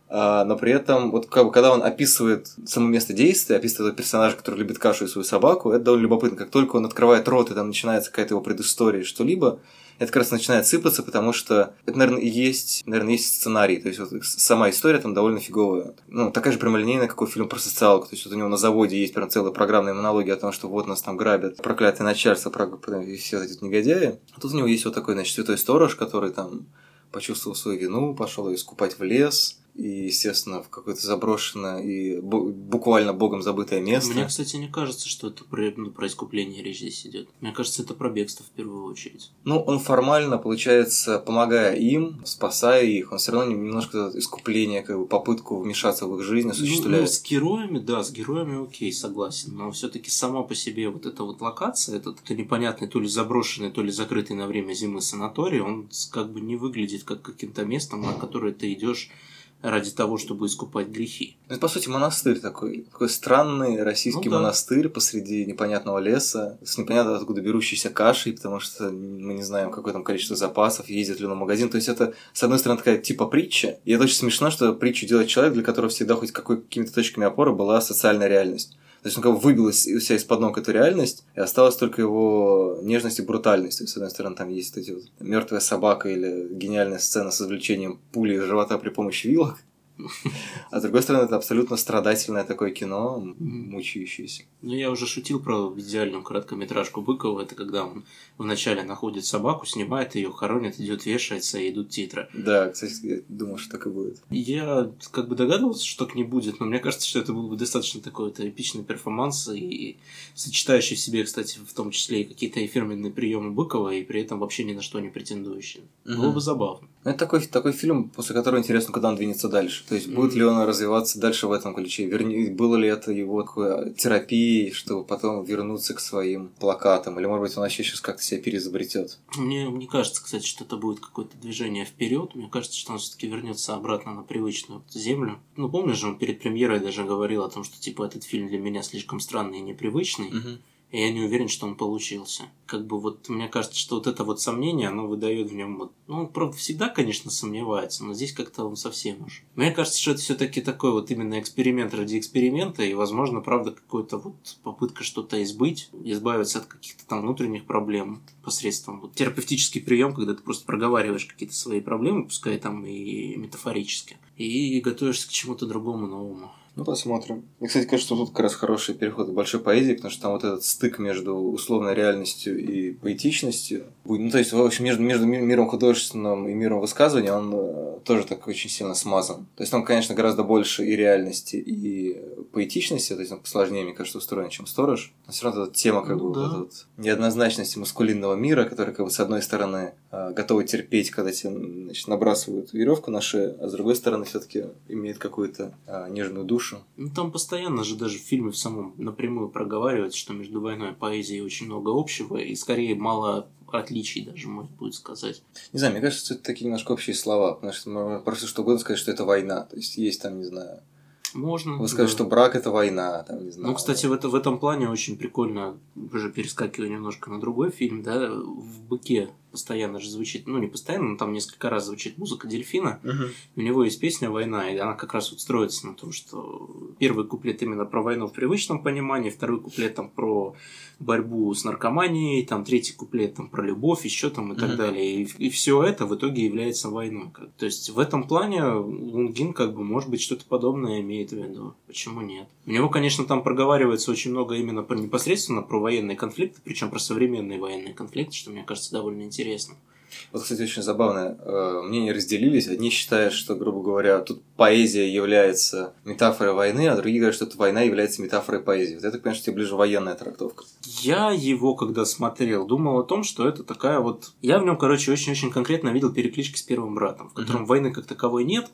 А, 0.08 0.44
но 0.44 0.56
при 0.56 0.72
этом, 0.72 1.10
вот 1.10 1.26
как 1.26 1.46
бы, 1.46 1.52
когда 1.52 1.72
он 1.72 1.82
описывает 1.82 2.48
само 2.66 2.88
место 2.88 3.12
действия, 3.12 3.56
описывает 3.56 3.92
этого 3.92 3.96
персонажа, 3.96 4.36
который 4.36 4.56
любит 4.56 4.78
кашу 4.78 5.06
и 5.06 5.08
свою 5.08 5.24
собаку, 5.24 5.70
это 5.70 5.84
довольно 5.84 6.02
любопытно. 6.02 6.36
Как 6.36 6.50
только 6.50 6.76
он 6.76 6.86
открывает 6.86 7.26
рот, 7.28 7.50
и 7.50 7.54
там 7.54 7.68
начинается 7.68 8.10
какая-то 8.10 8.34
его 8.34 8.40
предыстория, 8.40 9.02
что-либо, 9.02 9.60
это 9.98 10.06
как 10.12 10.22
раз 10.22 10.30
начинает 10.30 10.66
сыпаться, 10.66 11.02
потому 11.02 11.32
что 11.32 11.74
это, 11.86 11.96
наверное, 11.96 12.22
есть, 12.22 12.82
наверное, 12.86 13.12
есть 13.12 13.32
сценарий. 13.36 13.76
То 13.76 13.88
есть 13.88 14.00
вот 14.00 14.10
сама 14.24 14.70
история 14.70 14.98
там 14.98 15.14
довольно 15.14 15.38
фиговая. 15.38 15.94
Ну, 16.08 16.30
такая 16.32 16.52
же 16.52 16.58
прямолинейная, 16.58 17.06
как 17.06 17.22
у 17.22 17.26
фильма 17.26 17.48
про 17.48 17.58
социалку. 17.58 18.08
То 18.08 18.14
есть 18.14 18.24
вот 18.24 18.34
у 18.34 18.36
него 18.36 18.48
на 18.48 18.56
заводе 18.56 18.98
есть 19.00 19.14
прям 19.14 19.30
целая 19.30 19.52
программная 19.52 19.94
монология 19.94 20.34
о 20.34 20.36
том, 20.36 20.52
что 20.52 20.68
вот 20.68 20.88
нас 20.88 21.00
там 21.00 21.16
грабят, 21.16 21.58
проклятое 21.58 22.04
начальство, 22.04 22.50
и 23.02 23.16
все 23.16 23.42
эти 23.42 23.62
негодяи. 23.62 24.18
А 24.36 24.40
тут 24.40 24.52
у 24.52 24.56
него 24.56 24.66
есть 24.66 24.84
вот 24.84 24.94
такой, 24.94 25.14
значит, 25.14 25.34
святой 25.34 25.58
сторож, 25.58 25.94
который 25.94 26.32
там 26.32 26.66
почувствовал 27.12 27.54
свою 27.54 27.78
вину, 27.78 28.14
пошел 28.14 28.48
ее 28.48 28.56
искупать 28.56 28.98
в 28.98 29.02
лес, 29.04 29.60
и, 29.74 30.06
естественно, 30.06 30.62
в 30.62 30.68
какое-то 30.68 31.04
заброшенное 31.04 31.82
и 31.82 32.20
буквально 32.20 33.12
богом 33.12 33.42
забытое 33.42 33.80
место. 33.80 34.12
Мне, 34.12 34.26
кстати, 34.26 34.56
не 34.56 34.68
кажется, 34.68 35.08
что 35.08 35.28
это 35.28 35.44
про, 35.44 35.72
ну, 35.76 35.90
про 35.90 36.06
искупление 36.06 36.62
речь 36.62 36.78
здесь 36.78 37.06
идет. 37.06 37.28
Мне 37.40 37.52
кажется, 37.52 37.82
это 37.82 37.94
про 37.94 38.08
бегство 38.08 38.44
в 38.44 38.50
первую 38.50 38.84
очередь. 38.84 39.32
Ну, 39.42 39.58
он 39.60 39.80
формально, 39.80 40.38
получается, 40.38 41.18
помогая 41.18 41.74
им, 41.74 42.20
спасая 42.24 42.84
их, 42.84 43.10
он 43.10 43.18
все 43.18 43.32
равно 43.32 43.50
немножко 43.50 44.12
искупление, 44.14 44.82
как 44.82 44.98
бы 44.98 45.06
попытку 45.06 45.60
вмешаться 45.60 46.06
в 46.06 46.16
их 46.18 46.24
жизнь 46.24 46.50
осуществляет. 46.50 47.00
Ну, 47.00 47.06
ну, 47.06 47.06
с 47.06 47.22
героями, 47.22 47.78
да, 47.78 48.04
с 48.04 48.12
героями 48.12 48.64
окей, 48.64 48.92
согласен. 48.92 49.56
Но 49.56 49.72
все-таки 49.72 50.08
сама 50.08 50.42
по 50.42 50.54
себе 50.54 50.88
вот 50.88 51.04
эта 51.04 51.24
вот 51.24 51.40
локация, 51.40 51.96
этот, 51.96 52.18
это 52.22 52.34
непонятный 52.34 52.86
то 52.86 53.00
ли 53.00 53.08
заброшенный, 53.08 53.72
то 53.72 53.82
ли 53.82 53.90
закрытый 53.90 54.36
на 54.36 54.46
время 54.46 54.72
зимы 54.74 55.00
санаторий, 55.00 55.60
он 55.60 55.88
как 56.12 56.32
бы 56.32 56.40
не 56.40 56.54
выглядит 56.54 57.02
как 57.02 57.22
каким-то 57.22 57.64
местом, 57.64 58.02
на 58.02 58.12
которое 58.12 58.52
ты 58.52 58.72
идешь 58.72 59.10
ради 59.64 59.90
того, 59.90 60.18
чтобы 60.18 60.46
искупать 60.46 60.88
грехи. 60.88 61.36
Это, 61.48 61.58
по 61.58 61.68
сути, 61.68 61.88
монастырь 61.88 62.38
такой. 62.38 62.86
Такой 62.92 63.08
странный 63.08 63.82
российский 63.82 64.28
ну, 64.28 64.32
да. 64.32 64.36
монастырь 64.42 64.90
посреди 64.90 65.46
непонятного 65.46 65.98
леса, 65.98 66.58
с 66.62 66.76
непонятно 66.76 67.16
откуда 67.16 67.40
берущейся 67.40 67.88
кашей, 67.88 68.34
потому 68.34 68.60
что 68.60 68.90
мы 68.90 69.32
не 69.32 69.42
знаем, 69.42 69.70
какое 69.70 69.94
там 69.94 70.04
количество 70.04 70.36
запасов, 70.36 70.90
ездит 70.90 71.20
ли 71.20 71.26
на 71.26 71.34
магазин. 71.34 71.70
То 71.70 71.76
есть 71.76 71.88
это, 71.88 72.12
с 72.34 72.42
одной 72.42 72.58
стороны, 72.58 72.78
такая 72.78 72.98
типа 72.98 73.26
притча, 73.26 73.78
и 73.86 73.92
это 73.92 74.04
очень 74.04 74.16
смешно, 74.16 74.50
что 74.50 74.74
притчу 74.74 75.06
делает 75.06 75.28
человек, 75.28 75.54
для 75.54 75.62
которого 75.62 75.90
всегда 75.90 76.14
хоть 76.14 76.30
какой-то 76.30 76.92
точками 76.92 77.26
опоры 77.26 77.52
была 77.54 77.80
социальная 77.80 78.28
реальность. 78.28 78.76
То 79.04 79.08
есть 79.08 79.18
он 79.18 79.22
как 79.22 79.32
бы 79.34 79.38
выбил 79.38 79.70
себя 79.70 80.16
из-под 80.16 80.40
ног 80.40 80.56
эту 80.56 80.72
реальность, 80.72 81.26
и 81.34 81.40
осталась 81.40 81.76
только 81.76 82.00
его 82.00 82.78
нежность 82.80 83.18
и 83.18 83.22
брутальность. 83.22 83.76
То 83.76 83.84
есть, 83.84 83.92
с 83.92 83.96
одной 83.98 84.08
стороны, 84.08 84.34
там 84.34 84.48
есть 84.48 84.78
эти 84.78 84.92
вот 84.92 85.02
мертвая 85.20 85.60
собака 85.60 86.08
или 86.08 86.48
гениальная 86.50 86.98
сцена 86.98 87.30
с 87.30 87.38
извлечением 87.38 88.00
пули 88.12 88.36
из 88.36 88.44
живота 88.44 88.78
при 88.78 88.88
помощи 88.88 89.26
вилок. 89.26 89.58
А 90.70 90.80
с 90.80 90.82
другой 90.82 91.02
стороны, 91.02 91.24
это 91.24 91.36
абсолютно 91.36 91.76
страдательное 91.76 92.44
такое 92.44 92.70
кино, 92.70 93.22
мучающееся. 93.38 94.44
Ну, 94.62 94.74
я 94.74 94.90
уже 94.90 95.06
шутил 95.06 95.40
про 95.40 95.72
идеальную 95.76 96.22
короткометражку 96.22 97.00
Быкова. 97.00 97.42
Это 97.42 97.54
когда 97.54 97.84
он 97.84 98.04
вначале 98.38 98.82
находит 98.82 99.24
собаку, 99.24 99.66
снимает 99.66 100.14
ее, 100.14 100.32
хоронит, 100.32 100.80
идет, 100.80 101.06
вешается, 101.06 101.58
и 101.58 101.70
идут 101.70 101.90
титры. 101.90 102.28
Да, 102.32 102.70
кстати, 102.70 102.94
я 103.02 103.20
думал, 103.28 103.58
что 103.58 103.72
так 103.72 103.86
и 103.86 103.90
будет. 103.90 104.20
Я 104.30 104.90
как 105.10 105.28
бы 105.28 105.36
догадывался, 105.36 105.86
что 105.86 106.06
так 106.06 106.14
не 106.14 106.24
будет, 106.24 106.60
но 106.60 106.66
мне 106.66 106.78
кажется, 106.78 107.06
что 107.06 107.20
это 107.20 107.32
был 107.32 107.48
бы 107.48 107.56
достаточно 107.56 108.00
такой 108.00 108.26
вот 108.26 108.40
эпичный 108.40 108.82
перформанс, 108.82 109.48
и 109.48 109.98
сочетающий 110.34 110.96
в 110.96 111.00
себе, 111.00 111.24
кстати, 111.24 111.58
в 111.58 111.72
том 111.72 111.90
числе 111.90 112.22
и 112.22 112.24
какие-то 112.24 112.66
фирменные 112.66 113.12
приемы 113.12 113.50
Быкова, 113.50 113.90
и 113.90 114.02
при 114.02 114.22
этом 114.22 114.38
вообще 114.38 114.64
ни 114.64 114.72
на 114.72 114.82
что 114.82 114.98
не 115.00 115.10
претендующие. 115.10 115.84
Угу. 116.06 116.16
Было 116.16 116.32
бы 116.32 116.40
забавно. 116.40 116.88
Ну, 117.04 117.10
это 117.10 117.18
такой, 117.18 117.40
такой 117.46 117.72
фильм, 117.72 118.08
после 118.08 118.34
которого 118.34 118.58
интересно, 118.58 118.92
куда 118.92 119.10
он 119.10 119.16
двинется 119.16 119.48
дальше. 119.48 119.83
То 119.88 119.94
есть, 119.94 120.08
будет 120.08 120.32
mm-hmm. 120.32 120.38
ли 120.38 120.44
он 120.44 120.62
развиваться 120.62 121.18
дальше 121.18 121.46
в 121.46 121.52
этом 121.52 121.74
ключе? 121.74 122.06
Верни, 122.06 122.48
было 122.48 122.76
ли 122.76 122.88
это 122.88 123.12
его 123.12 123.42
такой 123.42 123.92
терапией, 123.94 124.72
чтобы 124.72 125.04
потом 125.04 125.44
вернуться 125.44 125.94
к 125.94 126.00
своим 126.00 126.48
плакатам? 126.58 127.18
Или, 127.18 127.26
может 127.26 127.42
быть, 127.42 127.56
он 127.56 127.62
вообще 127.62 127.84
сейчас 127.84 128.00
как-то 128.00 128.22
себя 128.22 128.40
переизобретет? 128.40 129.18
Мне 129.36 129.66
не 129.66 129.86
кажется, 129.86 130.22
кстати, 130.22 130.46
что 130.46 130.64
это 130.64 130.76
будет 130.76 131.00
какое-то 131.00 131.36
движение 131.36 131.84
вперед. 131.84 132.34
Мне 132.34 132.48
кажется, 132.48 132.78
что 132.78 132.92
он 132.92 132.98
все-таки 132.98 133.26
вернется 133.26 133.74
обратно 133.74 134.14
на 134.14 134.22
привычную 134.22 134.82
землю. 134.90 135.38
Ну, 135.56 135.68
помнишь 135.68 135.98
же, 135.98 136.08
он 136.08 136.18
перед 136.18 136.40
премьерой 136.40 136.80
даже 136.80 137.04
говорил 137.04 137.44
о 137.44 137.50
том, 137.50 137.64
что 137.64 137.80
типа 137.80 138.04
этот 138.04 138.24
фильм 138.24 138.48
для 138.48 138.58
меня 138.58 138.82
слишком 138.82 139.20
странный 139.20 139.58
и 139.58 139.62
непривычный. 139.62 140.30
Mm-hmm 140.30 140.58
и 140.94 141.00
я 141.00 141.10
не 141.10 141.22
уверен, 141.22 141.48
что 141.48 141.66
он 141.66 141.74
получился. 141.74 142.44
Как 142.66 142.86
бы 142.86 143.00
вот 143.00 143.28
мне 143.28 143.48
кажется, 143.48 143.76
что 143.76 143.96
вот 143.96 144.06
это 144.06 144.22
вот 144.22 144.40
сомнение, 144.40 144.86
оно 144.86 145.08
выдает 145.08 145.50
в 145.50 145.52
нем 145.52 145.76
вот... 145.76 145.92
Ну, 146.06 146.20
он, 146.20 146.28
правда, 146.28 146.56
всегда, 146.56 146.88
конечно, 146.88 147.32
сомневается, 147.32 148.04
но 148.04 148.14
здесь 148.14 148.32
как-то 148.32 148.64
он 148.64 148.76
совсем 148.76 149.24
уж. 149.24 149.42
Мне 149.56 149.72
кажется, 149.72 150.00
что 150.00 150.12
это 150.12 150.20
все-таки 150.20 150.60
такой 150.60 150.92
вот 150.92 151.10
именно 151.10 151.40
эксперимент 151.40 151.94
ради 151.94 152.16
эксперимента, 152.16 152.84
и, 152.84 152.94
возможно, 152.94 153.40
правда, 153.40 153.72
какой-то 153.72 154.18
вот 154.18 154.36
попытка 154.62 155.02
что-то 155.02 155.42
избыть, 155.42 155.88
избавиться 156.04 156.60
от 156.60 156.66
каких-то 156.66 157.04
там 157.08 157.22
внутренних 157.22 157.64
проблем 157.64 158.22
посредством 158.44 159.00
вот 159.00 159.16
терапевтический 159.16 159.80
прием, 159.80 160.14
когда 160.14 160.32
ты 160.32 160.44
просто 160.44 160.64
проговариваешь 160.64 161.26
какие-то 161.26 161.56
свои 161.56 161.80
проблемы, 161.80 162.26
пускай 162.26 162.56
там 162.56 162.86
и 162.86 163.34
метафорически, 163.34 164.16
и 164.36 164.78
готовишься 164.78 165.26
к 165.26 165.32
чему-то 165.32 165.66
другому 165.66 166.06
новому. 166.06 166.52
Ну, 166.76 166.84
посмотрим. 166.84 167.44
И, 167.60 167.66
кстати, 167.66 167.84
кажется, 167.84 168.14
что 168.14 168.16
тут 168.16 168.30
как 168.30 168.40
раз 168.40 168.54
хороший 168.54 168.94
переход 168.94 169.28
к 169.28 169.32
большой 169.32 169.60
поэзии, 169.60 169.94
потому 169.94 170.10
что 170.10 170.22
там 170.22 170.32
вот 170.32 170.42
этот 170.42 170.64
стык 170.64 170.98
между 170.98 171.34
условной 171.36 171.94
реальностью 171.94 172.58
и 172.58 172.92
поэтичностью. 172.92 173.84
Ну, 174.04 174.30
то 174.30 174.38
есть, 174.38 174.52
в 174.52 174.60
общем, 174.60 174.84
между, 174.84 175.02
между 175.02 175.24
миром 175.26 175.68
художественным 175.68 176.48
и 176.48 176.52
миром 176.52 176.80
высказывания 176.80 177.32
он 177.32 177.52
э, 177.54 177.98
тоже 178.04 178.26
так 178.26 178.48
очень 178.48 178.68
сильно 178.68 178.94
смазан. 178.94 179.46
То 179.54 179.62
есть, 179.62 179.70
там, 179.70 179.84
конечно, 179.84 180.16
гораздо 180.16 180.42
больше 180.42 180.84
и 180.84 180.96
реальности, 180.96 181.56
и 181.56 182.20
поэтичности, 182.52 183.14
то 183.14 183.20
есть, 183.20 183.30
он 183.30 183.38
посложнее, 183.38 183.84
мне 183.84 183.92
кажется, 183.92 184.18
устроен, 184.18 184.50
чем 184.50 184.66
сторож. 184.66 185.12
Но 185.26 185.32
все 185.32 185.44
равно 185.44 185.64
эта 185.64 185.72
тема, 185.72 186.04
как 186.04 186.16
ну, 186.16 186.28
бы, 186.28 186.34
да. 186.34 186.40
вот 186.40 186.48
эта 186.48 186.58
вот 186.58 186.86
неоднозначности 186.96 187.78
маскулинного 187.78 188.34
мира, 188.34 188.64
который, 188.64 188.92
как 188.92 189.06
бы, 189.06 189.12
с 189.12 189.20
одной 189.20 189.42
стороны, 189.42 189.94
э, 190.10 190.32
готовы 190.32 190.64
терпеть, 190.64 191.10
когда 191.10 191.30
тебе 191.30 191.52
значит, 191.84 192.08
набрасывают 192.08 192.72
веревку 192.72 193.12
на 193.12 193.20
шею, 193.20 193.56
а 193.60 193.68
с 193.68 193.72
другой 193.72 193.94
стороны, 193.94 194.24
все-таки 194.24 194.64
имеет 194.88 195.18
какую-то 195.18 195.72
а, 195.86 196.08
нежную 196.08 196.44
душу 196.44 196.63
душу. 196.64 196.84
Ну, 196.96 197.10
там 197.10 197.32
постоянно 197.32 197.84
же 197.84 197.96
даже 197.96 198.18
в 198.18 198.22
фильме 198.22 198.50
в 198.50 198.56
самом 198.56 198.94
напрямую 198.96 199.48
проговаривается, 199.48 200.18
что 200.18 200.32
между 200.32 200.60
войной 200.60 200.92
и 200.92 200.94
поэзией 200.94 201.42
очень 201.42 201.66
много 201.66 201.90
общего, 201.90 202.36
и 202.36 202.54
скорее 202.54 202.94
мало 202.94 203.48
отличий 203.68 204.24
даже, 204.24 204.48
можно 204.48 204.70
будет 204.76 204.94
сказать. 204.94 205.42
Не 205.72 205.78
знаю, 205.78 205.94
мне 205.94 206.02
кажется, 206.02 206.34
это 206.34 206.44
такие 206.44 206.66
немножко 206.66 206.92
общие 206.92 207.14
слова, 207.14 207.54
потому 207.54 207.72
что 207.72 207.90
можно 207.90 208.20
просто 208.20 208.46
что 208.46 208.62
угодно 208.62 208.80
сказать, 208.80 209.00
что 209.00 209.10
это 209.10 209.24
война. 209.24 209.62
То 209.62 209.76
есть 209.76 209.96
есть 209.96 210.22
там, 210.22 210.38
не 210.38 210.44
знаю, 210.44 210.80
можно. 211.32 211.76
Вы 211.76 211.88
скажете, 211.88 212.16
да. 212.16 212.22
что 212.22 212.30
брак 212.30 212.54
это 212.54 212.70
война, 212.70 213.24
там, 213.24 213.44
не 213.44 213.50
знаю. 213.50 213.70
Ну, 213.70 213.74
кстати, 213.74 214.06
в, 214.06 214.12
это, 214.12 214.28
в 214.28 214.34
этом 214.36 214.60
плане 214.60 214.88
очень 214.88 215.16
прикольно, 215.18 215.76
уже 215.96 216.30
перескакивая 216.30 216.88
немножко 216.88 217.30
на 217.30 217.40
другой 217.40 217.70
фильм, 217.70 218.04
да, 218.04 218.30
в 218.30 218.82
«Быке» 218.88 219.30
постоянно 219.54 220.00
же 220.00 220.10
звучит, 220.10 220.48
ну 220.48 220.58
не 220.58 220.66
постоянно, 220.66 221.10
но 221.10 221.16
там 221.16 221.32
несколько 221.32 221.70
раз 221.70 221.86
звучит 221.86 222.18
музыка 222.18 222.48
дельфина. 222.48 222.98
Uh-huh. 223.04 223.30
У 223.54 223.60
него 223.60 223.84
есть 223.84 224.00
песня 224.00 224.28
Война, 224.28 224.68
и 224.68 224.76
она 224.76 224.94
как 224.94 225.14
раз 225.14 225.30
вот 225.30 225.40
строится 225.40 225.86
на 225.86 225.94
том, 225.94 226.10
что 226.10 226.68
первый 226.98 227.24
куплет 227.24 227.62
именно 227.62 227.84
про 227.84 228.02
войну 228.02 228.26
в 228.26 228.32
привычном 228.32 228.82
понимании, 228.82 229.30
второй 229.30 229.60
куплет 229.60 229.94
там 229.94 230.10
про 230.10 230.56
борьбу 230.98 231.54
с 231.54 231.62
наркоманией, 231.62 232.44
там 232.44 232.64
третий 232.64 232.94
куплет 232.94 233.34
там 233.34 233.48
про 233.48 233.62
любовь, 233.62 234.04
еще 234.04 234.28
там 234.30 234.52
и 234.52 234.56
так 234.56 234.76
далее. 234.76 235.22
И, 235.22 235.28
и 235.38 235.50
все 235.50 235.82
это 235.84 236.04
в 236.06 236.16
итоге 236.16 236.44
является 236.44 236.88
войной. 236.88 237.30
То 237.56 237.66
есть 237.66 237.90
в 237.90 237.98
этом 238.00 238.26
плане 238.26 238.64
Лунгин 238.64 239.52
как 239.52 239.74
бы 239.74 239.84
может 239.84 240.10
быть 240.10 240.20
что-то 240.20 240.44
подобное 240.46 241.00
имеет 241.00 241.30
в 241.30 241.36
виду. 241.36 241.74
Почему 241.86 242.22
нет? 242.22 242.48
У 242.66 242.70
него, 242.70 242.88
конечно, 242.88 243.24
там 243.24 243.42
проговаривается 243.42 244.10
очень 244.10 244.32
много 244.32 244.56
именно 244.56 244.82
про 244.82 244.96
непосредственно 244.96 245.62
про 245.62 245.78
военные 245.78 246.16
конфликты, 246.16 246.60
причем 246.64 246.90
про 246.90 246.98
современные 246.98 247.60
военные 247.60 247.94
конфликты, 247.94 248.34
что 248.34 248.50
мне 248.50 248.64
кажется 248.64 248.92
довольно 248.92 249.22
интересно 249.22 249.43
интересно. 249.44 249.76
Вот, 250.32 250.42
кстати, 250.42 250.62
очень 250.62 250.82
забавно. 250.82 251.36
Э, 251.40 251.82
мнения 251.84 252.12
разделились. 252.12 252.68
Одни 252.68 252.90
считают, 252.90 253.32
что, 253.32 253.56
грубо 253.56 253.82
говоря, 253.82 254.20
тут 254.20 254.42
поэзия 254.56 255.12
является 255.12 255.94
метафорой 256.04 256.54
войны, 256.54 256.88
а 256.88 256.96
другие 256.96 257.20
говорят, 257.20 257.34
что 257.34 257.46
тут 257.46 257.56
война 257.56 257.82
является 257.82 258.22
метафорой 258.22 258.60
поэзии. 258.60 258.94
Вот 258.94 259.04
это, 259.04 259.18
конечно, 259.18 259.44
тебе 259.44 259.56
ближе 259.56 259.74
военная 259.74 260.14
трактовка. 260.14 260.64
Я 260.84 261.30
его, 261.30 261.74
когда 261.74 262.04
смотрел, 262.04 262.66
думал 262.66 262.98
о 262.98 263.04
том, 263.04 263.24
что 263.24 263.48
это 263.48 263.64
такая 263.64 263.98
вот... 263.98 264.32
Я 264.40 264.58
в 264.58 264.64
нем, 264.64 264.78
короче, 264.78 265.12
очень-очень 265.12 265.50
конкретно 265.50 265.88
видел 265.90 266.12
переклички 266.12 266.58
с 266.58 266.62
первым 266.62 266.94
братом, 266.94 267.30
в 267.30 267.34
котором 267.34 267.64
mm-hmm. 267.64 267.66
войны 267.66 267.92
как 267.92 268.06
таковой 268.06 268.44
нет, 268.44 268.70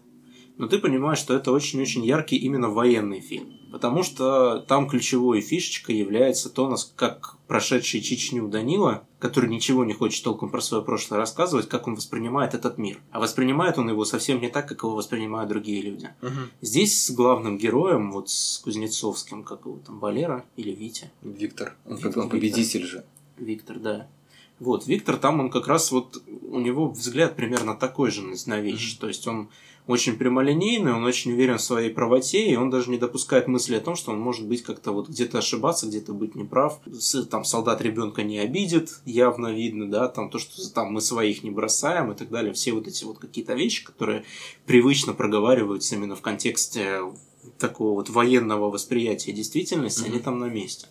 но 0.58 0.66
ты 0.66 0.78
понимаешь, 0.78 1.18
что 1.18 1.34
это 1.34 1.52
очень-очень 1.52 2.04
яркий 2.04 2.36
именно 2.36 2.68
военный 2.68 3.20
фильм. 3.20 3.59
Потому 3.70 4.02
что 4.02 4.58
там 4.60 4.88
ключевой 4.88 5.40
фишечкой 5.40 5.96
является 5.96 6.50
то, 6.50 6.74
как 6.96 7.36
прошедший 7.46 8.00
Чечню 8.00 8.48
Данила, 8.48 9.04
который 9.18 9.50
ничего 9.50 9.84
не 9.84 9.92
хочет 9.92 10.24
толком 10.24 10.50
про 10.50 10.60
свое 10.60 10.82
прошлое 10.82 11.18
рассказывать, 11.18 11.68
как 11.68 11.86
он 11.86 11.94
воспринимает 11.94 12.54
этот 12.54 12.78
мир. 12.78 13.00
А 13.10 13.20
воспринимает 13.20 13.78
он 13.78 13.88
его 13.88 14.04
совсем 14.04 14.40
не 14.40 14.48
так, 14.48 14.68
как 14.68 14.82
его 14.82 14.94
воспринимают 14.94 15.48
другие 15.48 15.82
люди. 15.82 16.10
Угу. 16.22 16.30
Здесь 16.62 17.04
с 17.04 17.10
главным 17.10 17.58
героем, 17.58 18.12
вот 18.12 18.30
с 18.30 18.58
Кузнецовским, 18.58 19.44
как 19.44 19.66
его 19.66 19.78
там, 19.84 19.98
Валера 19.98 20.44
или 20.56 20.70
Витя? 20.72 21.10
Виктор. 21.22 21.76
Он, 21.86 21.96
Виктор, 21.96 22.22
он 22.22 22.28
победитель 22.30 22.84
же. 22.84 23.04
Виктор, 23.36 23.78
да. 23.78 24.08
Вот, 24.58 24.86
Виктор 24.86 25.16
там, 25.16 25.40
он 25.40 25.50
как 25.50 25.68
раз 25.68 25.90
вот, 25.90 26.22
у 26.42 26.60
него 26.60 26.88
взгляд 26.90 27.34
примерно 27.34 27.74
такой 27.74 28.10
же 28.10 28.22
на 28.22 28.60
вещи. 28.60 28.94
Mm-hmm. 28.94 29.00
То 29.00 29.08
есть 29.08 29.26
он 29.26 29.48
очень 29.86 30.16
прямолинейный, 30.16 30.92
он 30.92 31.04
очень 31.04 31.32
уверен 31.32 31.58
в 31.58 31.62
своей 31.62 31.90
правоте, 31.90 32.48
и 32.48 32.56
он 32.56 32.70
даже 32.70 32.90
не 32.90 32.98
допускает 32.98 33.48
мысли 33.48 33.74
о 33.74 33.80
том, 33.80 33.96
что 33.96 34.12
он 34.12 34.20
может 34.20 34.46
быть 34.46 34.62
как-то 34.62 34.92
вот 34.92 35.08
где-то 35.08 35.38
ошибаться, 35.38 35.86
где-то 35.86 36.12
быть 36.12 36.34
неправ. 36.34 36.80
Там 37.30 37.44
солдат 37.44 37.80
ребенка 37.80 38.22
не 38.22 38.38
обидит, 38.38 39.00
явно 39.04 39.52
видно, 39.52 39.90
да, 39.90 40.08
там 40.08 40.30
то, 40.30 40.38
что 40.38 40.68
там 40.72 40.92
мы 40.92 41.00
своих 41.00 41.42
не 41.42 41.50
бросаем 41.50 42.12
и 42.12 42.14
так 42.14 42.30
далее. 42.30 42.52
Все 42.52 42.72
вот 42.72 42.86
эти 42.86 43.04
вот 43.04 43.18
какие-то 43.18 43.54
вещи, 43.54 43.84
которые 43.84 44.24
привычно 44.66 45.12
проговариваются 45.12 45.96
именно 45.96 46.14
в 46.14 46.20
контексте 46.20 47.00
такого 47.58 47.94
вот 47.94 48.10
военного 48.10 48.70
восприятия 48.70 49.32
действительности, 49.32 50.02
mm-hmm. 50.02 50.10
они 50.10 50.18
там 50.20 50.38
на 50.38 50.46
месте. 50.46 50.86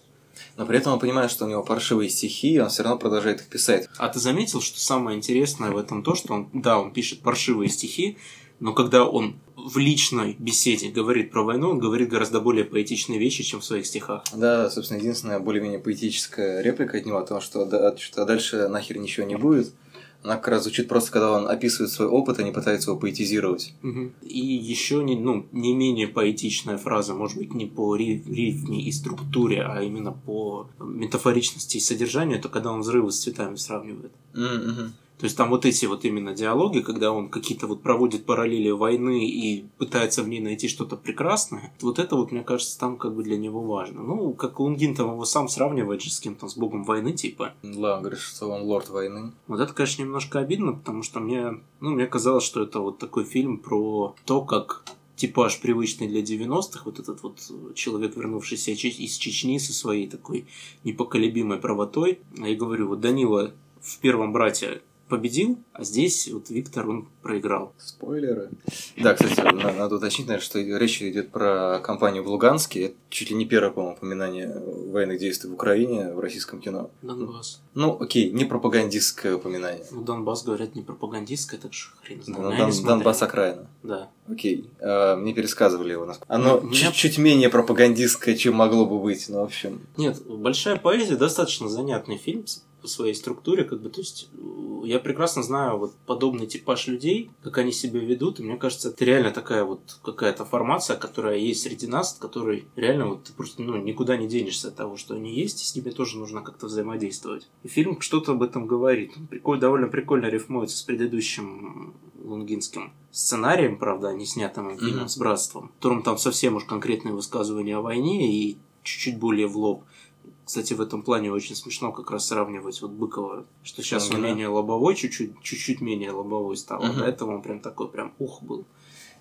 Но 0.57 0.65
при 0.65 0.77
этом 0.77 0.93
он 0.93 0.99
понимает, 0.99 1.31
что 1.31 1.45
у 1.45 1.49
него 1.49 1.63
паршивые 1.63 2.09
стихи, 2.09 2.53
и 2.53 2.59
он 2.59 2.69
все 2.69 2.83
равно 2.83 2.97
продолжает 2.97 3.41
их 3.41 3.47
писать. 3.47 3.87
А 3.97 4.09
ты 4.09 4.19
заметил, 4.19 4.61
что 4.61 4.79
самое 4.79 5.17
интересное 5.17 5.71
в 5.71 5.77
этом 5.77 6.03
то, 6.03 6.15
что 6.15 6.33
он, 6.33 6.49
да, 6.53 6.79
он 6.79 6.91
пишет 6.91 7.21
паршивые 7.21 7.69
стихи, 7.69 8.17
но 8.59 8.73
когда 8.73 9.05
он 9.05 9.35
в 9.55 9.77
личной 9.77 10.35
беседе 10.39 10.89
говорит 10.89 11.31
про 11.31 11.43
войну, 11.43 11.69
он 11.69 11.79
говорит 11.79 12.09
гораздо 12.09 12.39
более 12.39 12.65
поэтичные 12.65 13.19
вещи, 13.19 13.43
чем 13.43 13.59
в 13.59 13.65
своих 13.65 13.85
стихах. 13.85 14.23
Да, 14.33 14.69
собственно, 14.69 14.99
единственная 14.99 15.39
более-менее 15.39 15.79
поэтическая 15.79 16.61
реплика 16.61 16.97
от 16.97 17.05
него 17.05 17.17
о 17.17 17.25
том, 17.25 17.41
что, 17.41 17.65
да, 17.65 17.95
что 17.97 18.25
дальше 18.25 18.67
нахер 18.67 18.97
ничего 18.97 19.25
не 19.25 19.37
будет. 19.37 19.73
Она 20.21 20.35
как 20.35 20.49
раз 20.49 20.63
звучит 20.63 20.89
просто, 20.89 21.11
когда 21.11 21.31
он 21.31 21.47
описывает 21.47 21.91
свой 21.91 22.09
опыт, 22.09 22.39
а 22.39 22.43
не 22.43 22.51
пытается 22.51 22.91
его 22.91 22.99
поэтизировать. 22.99 23.73
Угу. 23.83 24.11
И 24.23 24.39
еще 24.39 25.01
не, 25.01 25.15
ну, 25.15 25.45
не 25.53 25.73
менее 25.73 26.09
поэтичная 26.09 26.77
фраза, 26.77 27.13
может 27.13 27.37
быть, 27.37 27.53
не 27.53 27.65
по 27.65 27.95
рифме 27.95 28.81
и 28.81 28.91
структуре, 28.91 29.61
а 29.61 29.81
именно 29.81 30.11
по 30.11 30.67
метафоричности 30.79 31.77
и 31.77 31.79
содержанию, 31.79 32.37
это 32.37 32.49
когда 32.49 32.71
он 32.73 32.81
взрывы 32.81 33.13
с 33.13 33.19
цветами 33.19 33.55
сравнивает. 33.55 34.11
Угу. 34.33 34.91
То 35.19 35.25
есть 35.25 35.35
там 35.35 35.49
вот 35.49 35.65
эти 35.65 35.85
вот 35.85 36.05
именно 36.05 36.33
диалоги, 36.33 36.79
когда 36.79 37.11
он 37.11 37.29
какие-то 37.29 37.67
вот 37.67 37.83
проводит 37.83 38.25
параллели 38.25 38.69
войны 38.69 39.27
и 39.27 39.65
пытается 39.77 40.23
в 40.23 40.29
ней 40.29 40.39
найти 40.39 40.69
что-то 40.69 40.95
прекрасное, 40.95 41.73
вот 41.81 41.99
это 41.99 42.15
вот, 42.15 42.31
мне 42.31 42.41
кажется, 42.41 42.79
там 42.79 42.97
как 42.97 43.13
бы 43.13 43.23
для 43.23 43.37
него 43.37 43.61
важно. 43.61 44.01
Ну, 44.01 44.33
как 44.33 44.61
Лунгин 44.61 44.95
там 44.95 45.11
его 45.11 45.25
сам 45.25 45.49
сравнивает 45.49 46.01
же 46.01 46.09
с 46.09 46.21
кем-то, 46.21 46.47
с 46.47 46.55
богом 46.55 46.85
войны, 46.85 47.11
типа. 47.11 47.53
Да, 47.63 47.99
говорит, 47.99 48.19
что 48.19 48.47
он 48.47 48.61
лорд 48.61 48.87
войны. 48.89 49.33
Вот 49.47 49.59
это, 49.59 49.73
конечно, 49.73 50.01
немножко 50.03 50.39
обидно, 50.39 50.71
потому 50.71 51.03
что 51.03 51.19
мне, 51.19 51.59
ну, 51.81 51.89
мне 51.89 52.07
казалось, 52.07 52.45
что 52.45 52.63
это 52.63 52.79
вот 52.79 52.97
такой 52.97 53.25
фильм 53.25 53.57
про 53.57 54.15
то, 54.25 54.41
как 54.41 54.85
типаж 55.17 55.59
привычный 55.59 56.07
для 56.07 56.21
90-х, 56.21 56.83
вот 56.85 56.99
этот 56.99 57.21
вот 57.23 57.39
человек, 57.75 58.15
вернувшийся 58.15 58.71
из 58.71 59.17
Чечни 59.17 59.57
со 59.57 59.73
своей 59.73 60.07
такой 60.07 60.47
непоколебимой 60.85 61.57
правотой. 61.57 62.19
Я 62.37 62.55
говорю, 62.55 62.87
вот 62.87 63.01
Данила 63.01 63.51
в 63.81 63.99
первом 63.99 64.31
брате 64.31 64.81
победил, 65.09 65.57
а 65.73 65.83
здесь 65.83 66.29
вот 66.31 66.49
Виктор, 66.49 66.87
он 66.89 67.07
проиграл. 67.21 67.73
Спойлеры. 67.77 68.49
Да, 68.97 69.13
кстати, 69.15 69.39
надо, 69.41 69.95
уточнить, 69.95 70.27
наверное, 70.27 70.45
что 70.45 70.59
речь 70.59 71.01
идет 71.01 71.31
про 71.31 71.79
кампанию 71.79 72.23
в 72.23 72.27
Луганске. 72.27 72.85
Это 72.85 72.95
чуть 73.09 73.31
ли 73.31 73.35
не 73.35 73.45
первое, 73.45 73.71
по-моему, 73.71 73.95
упоминание 73.97 74.53
военных 74.91 75.19
действий 75.19 75.49
в 75.49 75.53
Украине 75.53 76.13
в 76.13 76.19
российском 76.19 76.61
кино. 76.61 76.89
Донбасс. 77.01 77.59
Ну, 77.73 77.97
окей, 77.99 78.31
не 78.31 78.45
пропагандистское 78.45 79.35
упоминание. 79.35 79.85
Ну, 79.91 80.01
Донбасс, 80.01 80.43
говорят, 80.43 80.75
не 80.75 80.81
пропагандистское, 80.81 81.59
так 81.59 81.73
что 81.73 81.95
хрен 82.03 82.23
знает. 82.23 82.41
Но 82.41 82.51
я 82.53 82.65
не 82.65 82.71
Дон-. 82.71 82.85
Донбасс 82.85 83.21
окраина. 83.21 83.67
Да. 83.83 84.09
Окей. 84.29 84.69
А, 84.79 85.15
мне 85.15 85.33
пересказывали 85.33 85.91
его. 85.93 86.09
Оно 86.27 86.59
Ну, 86.61 86.67
меня- 86.67 86.75
чуть-чуть 86.75 87.17
менее 87.17 87.49
пропагандистское, 87.49 88.35
чем 88.35 88.55
могло 88.55 88.85
бы 88.85 88.99
быть. 88.99 89.27
Ну, 89.29 89.39
в 89.41 89.43
общем. 89.43 89.81
Нет, 89.97 90.21
большая 90.27 90.75
поэзия 90.75 91.15
достаточно 91.15 91.67
занятный 91.67 92.17
фильм 92.17 92.45
по 92.81 92.87
своей 92.87 93.13
структуре, 93.13 93.63
как 93.63 93.81
бы, 93.81 93.89
то 93.89 94.01
есть 94.01 94.29
э, 94.33 94.81
я 94.85 94.99
прекрасно 94.99 95.43
знаю 95.43 95.77
вот 95.77 95.93
подобный 96.05 96.47
типаж 96.47 96.87
людей, 96.87 97.29
как 97.43 97.57
они 97.57 97.71
себя 97.71 97.99
ведут, 97.99 98.39
и 98.39 98.43
мне 98.43 98.57
кажется, 98.57 98.89
это 98.89 99.05
реально 99.05 99.31
такая 99.31 99.63
вот 99.63 99.99
какая-то 100.03 100.45
формация, 100.45 100.97
которая 100.97 101.37
есть 101.37 101.63
среди 101.63 101.87
нас, 101.87 102.13
от 102.13 102.19
которой 102.19 102.65
реально 102.75 103.07
вот 103.07 103.23
ты 103.25 103.33
просто 103.33 103.61
ну, 103.61 103.77
никуда 103.77 104.17
не 104.17 104.27
денешься 104.27 104.69
от 104.69 104.75
того, 104.75 104.97
что 104.97 105.15
они 105.15 105.33
есть, 105.33 105.61
и 105.61 105.65
с 105.65 105.75
ними 105.75 105.89
тоже 105.91 106.17
нужно 106.17 106.41
как-то 106.41 106.67
взаимодействовать. 106.67 107.47
И 107.63 107.67
фильм 107.67 107.99
что-то 108.01 108.31
об 108.33 108.43
этом 108.43 108.65
говорит. 108.67 109.11
Он 109.17 109.27
приколь- 109.27 109.59
довольно 109.59 109.87
прикольно 109.87 110.27
рифмуется 110.27 110.77
с 110.77 110.81
предыдущим 110.83 111.93
лунгинским 112.23 112.93
сценарием, 113.11 113.77
правда, 113.77 114.09
а 114.09 114.13
не 114.13 114.25
снятым 114.25 114.77
фильмом 114.77 114.99
Мгм. 115.01 115.09
с 115.09 115.17
братством, 115.17 115.69
в 115.69 115.73
котором 115.75 116.03
там 116.03 116.17
совсем 116.17 116.55
уж 116.55 116.63
конкретные 116.65 117.13
высказывания 117.13 117.77
о 117.77 117.81
войне 117.81 118.31
и 118.31 118.57
чуть-чуть 118.83 119.17
более 119.19 119.47
в 119.47 119.57
лоб. 119.57 119.83
Кстати, 120.49 120.73
в 120.73 120.81
этом 120.81 121.03
плане 121.03 121.31
очень 121.31 121.55
смешно 121.55 121.91
как 121.91 122.09
раз 122.09 122.25
сравнивать 122.25 122.81
вот 122.81 122.89
Быкова, 122.89 123.45
что 123.61 123.83
сейчас 123.83 124.09
он 124.09 124.23
менее 124.23 124.47
лобовой, 124.47 124.95
чуть-чуть, 124.95 125.39
чуть-чуть 125.43 125.79
менее 125.79 126.09
лобовой 126.09 126.57
стал. 126.57 126.81
Мгм. 126.81 126.97
до 126.97 127.05
этого 127.05 127.35
он 127.35 127.43
прям 127.43 127.59
такой 127.59 127.87
прям 127.87 128.15
ух 128.17 128.41
был. 128.41 128.65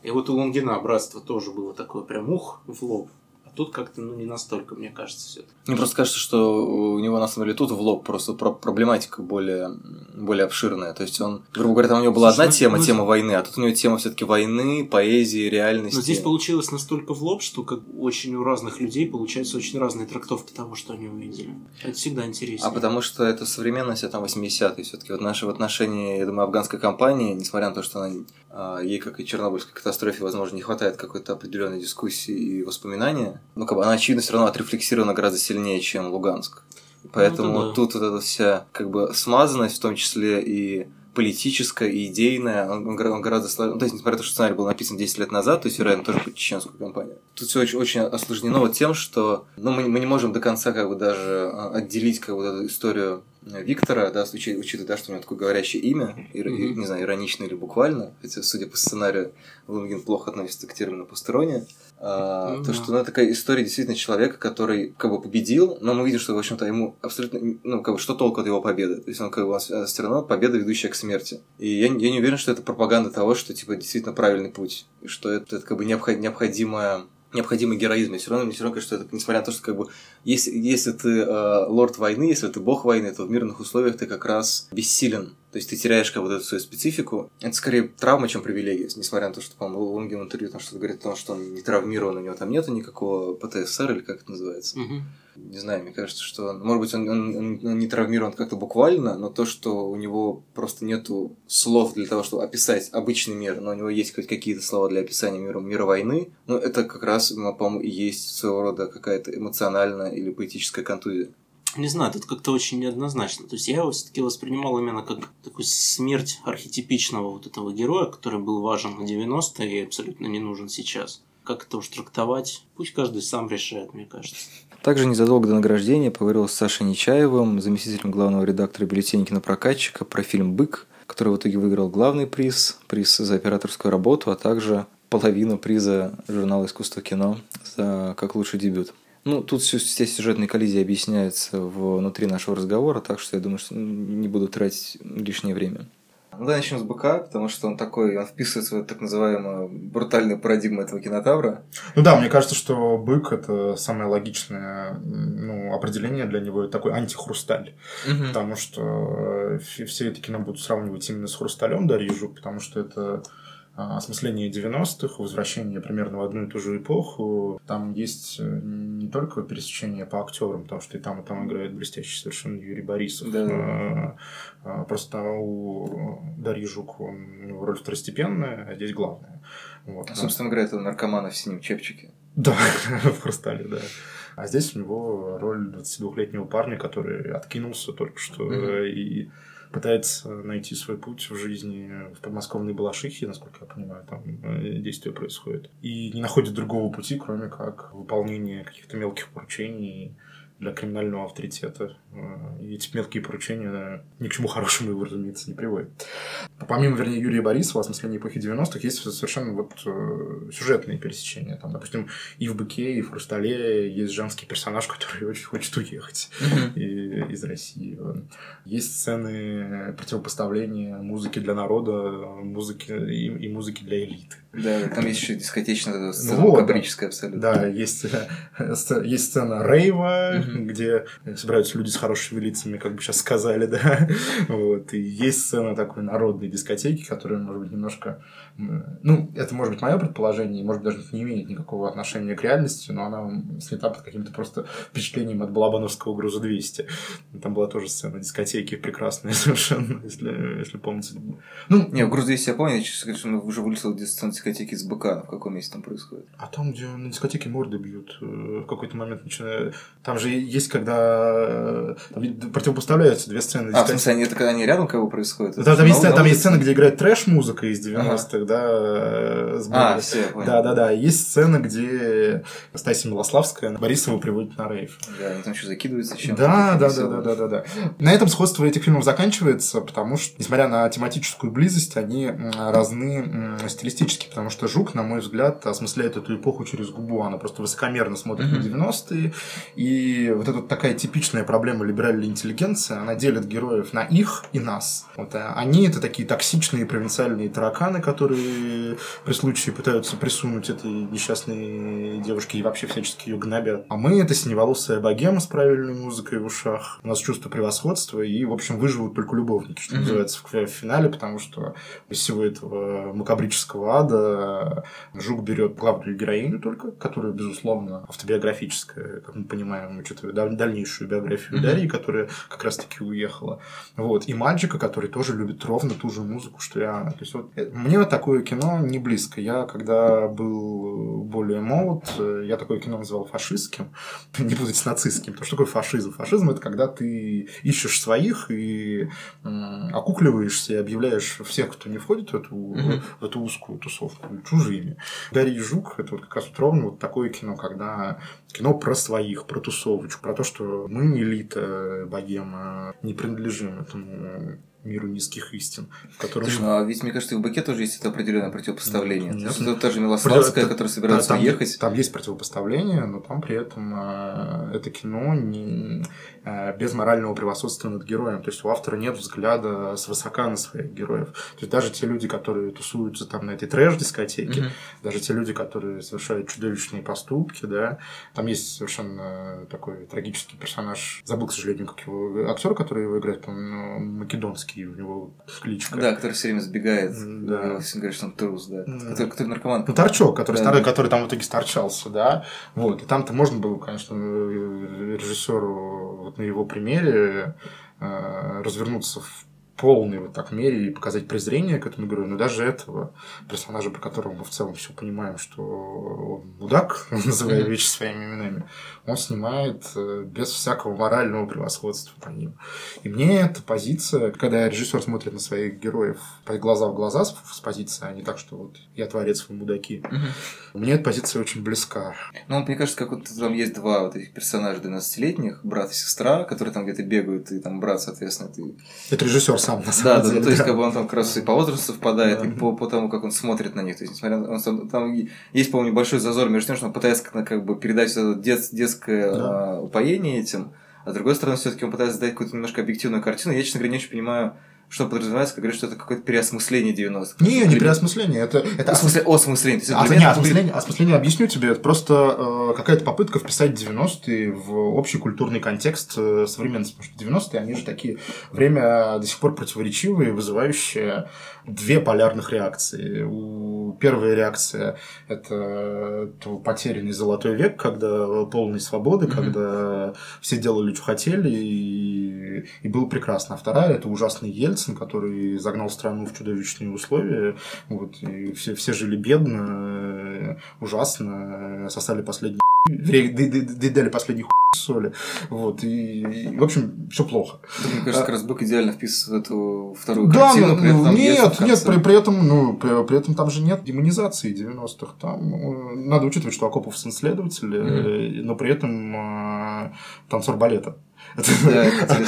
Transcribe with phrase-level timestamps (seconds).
[0.02, 3.10] И вот у Лунгина братство тоже было такое прям ух в лоб.
[3.58, 7.26] Тут как-то ну не настолько, мне кажется, все Мне просто кажется, что у него на
[7.26, 9.76] самом деле тут в лоб просто про- проблематика более,
[10.14, 10.92] более обширная.
[10.92, 13.04] То есть он, грубо говоря, там у него была Слушай, одна ну- тема, ну- тема
[13.04, 15.96] войны, а тут у него тема все-таки войны, поэзии, реальности.
[15.96, 20.06] Но здесь получилось настолько в лоб, что как очень у разных людей получаются очень разные
[20.06, 21.52] трактовки того, что они увидели.
[21.82, 22.68] Это всегда интересно.
[22.68, 25.10] А потому что это современность, а там 80-е все-таки.
[25.10, 28.24] Вот наши в отношении, я думаю, афганской компании, несмотря на то, что она,
[28.82, 33.76] ей, как и Чернобыльской катастрофе, возможно, не хватает какой-то определенной дискуссии и воспоминания, ну, как
[33.78, 36.62] бы она, очевидно, все равно отрефлексирована гораздо сильнее, чем Луганск.
[37.12, 37.74] Поэтому Ну, да.
[37.74, 42.86] тут вот эта вся, как бы, смазанность, в том числе и политическая, и идейная, он,
[42.86, 43.74] он гора- он гораздо сложнее.
[43.74, 45.78] Ну, то есть, несмотря на то, что сценарий был написан 10 лет назад, то есть,
[45.78, 47.16] вероятно, тоже под чеченскую компанию.
[47.34, 50.72] Тут все очень, очень осложнено вот тем, что ну, мы, мы не можем до конца
[50.72, 53.22] как бы даже а, отделить как бы, эту историю
[53.62, 56.80] Виктора, да, учи- учитывая, да, что у него такое говорящее имя, и, Мгм.
[56.80, 59.32] не знаю, иронично или буквально, хотя, судя по сценарию,
[59.66, 61.66] Лунгин плохо относится к термину постерония,
[62.00, 65.94] а, Ну то, что ну, это такая история действительно человека, который как бы победил, но
[65.94, 68.96] мы видим, что, в общем-то, ему абсолютно, ну, как бы, что толку от его победы?
[69.00, 71.40] То есть он как бы все равно победа, ведущая к смерти.
[71.58, 74.86] И я, не- я не уверен, что это пропаганда того, что, типа, действительно правильный путь,
[75.02, 77.02] и что это, это как бы необход- необходимая
[77.32, 78.14] необходимый героизм.
[78.14, 79.88] И все равно, мне все равно кажется, что это, несмотря на то, что как бы,
[80.24, 84.06] если, если ты э, лорд войны, если ты бог войны, то в мирных условиях ты
[84.06, 85.34] как раз бессилен.
[85.58, 87.32] То есть ты теряешь как вот эту свою специфику.
[87.40, 88.84] Это скорее травма, чем привилегия.
[88.94, 91.52] Несмотря на то, что, по-моему, Лунгин в интервью там что-то говорит о том, что он
[91.52, 94.78] не травмирован, у него там нету никакого ПТСР или как это называется.
[94.78, 95.02] Мгм.
[95.34, 99.18] Не знаю, мне кажется, что, может быть, он, он- он- он не травмирован как-то буквально,
[99.18, 103.72] но то, что у него просто нету слов для того, чтобы описать обычный мир, но
[103.72, 107.32] у него есть хоть какие-то слова для описания мира, мира войны, ну, это как раз,
[107.32, 111.30] по-моему, и есть своего рода какая-то эмоциональная или поэтическая контузия.
[111.76, 113.46] Не знаю, тут как-то очень неоднозначно.
[113.46, 118.40] То есть я его все-таки воспринимал именно как такую смерть архетипичного вот этого героя, который
[118.40, 121.22] был важен на 90-е и абсолютно не нужен сейчас.
[121.44, 122.64] Как это уж трактовать?
[122.76, 124.46] Пусть каждый сам решает, мне кажется.
[124.82, 130.54] Также незадолго до награждения поговорил с Сашей Нечаевым, заместителем главного редактора бюллетеня кинопрокатчика, про фильм
[130.54, 136.18] «Бык», который в итоге выиграл главный приз, приз за операторскую работу, а также половину приза
[136.28, 137.38] журнала «Искусство кино»
[137.76, 138.92] за как лучший дебют.
[139.24, 143.74] Ну, тут все, все сюжетные коллизии объясняются внутри нашего разговора, так что я думаю, что
[143.74, 145.86] не буду тратить лишнее время.
[146.38, 150.38] Ну, давай начнем с БК, потому что он такой, он вписывается в так называемую брутальную
[150.38, 151.64] парадигму этого кинотавра.
[151.96, 156.92] Ну да, мне кажется, что бык это самое логичное ну, определение для него это такой
[156.92, 157.74] антихрусталь.
[158.28, 162.78] Потому что э, все эти кино будут сравнивать именно с хрусталем Дарьи Жук, потому что
[162.78, 163.24] это
[163.78, 167.60] осмысление 90-х, возвращение примерно в одну и ту же эпоху.
[167.64, 171.74] Там есть э, не только пересечение по актерам, потому что и там, и там играет
[171.74, 173.30] блестящий совершенно Юрий Борисов.
[173.30, 173.46] Да.
[173.46, 174.16] А,
[174.64, 179.40] а, Просто у Дарьи Жук он, роль второстепенная, а здесь главная.
[179.86, 180.10] Вот.
[180.10, 182.10] А, собственно, играет этого наркомана в синем чепчике.
[182.34, 182.56] Да,
[183.04, 183.78] в хрустале, да.
[184.34, 189.30] А здесь у него роль 22-летнего парня, который откинулся только что э, и
[189.72, 195.14] пытается найти свой путь в жизни в подмосковной Балашихе, насколько я понимаю, там э, действие
[195.14, 195.70] происходит.
[195.82, 200.16] И не находит другого пути, кроме как выполнение каких-то мелких поручений
[200.58, 201.96] для криминального авторитета.
[202.12, 205.88] Э, И эти мелкие поручения ни к чему хорошему его, разумеется, не приводят.
[206.66, 211.56] Помимо, вернее, Юрия Борисова, осмысления эпохи 90-х, есть совершенно вот э, сюжетные пересечения.
[211.56, 212.08] Там, допустим,
[212.38, 216.30] и в «Быке», и в «Хрустале» есть женский персонаж, который очень хочет уехать.
[216.74, 217.98] И из России.
[218.64, 221.92] Есть сцены противопоставления музыки для народа
[222.42, 224.36] музыки и, и музыки для элиты.
[224.52, 227.40] Да, там есть еще дискотечная сцена, Вот, кабрическая абсолютно.
[227.40, 230.66] Да, есть, э, есть сцена рейва, Мгм.
[230.66, 231.04] где
[231.36, 234.08] собираются люди с хорошими лицами, как бы сейчас сказали, да.
[234.48, 234.94] Вот.
[234.94, 238.22] И есть сцена такой народной дискотеки, которая, может быть, немножко...
[238.58, 242.90] Ну, это может быть мое предположение, может быть, даже не имеет никакого отношения к реальности,
[242.90, 246.86] но она снята под каким-то просто впечатлением от Балабановского груза 200.
[247.40, 251.14] Там была тоже сцена дискотеки прекрасная совершенно, если, если помните.
[251.68, 254.06] Ну, Не, в груз 200 я помню, я честно говоря, что мы уже вылетел где
[254.06, 256.26] сцена дискотеки с БК, в каком месте там происходит.
[256.36, 259.76] А там, где на дискотеке морды бьют, э, в какой-то момент начинают...
[260.02, 260.96] Там же есть, когда...
[260.96, 263.90] э, Там противопоставляются две сцены А, в дискотеки.
[263.92, 265.56] смысле, они, это когда они рядом как бы происходят?
[265.56, 270.00] Да, там, есть, там есть сцена, где играет трэш-музыка из 90-х, да, э, с А,
[270.00, 270.46] все, понял.
[270.46, 270.90] Да, да, да.
[270.90, 272.44] Есть сцена, где
[272.74, 274.98] Стасия Милославская Борисова приводит на рейв.
[275.20, 276.42] Да, они там что, закидываются чем-то?
[276.42, 277.64] Да, да, да, да, да, да, да.
[277.98, 284.28] На этом сходство этих фильмов заканчивается, потому что, несмотря на тематическую близость, они разны стилистически,
[284.28, 288.50] потому что Жук, на мой взгляд, осмысляет эту эпоху через губу, она просто высокомерно смотрит
[288.50, 289.32] на 90-е,
[289.76, 295.06] и вот эта такая типичная проблема либеральной интеллигенции, она делит героев на их и нас.
[295.16, 298.37] Вот, а они это такие токсичные провинциальные тараканы, которые
[299.24, 303.86] при случае пытаются присунуть этой несчастной девушке и вообще всячески ее гнобят.
[303.88, 307.00] А мы это синеволосая богема с правильной музыкой в ушах.
[307.02, 311.38] У нас чувство превосходства, и, в общем, выживут только любовники, что называется, в, финале, потому
[311.38, 311.74] что
[312.08, 314.84] из всего этого макабрического ада
[315.14, 321.58] Жук берет главную героиню только, которая, безусловно, автобиографическая, как мы понимаем, учитывая даль- дальнейшую биографию
[321.58, 321.62] Мгм.
[321.62, 323.60] Дарьи, которая как раз-таки уехала.
[323.96, 324.28] Вот.
[324.28, 327.10] И мальчика, который тоже любит ровно ту же музыку, что и она.
[327.10, 329.40] То есть вот э, мне вот такое кино не близко.
[329.40, 333.94] Я, когда был более молод, э, я такое кино называл фашистским.
[334.38, 335.32] Не путать с нацистским.
[335.32, 336.12] Потому что такое фашизм?
[336.12, 339.08] Фашизм– это когда ты ищешь своих и
[339.42, 342.56] окукливаешься и объявляешь всех, кто не входит в эту,
[343.20, 344.98] в эту узкую тусовку, чужими.
[345.32, 349.46] Дарья Жук– это вот как раз вот ровно вот такое кино, когда кино про своих,
[349.46, 355.88] про тусовочку, про то, что мы не элита, богема, не принадлежим этому миру низких истин,
[356.14, 356.48] в котором...
[356.48, 359.32] Слушай, ну, а ведь, мне кажется, и в Баке тоже есть это определенное противопоставление.
[359.34, 361.78] Нет, То есть та же Милославская, Против- которая собирается там, уехать.
[361.78, 366.04] Там есть противопоставление, но там при этом э, это кино не,
[366.44, 368.42] э, без морального превосходства над героем.
[368.42, 371.28] То есть у автора нет взгляда свысока на своих героев.
[371.32, 374.70] То есть даже те люди, которые тусуются там на этой трэш-дискотеке, Мгм.
[375.02, 377.98] даже те люди, которые совершают чудовищные поступки, да,
[378.34, 381.22] там есть совершенно такой трагический персонаж.
[381.24, 385.96] Забыл, к сожалению, как его актер, который его играет, по-моему, македонский, у него кличка.
[385.96, 387.12] Да, который все время сбегает.
[387.46, 387.62] Да.
[387.74, 387.78] Да.
[387.80, 388.84] Все говорят, что он трус, да.
[388.84, 389.00] М.
[389.00, 389.84] Который, который наркоман.
[389.86, 390.62] Ну, торчок, который, Да.
[390.64, 392.44] старый, который там в итоге сторчался, да.
[392.74, 393.02] Вот.
[393.02, 397.54] И там-то можно было, конечно, режиссеру вот на его примере
[398.00, 399.46] э, развернуться в
[399.78, 403.14] полной вот так мере и показать презрение к этому герою, но даже этого
[403.48, 408.64] персонажа, про которого мы в целом все понимаем, что он мудак, называя вещи своими именами,
[409.06, 412.58] он снимает э, без всякого морального превосходства по ним.
[413.04, 417.60] И мне эта позиция, когда режиссер смотрит на своих героев глаза в глаза с, с
[417.60, 420.02] позиции, а не так, что вот я творец, вы мудаки,
[420.74, 422.14] мне эта позиция очень близка.
[422.48, 426.44] Ну, мне кажется, как вот там есть два вот этих персонажа 12-летних, брат и сестра,
[426.44, 428.76] которые там где-то бегают, и там брат, соответственно, ты...
[429.10, 430.42] Это режиссер сам, на Да, самом да, деле.
[430.42, 430.64] то есть да.
[430.66, 432.54] как бы он там как раз и по возрасту совпадает, и Да.
[432.58, 433.96] по, по тому, как он смотрит на них.
[433.98, 435.12] То есть, несмотря на он там
[435.52, 438.68] есть, по-моему, небольшой зазор между тем, что он пытается как, как бы передать это дет-
[438.72, 439.74] детское Да.
[439.76, 440.72] а, упоение этим,
[441.04, 443.54] а с другой стороны, все-таки он пытается дать какую-то немножко объективную картину.
[443.54, 444.52] Я, честно говоря, не очень понимаю,
[444.88, 447.34] что подразумевается, как говорят, что это какое-то переосмысление 90-х.
[447.40, 448.64] Не, не переосмысление, это...
[448.78, 449.80] это В смысле, осмысление.
[449.80, 451.68] То есть, А, для не, это были- осмысление, осмысление объясню тебе.
[451.72, 456.96] Это просто э, какая-то попытка вписать 90-е в общий культурный контекст э, современности.
[456.96, 458.18] Потому что 90-е, они же такие
[458.50, 461.28] время до сих пор противоречивые, вызывающие
[461.68, 463.22] две полярных реакции.
[463.22, 464.96] У первая реакция–
[465.28, 469.34] это то потерянный золотой век, когда полной свободы, Мгм.
[469.36, 473.54] когда все делали, что хотели, и, и было прекрасно.
[473.54, 477.56] А вторая– это ужасный Ельцин, который загнал страну в чудовищные условия,
[477.88, 485.12] вот, и все, все жили бедно, ужасно, сосали последний дали последний хуй соли.
[485.50, 487.58] Вот, и, и, в общем, все плохо.
[487.82, 490.66] Так, мне кажется, как раз Бык идеально вписывается в эту вторую Да, картину.
[490.68, 493.62] ну, этом там есть нет, нет, при, при этом, ну, при, при этом там же
[493.62, 495.14] нет демонизации 90-х.
[495.20, 499.92] Там э, надо учитывать, что Акопов сын следователь, э, но при этом э,
[500.28, 500.96] танцор балета.
[501.36, 502.26] Да, это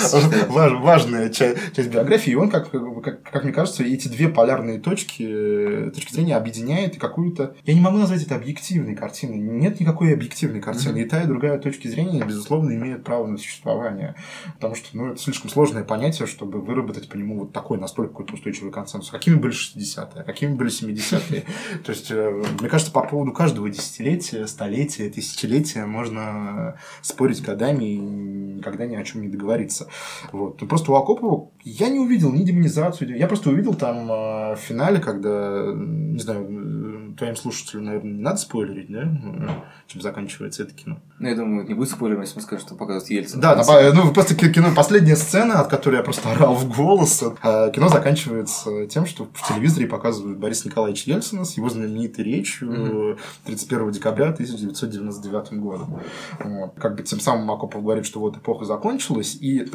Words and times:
важная 0.48 1.30
ча- 1.30 1.54
часть 1.74 1.90
биографии. 1.90 2.32
И 2.32 2.34
он, 2.34 2.50
как, 2.50 2.70
как, 2.70 3.22
как 3.22 3.44
мне 3.44 3.52
кажется, 3.52 3.82
эти 3.82 4.08
две 4.08 4.28
полярные 4.28 4.78
точки, 4.78 5.26
э, 5.28 5.90
точки 5.90 6.12
зрения 6.12 6.36
объединяет 6.36 6.96
и 6.96 6.98
какую-то... 6.98 7.54
Я 7.64 7.74
не 7.74 7.80
могу 7.80 7.98
назвать 7.98 8.22
это 8.22 8.36
объективной 8.36 8.94
картиной. 8.94 9.38
Нет 9.38 9.80
никакой 9.80 10.12
объективной 10.12 10.60
картины. 10.60 10.98
И 10.98 11.04
та, 11.04 11.22
и 11.22 11.26
другая 11.26 11.58
точки 11.58 11.88
зрения, 11.88 12.24
безусловно, 12.24 12.72
имеют 12.72 13.04
право 13.04 13.26
на 13.26 13.38
существование. 13.38 14.14
Потому 14.54 14.74
что 14.74 14.96
ну, 14.96 15.12
это 15.12 15.20
слишком 15.20 15.50
сложное 15.50 15.84
понятие, 15.84 16.26
чтобы 16.26 16.60
выработать 16.60 17.08
по 17.08 17.16
нему 17.16 17.40
вот 17.40 17.52
такой 17.52 17.78
настолько 17.78 18.12
какой-то 18.12 18.34
устойчивый 18.34 18.72
консенсус. 18.72 19.10
Какими 19.10 19.36
были 19.36 19.52
60-е, 19.52 20.24
какими 20.24 20.54
были 20.54 20.70
70-е. 20.70 21.44
То 21.84 21.92
есть, 21.92 22.10
э, 22.10 22.42
мне 22.60 22.68
кажется, 22.68 22.92
по 22.92 23.02
поводу 23.02 23.32
каждого 23.32 23.68
десятилетия, 23.68 24.46
столетия, 24.46 25.08
тысячелетия 25.10 25.86
можно 25.86 26.76
спорить 27.02 27.42
годами 27.42 27.84
и 27.84 27.98
никогда 27.98 28.86
ни 28.90 28.96
о 28.96 29.04
чем 29.04 29.22
не 29.22 29.28
договориться. 29.28 29.88
Вот. 30.32 30.60
Ну, 30.60 30.68
просто 30.68 30.92
у 30.92 30.94
Акопова 30.96 31.50
я 31.62 31.88
не 31.88 31.98
увидел 31.98 32.32
ни 32.32 32.42
демонизацию, 32.42 33.16
я 33.16 33.26
просто 33.26 33.50
увидел 33.50 33.74
там 33.74 34.10
э, 34.10 34.54
в 34.56 34.58
финале, 34.58 34.98
когда, 34.98 35.72
не 35.74 36.18
знаю, 36.18 36.46
твоим 37.16 37.36
слушателям, 37.36 37.84
наверное, 37.84 38.12
не 38.12 38.22
надо 38.22 38.36
спойлерить, 38.38 38.90
да, 38.90 39.08
чем 39.86 40.00
заканчивается 40.00 40.62
это 40.62 40.72
кино. 40.72 40.98
Ну, 41.18 41.28
я 41.28 41.34
думаю, 41.34 41.66
не 41.66 41.74
будет 41.74 41.90
спойлером, 41.90 42.22
если 42.22 42.36
мы 42.36 42.42
скажем, 42.42 42.66
что 42.66 42.74
показывает 42.76 43.10
Ельцин. 43.10 43.40
Да, 43.40 43.54
ну 43.92 44.12
просто 44.12 44.34
ки- 44.34 44.52
кино, 44.52 44.68
последняя 44.74 45.16
сцена, 45.16 45.60
от 45.60 45.68
которой 45.68 45.96
я 45.96 46.02
просто 46.02 46.30
орал 46.32 46.54
в 46.54 46.74
голос, 46.74 47.22
э, 47.22 47.70
кино 47.74 47.88
заканчивается 47.88 48.86
тем, 48.86 49.06
что 49.06 49.28
в 49.32 49.48
телевизоре 49.48 49.86
показывают 49.86 50.38
Бориса 50.38 50.68
Николаевича 50.68 51.10
Ельцина 51.10 51.44
с 51.44 51.56
его 51.56 51.68
знаменитой 51.68 52.24
речью 52.24 53.18
31 53.44 53.90
декабря 53.92 54.28
1999 54.30 55.52
года. 55.54 55.86
Как 56.78 56.96
бы 56.96 57.02
тем 57.02 57.20
самым 57.20 57.50
Акопов 57.50 57.82
говорит, 57.82 58.06
что 58.06 58.20
вот 58.20 58.36
эпоха 58.36 58.64
закончилась, 58.64 59.36
и 59.40 59.68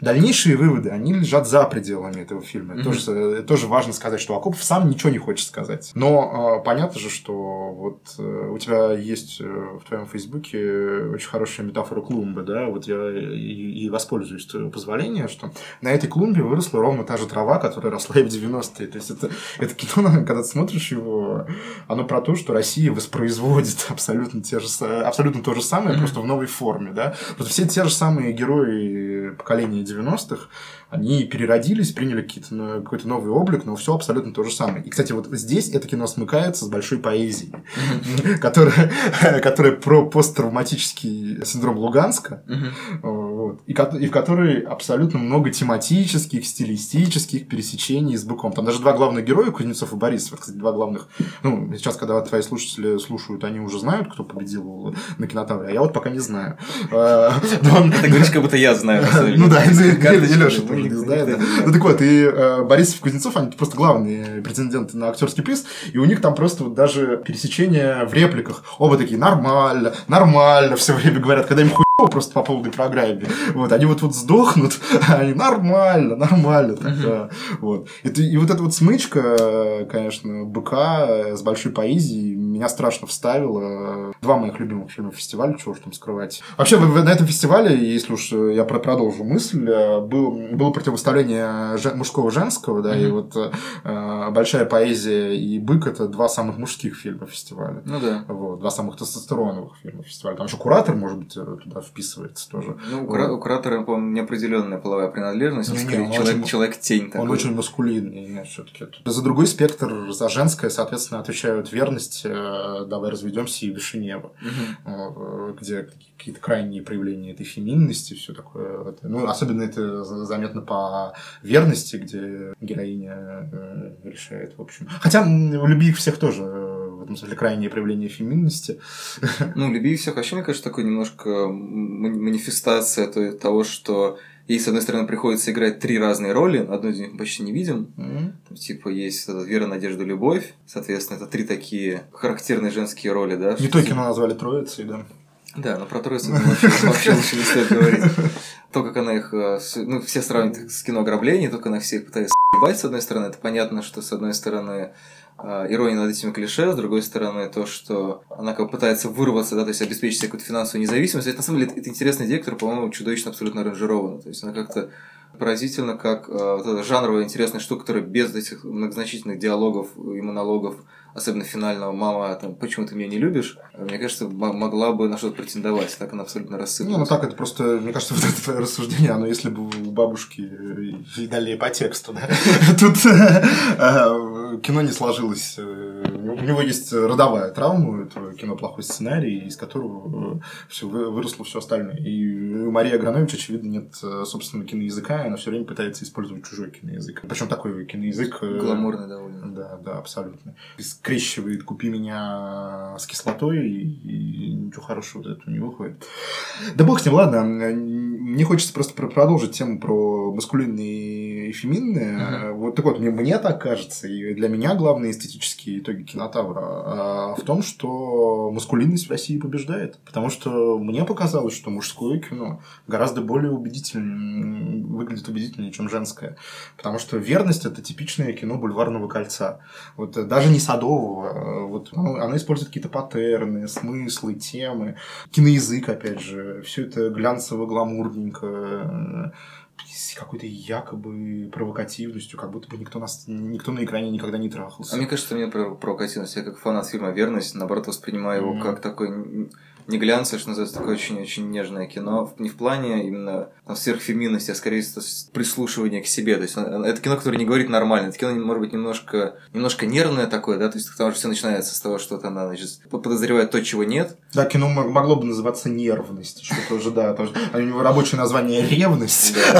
дальнейшие 0.00 0.56
выводы, 0.56 0.90
они 0.90 1.12
лежат 1.12 1.46
за 1.48 1.64
пределами 1.64 2.20
этого 2.22 2.42
фильма. 2.42 2.82
Тоже, 2.82 3.00
э, 3.12 3.42
тоже 3.42 3.66
важно 3.66 3.92
сказать, 3.92 4.20
что 4.20 4.36
Акопов 4.36 4.62
сам 4.62 4.88
ничего 4.88 5.10
не 5.10 5.18
хочет 5.18 5.46
сказать. 5.46 5.90
Но 5.94 6.58
э, 6.60 6.64
понятно 6.80 7.00
же, 7.00 7.10
что 7.10 7.32
вот 7.72 8.14
э, 8.18 8.50
у 8.50 8.58
тебя 8.58 8.92
есть 8.92 9.40
э, 9.40 9.44
в 9.44 9.86
твоем 9.86 10.06
фейсбуке 10.06 11.10
очень 11.12 11.28
хорошая 11.28 11.66
метафора 11.66 12.00
клумбы, 12.00 12.42
да, 12.42 12.66
вот 12.66 12.86
я 12.86 13.10
и, 13.10 13.84
и 13.84 13.90
воспользуюсь 13.90 14.46
твоего 14.46 14.70
позволения, 14.70 15.28
что 15.28 15.52
на 15.82 15.88
этой 15.88 16.08
клумбе 16.08 16.42
выросла 16.42 16.80
ровно 16.80 17.04
та 17.04 17.18
же 17.18 17.26
трава, 17.26 17.58
которая 17.58 17.92
росла 17.92 18.16
и 18.18 18.22
в 18.22 18.28
90-е. 18.28 18.86
То 18.86 18.96
есть 18.96 19.10
это, 19.10 19.30
это 19.58 19.74
кино, 19.74 20.10
когда 20.26 20.42
ты 20.42 20.44
смотришь 20.44 20.90
его, 20.90 21.46
оно 21.86 22.04
про 22.04 22.22
то, 22.22 22.34
что 22.34 22.54
Россия 22.54 22.90
воспроизводит 22.90 23.86
абсолютно, 23.90 24.42
те 24.42 24.58
же, 24.58 24.66
абсолютно 24.84 25.42
то 25.42 25.54
же 25.54 25.62
самое, 25.62 25.98
просто 25.98 26.20
в 26.20 26.26
новой 26.26 26.46
форме, 26.46 26.92
да. 26.92 27.14
Просто 27.36 27.52
все 27.52 27.68
те 27.68 27.84
же 27.84 27.90
самые 27.90 28.32
герои 28.32 29.30
поколения 29.30 29.82
90-х, 29.82 30.48
они 30.90 31.24
переродились, 31.24 31.92
приняли 31.92 32.22
какие-то, 32.22 32.54
ну, 32.54 32.82
какой-то 32.82 33.08
новый 33.08 33.30
облик, 33.30 33.64
но 33.64 33.76
все 33.76 33.94
абсолютно 33.94 34.32
то 34.32 34.42
же 34.42 34.50
самое. 34.50 34.84
И, 34.84 34.90
кстати, 34.90 35.12
вот 35.12 35.28
здесь 35.30 35.70
это 35.70 35.86
кино 35.86 36.06
смыкается 36.06 36.64
с 36.64 36.68
большой 36.68 36.98
поэзией, 36.98 37.54
которая, 38.40 38.92
которая 39.40 39.72
про 39.72 40.06
посттравматический 40.06 41.44
синдром 41.44 41.78
Луганска, 41.78 42.42
вот, 43.40 43.60
и, 43.66 43.72
и 43.72 44.06
в 44.06 44.10
которой 44.10 44.60
абсолютно 44.60 45.18
много 45.18 45.50
тематических, 45.50 46.46
стилистических 46.46 47.48
пересечений 47.48 48.16
с 48.16 48.24
быком. 48.24 48.52
Там 48.52 48.64
даже 48.64 48.80
два 48.80 48.92
главных 48.92 49.24
героя, 49.24 49.50
Кузнецов 49.50 49.92
и 49.92 49.96
Борисов, 49.96 50.32
это, 50.34 50.42
кстати, 50.42 50.56
два 50.56 50.72
главных... 50.72 51.08
Ну, 51.42 51.72
сейчас, 51.76 51.96
когда 51.96 52.20
твои 52.20 52.42
слушатели 52.42 52.98
слушают, 52.98 53.44
они 53.44 53.60
уже 53.60 53.78
знают, 53.78 54.12
кто 54.12 54.24
победил 54.24 54.94
на 55.18 55.26
кинотавре, 55.26 55.68
а 55.68 55.72
я 55.72 55.80
вот 55.80 55.92
пока 55.92 56.10
не 56.10 56.18
знаю. 56.18 56.56
Он- 56.92 57.92
Ты 57.92 58.08
говоришь, 58.08 58.30
как 58.30 58.42
будто 58.42 58.56
я 58.56 58.74
знаю. 58.74 59.04
ну 59.36 59.48
да, 59.48 59.64
и 59.64 59.70
Леша 59.70 60.62
тоже 60.62 60.82
не- 60.82 60.90
знает. 60.90 61.38
Ну 61.66 61.72
так 61.72 61.82
вот, 61.82 62.00
и 62.02 62.22
э, 62.24 62.62
Борисов 62.64 62.98
и 62.98 63.02
Кузнецов, 63.02 63.36
они 63.36 63.50
просто 63.52 63.76
главные 63.76 64.42
претенденты 64.42 64.96
на 64.96 65.08
актерский 65.08 65.42
приз, 65.42 65.64
и 65.92 65.98
у 65.98 66.04
них 66.04 66.20
там 66.20 66.34
просто 66.34 66.64
даже 66.68 67.22
пересечение 67.24 68.04
в 68.06 68.12
репликах. 68.14 68.62
Оба 68.78 68.96
такие, 68.96 69.18
нормально, 69.18 69.94
нормально, 70.08 70.76
все 70.76 70.92
время 70.94 71.20
говорят, 71.20 71.46
когда 71.46 71.62
им 71.62 71.68
хуево 71.70 71.84
просто 72.08 72.32
по 72.32 72.42
полной 72.42 72.70
программе. 72.70 73.26
Вот, 73.54 73.72
они 73.72 73.86
вот 73.86 74.02
вот 74.02 74.14
сдохнут, 74.14 74.78
а 75.08 75.16
они 75.16 75.34
нормально, 75.34 76.16
нормально. 76.16 76.76
Так, 76.76 77.00
да. 77.00 77.30
вот. 77.60 77.88
И, 78.02 78.08
и 78.08 78.36
вот 78.36 78.50
эта 78.50 78.62
вот 78.62 78.74
смычка, 78.74 79.20
э, 79.20 79.86
конечно, 79.90 80.44
быка 80.44 81.06
э, 81.08 81.36
с 81.36 81.42
большой 81.42 81.72
поэзией 81.72 82.39
меня 82.60 82.68
страшно 82.68 83.06
вставила. 83.06 84.12
Два 84.20 84.36
моих 84.36 84.60
любимых 84.60 84.90
фильма 84.92 85.10
фестиваля, 85.12 85.56
чего 85.58 85.72
уж 85.72 85.78
там 85.80 85.92
скрывать. 85.94 86.42
Вообще, 86.58 86.78
на 86.78 87.08
этом 87.08 87.26
фестивале, 87.26 87.74
если 87.74 88.12
уж 88.12 88.32
э, 88.32 88.54
я 88.54 88.64
про- 88.64 88.78
продолжу 88.78 89.24
мысль, 89.24 89.66
э, 89.68 90.00
был, 90.00 90.30
было 90.52 90.70
противостояние 90.70 91.78
жен- 91.78 91.96
мужского-женского, 91.96 92.82
да, 92.82 92.96
и 92.96 93.10
вот 93.10 93.34
э, 93.84 94.30
большая 94.30 94.66
поэзия 94.66 95.34
и 95.36 95.58
бык 95.58 95.86
это 95.86 96.06
два 96.06 96.28
самых 96.28 96.58
мужских 96.58 96.96
фильма 96.96 97.26
фестиваля. 97.26 97.82
Ну 97.86 97.98
да. 97.98 98.24
Вот, 98.28 98.60
два 98.60 98.70
самых 98.70 98.96
тестостероновых 98.96 99.76
фильма 99.82 100.02
фестиваля. 100.02 100.36
Там 100.36 100.46
еще 100.46 100.58
куратор, 100.58 100.94
может 100.94 101.18
быть, 101.18 101.36
э, 101.36 101.44
туда 101.64 101.80
вписывается 101.80 102.48
тоже. 102.50 102.76
Ну, 102.90 103.04
у, 103.04 103.06
кура- 103.06 103.30
у 103.32 103.38
куратора, 103.38 103.80
по-моему, 103.82 104.10
неопределенная 104.12 104.78
половая 104.78 105.08
принадлежность. 105.08 105.70
Не-не, 105.72 105.84
скорее 105.84 106.12
человек, 106.12 106.34
очень- 106.36 106.44
человек-тень 106.44 107.06
такой. 107.10 107.20
Он 107.22 107.30
очень 107.30 107.54
маскулинный, 107.54 108.44
все-таки. 108.44 108.84
За 109.06 109.22
другой 109.22 109.46
спектр, 109.46 110.10
за 110.10 110.28
женское, 110.28 110.68
соответственно, 110.70 111.20
отвечают 111.20 111.72
верность, 111.72 112.22
э, 112.24 112.49
давай 112.86 113.10
разведемся 113.10 113.66
и 113.66 113.70
Вишенева, 113.70 114.32
Мгм. 114.40 114.94
э, 114.94 115.54
где 115.60 115.88
какие-то 116.18 116.40
крайние 116.40 116.82
проявления 116.82 117.32
этой 117.32 117.44
феминности, 117.46 118.14
все 118.14 118.32
такое. 118.34 118.94
Ну, 119.02 119.26
особенно 119.26 119.62
это 119.62 120.04
за- 120.04 120.24
заметно 120.24 120.60
по 120.60 121.14
верности, 121.42 121.96
где 121.96 122.52
героиня 122.60 123.48
э, 123.52 123.92
решает, 124.04 124.54
в 124.58 124.62
общем. 124.62 124.86
Хотя 125.00 125.22
м, 125.22 125.66
люби 125.66 125.88
их 125.88 125.96
всех 125.96 126.18
тоже 126.18 126.42
э, 126.42 126.88
в 126.90 127.02
этом 127.04 127.16
смысле 127.16 127.36
крайние 127.36 127.70
проявления 127.70 128.08
феминности. 128.08 128.78
Ну, 129.54 129.72
«Люби 129.72 129.96
всех» 129.96 130.16
вообще, 130.16 130.34
мне 130.36 130.44
кажется, 130.44 130.68
такой 130.68 130.84
немножко 130.84 131.48
манифестация 131.48 133.06
то- 133.06 133.32
того, 133.32 133.64
что 133.64 134.18
ей, 134.48 134.58
с 134.60 134.66
одной 134.66 134.82
стороны, 134.82 135.06
приходится 135.06 135.50
играть 135.52 135.78
три 135.80 135.98
разные 135.98 136.32
роли, 136.32 136.58
одну 136.58 136.90
из 136.90 136.98
них 136.98 137.12
мы 137.12 137.18
почти 137.18 137.42
не 137.42 137.52
видим. 137.52 137.92
М. 137.96 138.34
Там, 138.48 138.56
типа, 138.56 138.88
есть 138.88 139.28
эта 139.28 139.38
вера, 139.42 139.66
надежда, 139.66 140.04
любовь. 140.04 140.54
Соответственно, 140.66 141.16
это 141.18 141.26
три 141.26 141.44
такие 141.44 142.04
характерные 142.12 142.70
женские 142.70 143.12
роли, 143.12 143.36
да? 143.36 143.56
Не 143.58 143.68
то 143.68 143.82
кино 143.82 144.04
назвали 144.04 144.34
Троицей, 144.34 144.84
да. 144.84 145.06
Да, 145.56 145.78
но 145.78 145.86
про 145.86 145.98
Троицу 146.00 146.30
вообще, 146.32 147.12
лучше 147.12 147.36
не 147.36 147.42
стоит 147.42 147.68
говорить. 147.68 148.04
То, 148.72 148.84
как 148.84 148.96
она 148.96 149.14
их... 149.16 149.34
э, 149.34 149.58
Ну, 149.76 150.00
все 150.00 150.22
сравнивают 150.22 150.70
с 150.70 150.82
кино 150.84 151.00
ограбление, 151.00 151.50
то, 151.50 151.56
как 151.56 151.66
она 151.66 151.80
всех 151.80 152.06
пытается 152.06 152.32
ебать, 152.56 152.78
с 152.78 152.84
одной 152.84 153.02
стороны. 153.02 153.26
Это 153.26 153.38
понятно, 153.38 153.82
что, 153.82 154.00
с 154.00 154.12
одной 154.12 154.32
стороны, 154.32 154.70
э, 154.70 154.92
ирония 155.44 155.96
над 155.96 156.10
этими 156.10 156.32
клише, 156.32 156.72
с 156.72 156.76
другой 156.76 157.02
стороны, 157.02 157.48
то, 157.48 157.66
что 157.66 158.22
она 158.30 158.52
как 158.52 158.66
бы 158.66 158.72
пытается 158.72 159.08
вырваться, 159.08 159.56
да, 159.56 159.62
то 159.62 159.68
есть 159.68 159.82
обеспечить 159.82 160.18
себе 160.18 160.28
какую-то 160.28 160.46
финансовую 160.46 160.82
независимость. 160.82 161.28
Это, 161.28 161.38
на 161.38 161.42
самом 161.42 161.60
деле, 161.60 161.72
это 161.76 161.88
интересный 161.88 162.26
идея, 162.26 162.38
которая, 162.38 162.58
по-моему, 162.58 162.90
чудовищно 162.90 163.30
абсолютно 163.30 163.62
аранжирована. 163.62 164.20
То 164.20 164.28
есть 164.28 164.42
она 164.42 164.52
как-то 164.52 164.90
поразительно, 165.38 165.96
как 165.96 166.28
э, 166.28 166.32
вот 166.32 166.66
эта 166.66 166.82
жанровая 166.82 167.24
интересная 167.24 167.60
штука, 167.60 167.82
которая 167.82 168.02
без 168.02 168.34
этих 168.34 168.64
многозначительных 168.64 169.38
диалогов 169.38 169.88
и 169.96 170.20
монологов, 170.20 170.76
особенно 171.14 171.44
финального 171.44 171.92
«мама, 171.92 172.34
там, 172.36 172.54
почему 172.54 172.86
ты 172.86 172.94
меня 172.94 173.08
не 173.08 173.18
любишь», 173.18 173.58
э, 173.74 173.84
мне 173.84 173.98
кажется, 173.98 174.28
могла 174.28 174.92
бы 174.92 175.08
на 175.08 175.16
что-то 175.18 175.36
претендовать. 175.36 175.96
Так 175.98 176.12
она 176.12 176.22
абсолютно 176.22 176.54
Не, 176.54 176.60
рассыпалась. 176.60 176.98
ну 176.98 177.06
так 177.06 177.24
это 177.24 177.36
просто, 177.36 177.62
мне 177.64 177.92
кажется, 177.92 178.14
вот 178.20 178.24
это 178.24 178.42
твое 178.42 178.58
рассуждение, 178.60 179.10
оно 179.10 179.26
если 179.26 179.48
бы 179.50 179.62
у 179.62 179.90
бабушки 179.90 180.42
э, 180.42 181.20
и 181.20 181.26
далее 181.26 181.56
по 181.56 181.70
тексту, 181.70 182.12
да. 182.12 182.28
Тут 182.78 182.96
э, 183.06 184.58
кино 184.62 184.82
не 184.82 184.92
сложилось. 184.92 185.56
Э, 186.24 186.30
У 186.30 186.44
него 186.44 186.60
есть 186.60 186.92
родовая 186.92 187.50
травма, 187.50 187.90
у 187.90 188.02
этого 188.02 188.32
кино 188.34 188.56
плохой 188.56 188.82
сценарий, 188.84 189.38
из 189.46 189.56
которого 189.56 190.40
все 190.68 190.86
выросло 190.88 191.44
все 191.44 191.58
остальное. 191.58 191.96
И 191.96 192.64
у 192.64 192.70
Марии 192.70 192.92
Агранович, 192.94 193.34
очевидно, 193.34 193.68
нет 193.68 193.94
э, 194.02 194.24
собственного 194.24 194.68
киноязыка, 194.68 195.24
и 195.24 195.26
она 195.28 195.36
все 195.36 195.50
время 195.50 195.64
пытается 195.64 196.04
использовать 196.04 196.44
чужой 196.44 196.70
киноязык. 196.70 197.22
Причем 197.28 197.48
такой 197.48 197.84
киноязык... 197.86 198.38
э, 198.42 198.58
Гламурный 198.60 199.08
довольно. 199.08 199.52
Да, 199.54 199.78
да, 199.84 199.92
абсолютно. 199.98 200.54
И 200.78 200.82
скрещивает 200.82 201.64
«Купи 201.64 201.88
меня» 201.88 202.96
с 202.98 203.06
кислотой, 203.06 203.68
и, 203.68 204.50
и 204.50 204.54
ничего 204.54 204.82
хорошего 204.82 205.22
из 205.22 205.28
этого 205.28 205.50
не 205.50 205.58
выходит. 205.58 206.04
Да 206.74 206.84
бог 206.84 207.00
с 207.00 207.04
ним, 207.06 207.14
ладно. 207.14 207.42
Мне 207.42 208.44
хочется 208.44 208.72
просто 208.72 208.94
про- 208.94 209.08
продолжить 209.08 209.52
тему 209.52 209.80
про 209.80 210.32
маскулинные 210.32 211.48
и 211.50 211.52
феминное. 211.52 212.52
Вот 212.52 212.76
так 212.76 212.84
вот, 212.84 213.00
мне, 213.00 213.10
мне 213.10 213.38
так 213.38 213.60
кажется, 213.60 214.06
и 214.06 214.34
для 214.34 214.48
меня 214.48 214.74
главные 214.74 215.10
эстетические 215.10 215.80
итоги 215.80 216.02
кинотавра 216.12 216.60
а, 216.62 217.34
в 217.36 217.42
том, 217.42 217.62
что 217.62 218.50
маскулинность 218.50 219.06
в 219.06 219.10
России 219.10 219.38
побеждает. 219.38 219.98
Потому 220.04 220.30
что 220.30 220.78
мне 220.78 221.04
показалось, 221.04 221.54
что 221.54 221.70
мужское 221.70 222.18
кино 222.18 222.60
гораздо 222.86 223.20
более 223.20 223.52
убедительнее, 223.52 224.84
выглядит 224.84 225.28
убедительнее, 225.28 225.72
чем 225.72 225.88
женское. 225.88 226.36
Потому 226.76 226.98
что 226.98 227.16
верность 227.16 227.66
это 227.66 227.82
типичное 227.82 228.32
кино 228.32 228.56
бульварного 228.56 229.08
кольца. 229.08 229.60
Вот 229.96 230.12
даже 230.28 230.50
не 230.50 230.58
садового. 230.58 231.66
Вот 231.66 231.90
оно, 231.94 232.16
оно 232.16 232.36
использует 232.36 232.68
какие-то 232.68 232.88
паттерны, 232.88 233.68
смыслы, 233.68 234.34
темы, 234.34 234.96
киноязык, 235.30 235.88
опять 235.88 236.20
же. 236.20 236.62
Все 236.62 236.86
это 236.86 237.10
глянцево-гламурненько 237.10 239.32
с 239.88 240.14
какой-то 240.14 240.46
якобы 240.46 241.50
провокативностью, 241.52 242.38
как 242.38 242.50
будто 242.50 242.68
бы 242.68 242.76
никто, 242.76 242.98
нас, 242.98 243.24
никто 243.26 243.72
на 243.72 243.84
экране 243.84 244.10
никогда 244.10 244.38
не 244.38 244.48
трахался. 244.50 244.94
А 244.94 244.98
мне 244.98 245.06
кажется, 245.06 245.34
мне 245.34 245.48
про 245.48 245.74
провокативность, 245.74 246.36
я 246.36 246.42
как 246.42 246.58
фанат 246.58 246.88
фильма 246.88 247.10
«Верность», 247.10 247.54
наоборот, 247.54 247.86
воспринимаю 247.86 248.42
его 248.42 248.54
mm-hmm. 248.54 248.62
как 248.62 248.80
такой 248.80 249.50
не 249.86 249.98
глянцевое, 249.98 250.40
что 250.40 250.50
называется, 250.50 250.78
такое 250.78 250.94
очень-очень 250.94 251.50
нежное 251.50 251.86
кино. 251.86 252.32
Не 252.38 252.48
в 252.48 252.56
плане 252.56 253.06
именно 253.06 253.48
там, 253.66 253.76
сверхфеминности, 253.76 254.50
а 254.50 254.54
скорее 254.54 254.84
прислушивания 255.32 256.02
к 256.02 256.06
себе. 256.06 256.36
То 256.36 256.42
есть 256.42 256.56
это 256.56 257.00
кино, 257.00 257.16
которое 257.16 257.38
не 257.38 257.44
говорит 257.44 257.68
нормально. 257.68 258.08
Это 258.08 258.18
кино, 258.18 258.32
может 258.32 258.60
быть, 258.60 258.72
немножко, 258.72 259.36
немножко 259.52 259.86
нервное 259.86 260.26
такое, 260.26 260.58
да, 260.58 260.68
то 260.68 260.78
есть 260.78 260.90
потому 260.90 261.10
что 261.10 261.20
все 261.20 261.28
начинается 261.28 261.74
с 261.74 261.80
того, 261.80 261.98
что 261.98 262.18
там, 262.18 262.36
она, 262.36 262.48
значит, 262.48 262.80
подозревает 262.90 263.50
то, 263.50 263.62
чего 263.64 263.84
нет. 263.84 264.16
Да, 264.34 264.44
кино 264.44 264.68
могло 264.68 265.16
бы 265.16 265.24
называться 265.24 265.68
нервность, 265.68 266.44
что 266.44 266.56
тоже, 266.68 266.90
да, 266.90 267.14
тоже. 267.14 267.32
У 267.52 267.58
него 267.58 267.82
рабочее 267.82 268.18
название 268.18 268.66
ревность. 268.66 269.34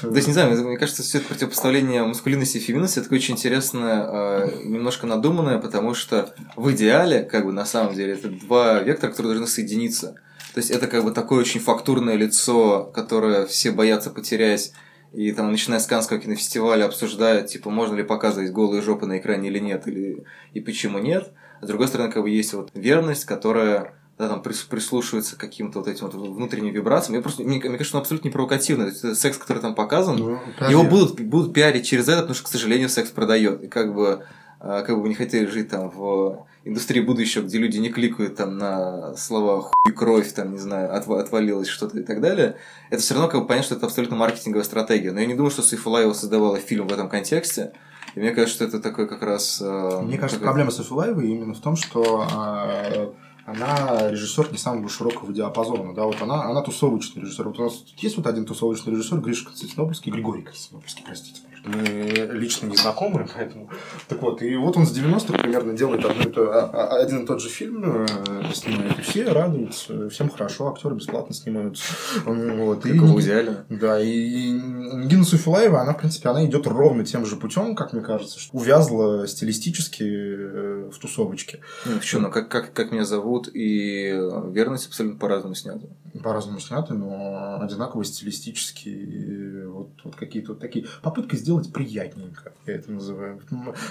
То 0.00 0.14
есть, 0.14 0.26
не 0.26 0.32
знаю, 0.32 0.50
мне 0.64 0.76
кажется, 0.76 1.02
все 1.02 1.18
это 1.18 1.28
противопоставление 1.28 2.04
маскулинности 2.04 2.58
и 2.58 2.60
феминности 2.60 2.98
это 2.98 3.14
очень 3.14 3.34
интересное, 3.34 4.04
а, 4.06 4.50
немножко 4.64 5.06
надуманное, 5.06 5.58
потому 5.58 5.94
что 5.94 6.34
в 6.56 6.70
идеале, 6.72 7.22
как 7.22 7.44
бы 7.46 7.52
на 7.52 7.64
самом 7.74 7.84
самом 7.84 7.96
деле. 7.96 8.14
Это 8.14 8.28
два 8.28 8.80
вектора, 8.80 9.10
которые 9.10 9.34
должны 9.34 9.46
соединиться. 9.46 10.14
То 10.54 10.60
есть 10.60 10.70
это 10.70 10.86
как 10.86 11.04
бы 11.04 11.10
такое 11.10 11.40
очень 11.40 11.60
фактурное 11.60 12.14
лицо, 12.14 12.90
которое 12.94 13.46
все 13.46 13.72
боятся 13.72 14.10
потерять. 14.10 14.72
И 15.12 15.30
там, 15.32 15.50
начиная 15.50 15.78
с 15.78 15.86
Канского 15.86 16.18
кинофестиваля, 16.18 16.86
обсуждают, 16.86 17.46
типа, 17.48 17.70
можно 17.70 17.94
ли 17.94 18.02
показывать 18.02 18.50
голые 18.50 18.82
жопы 18.82 19.06
на 19.06 19.18
экране 19.18 19.48
или 19.48 19.60
нет, 19.60 19.86
или 19.86 20.24
и 20.52 20.60
почему 20.60 20.98
нет. 20.98 21.32
А 21.60 21.64
с 21.64 21.68
другой 21.68 21.88
стороны, 21.88 22.12
как 22.12 22.22
бы 22.22 22.30
есть 22.30 22.52
вот 22.52 22.70
верность, 22.74 23.24
которая 23.24 23.94
да, 24.18 24.28
там 24.28 24.42
прислушивается 24.42 25.36
к 25.36 25.40
каким-то 25.40 25.80
вот 25.80 25.88
этим 25.88 26.06
вот 26.06 26.14
внутренним 26.14 26.72
вибрациям. 26.72 27.16
Я 27.16 27.22
просто, 27.22 27.42
мне, 27.42 27.58
мне 27.58 27.78
кажется, 27.78 27.96
он 27.96 28.02
абсолютно 28.02 28.28
не 28.28 28.32
провокативный. 28.32 28.88
Это 28.90 29.14
секс, 29.16 29.38
который 29.38 29.58
там 29.58 29.74
показан, 29.74 30.16
ну, 30.16 30.38
его 30.68 30.84
будут, 30.84 31.20
будут 31.20 31.52
пиарить 31.52 31.86
через 31.86 32.08
это, 32.08 32.20
потому 32.20 32.34
что, 32.34 32.44
к 32.44 32.52
сожалению, 32.52 32.88
секс 32.88 33.10
продает. 33.10 33.64
И 33.64 33.66
как 33.66 33.92
бы, 33.92 34.24
как 34.64 34.96
бы 34.96 35.02
вы 35.02 35.08
не 35.10 35.14
хотели 35.14 35.46
жить 35.46 35.68
там 35.68 35.90
в 35.90 36.46
индустрии 36.64 37.00
будущего, 37.00 37.42
где 37.42 37.58
люди 37.58 37.78
не 37.78 37.90
кликают 37.90 38.36
там 38.36 38.56
на 38.56 39.14
слова 39.16 39.62
хуй, 39.62 39.92
кровь, 39.92 40.32
там, 40.32 40.52
не 40.52 40.58
знаю, 40.58 40.94
отв 40.96 41.10
отвалилось 41.10 41.68
что-то 41.68 41.98
и 41.98 42.02
так 42.02 42.20
далее, 42.20 42.56
это 42.90 43.02
все 43.02 43.14
равно 43.14 43.28
как 43.28 43.42
бы 43.42 43.46
понятно, 43.46 43.66
что 43.66 43.74
это 43.74 43.86
абсолютно 43.86 44.16
маркетинговая 44.16 44.64
стратегия. 44.64 45.12
Но 45.12 45.20
я 45.20 45.26
не 45.26 45.34
думаю, 45.34 45.50
что 45.50 45.62
Сайфулаева 45.62 46.14
создавала 46.14 46.58
фильм 46.58 46.88
в 46.88 46.92
этом 46.92 47.08
контексте. 47.08 47.72
И 48.14 48.20
мне 48.20 48.30
кажется, 48.30 48.54
что 48.54 48.64
это 48.64 48.80
такой 48.80 49.08
как 49.08 49.22
раз... 49.22 49.60
Э, 49.60 50.00
мне 50.02 50.16
кажется, 50.16 50.38
как... 50.38 50.44
проблема 50.44 50.70
Сайфулаевой 50.70 51.28
именно 51.28 51.52
в 51.52 51.60
том, 51.60 51.76
что 51.76 52.26
э, 52.32 53.08
она 53.44 54.10
режиссер 54.10 54.52
не 54.52 54.58
самого 54.58 54.88
широкого 54.88 55.32
диапазона, 55.32 55.94
да, 55.94 56.04
вот 56.04 56.22
она, 56.22 56.44
она 56.44 56.62
тусовочный 56.62 57.22
режиссер. 57.22 57.48
Вот 57.48 57.58
у 57.58 57.64
нас 57.64 57.74
тут 57.74 57.98
есть 57.98 58.16
вот 58.16 58.26
один 58.26 58.46
тусовочный 58.46 58.92
режиссер, 58.92 59.18
Гришка 59.18 59.48
Константинопольский, 59.48 60.12
Григорий 60.12 60.42
Константинопольский, 60.42 61.04
простите 61.04 61.40
мы 61.64 62.28
лично 62.32 62.66
не 62.66 62.76
знакомы, 62.76 63.26
поэтому... 63.36 63.70
Так 64.08 64.22
вот, 64.22 64.42
и 64.42 64.56
вот 64.56 64.76
он 64.76 64.86
с 64.86 64.96
90-х 64.96 65.38
примерно 65.38 65.72
делает 65.74 66.04
одно 66.04 66.22
и 66.22 66.30
то, 66.30 66.50
а, 66.52 66.70
а, 66.72 66.96
один 67.02 67.24
и 67.24 67.26
тот 67.26 67.40
же 67.40 67.48
фильм, 67.48 67.82
э, 67.84 68.06
снимает, 68.52 68.98
и 68.98 69.02
все 69.02 69.24
радуются, 69.24 70.08
всем 70.10 70.28
хорошо, 70.28 70.68
актеры 70.68 70.94
бесплатно 70.94 71.34
снимаются. 71.34 71.84
Вот, 72.24 72.82
как 72.82 72.94
и, 72.94 72.98
в 72.98 73.20
идеале. 73.20 73.64
Да, 73.68 74.00
и, 74.00 74.50
Нина 74.50 75.24
Суфилаева, 75.24 75.80
она, 75.80 75.94
в 75.94 75.98
принципе, 75.98 76.28
она 76.28 76.44
идет 76.44 76.66
ровно 76.66 77.04
тем 77.04 77.26
же 77.26 77.36
путем, 77.36 77.74
как 77.74 77.92
мне 77.92 78.02
кажется, 78.02 78.38
что 78.38 78.56
увязла 78.56 79.26
стилистически 79.26 80.04
э, 80.04 80.90
в 80.92 80.98
тусовочке. 80.98 81.60
Ну, 81.86 82.00
что, 82.00 82.20
ну 82.20 82.30
как, 82.30 82.48
как, 82.48 82.72
как 82.72 82.92
меня 82.92 83.04
зовут, 83.04 83.48
и 83.52 84.12
верность 84.50 84.86
абсолютно 84.88 85.18
по-разному 85.18 85.54
сняты. 85.54 85.88
По-разному 86.22 86.60
сняты, 86.60 86.94
но 86.94 87.58
одинаково 87.60 88.04
стилистически, 88.04 89.64
вот, 89.66 89.90
вот 90.04 90.16
какие-то 90.16 90.52
вот 90.52 90.60
такие 90.60 90.86
попытки 91.02 91.36
сделать 91.36 91.53
сделать 91.54 91.72
приятненько, 91.72 92.52
я 92.66 92.74
это 92.74 92.90
называю. 92.90 93.40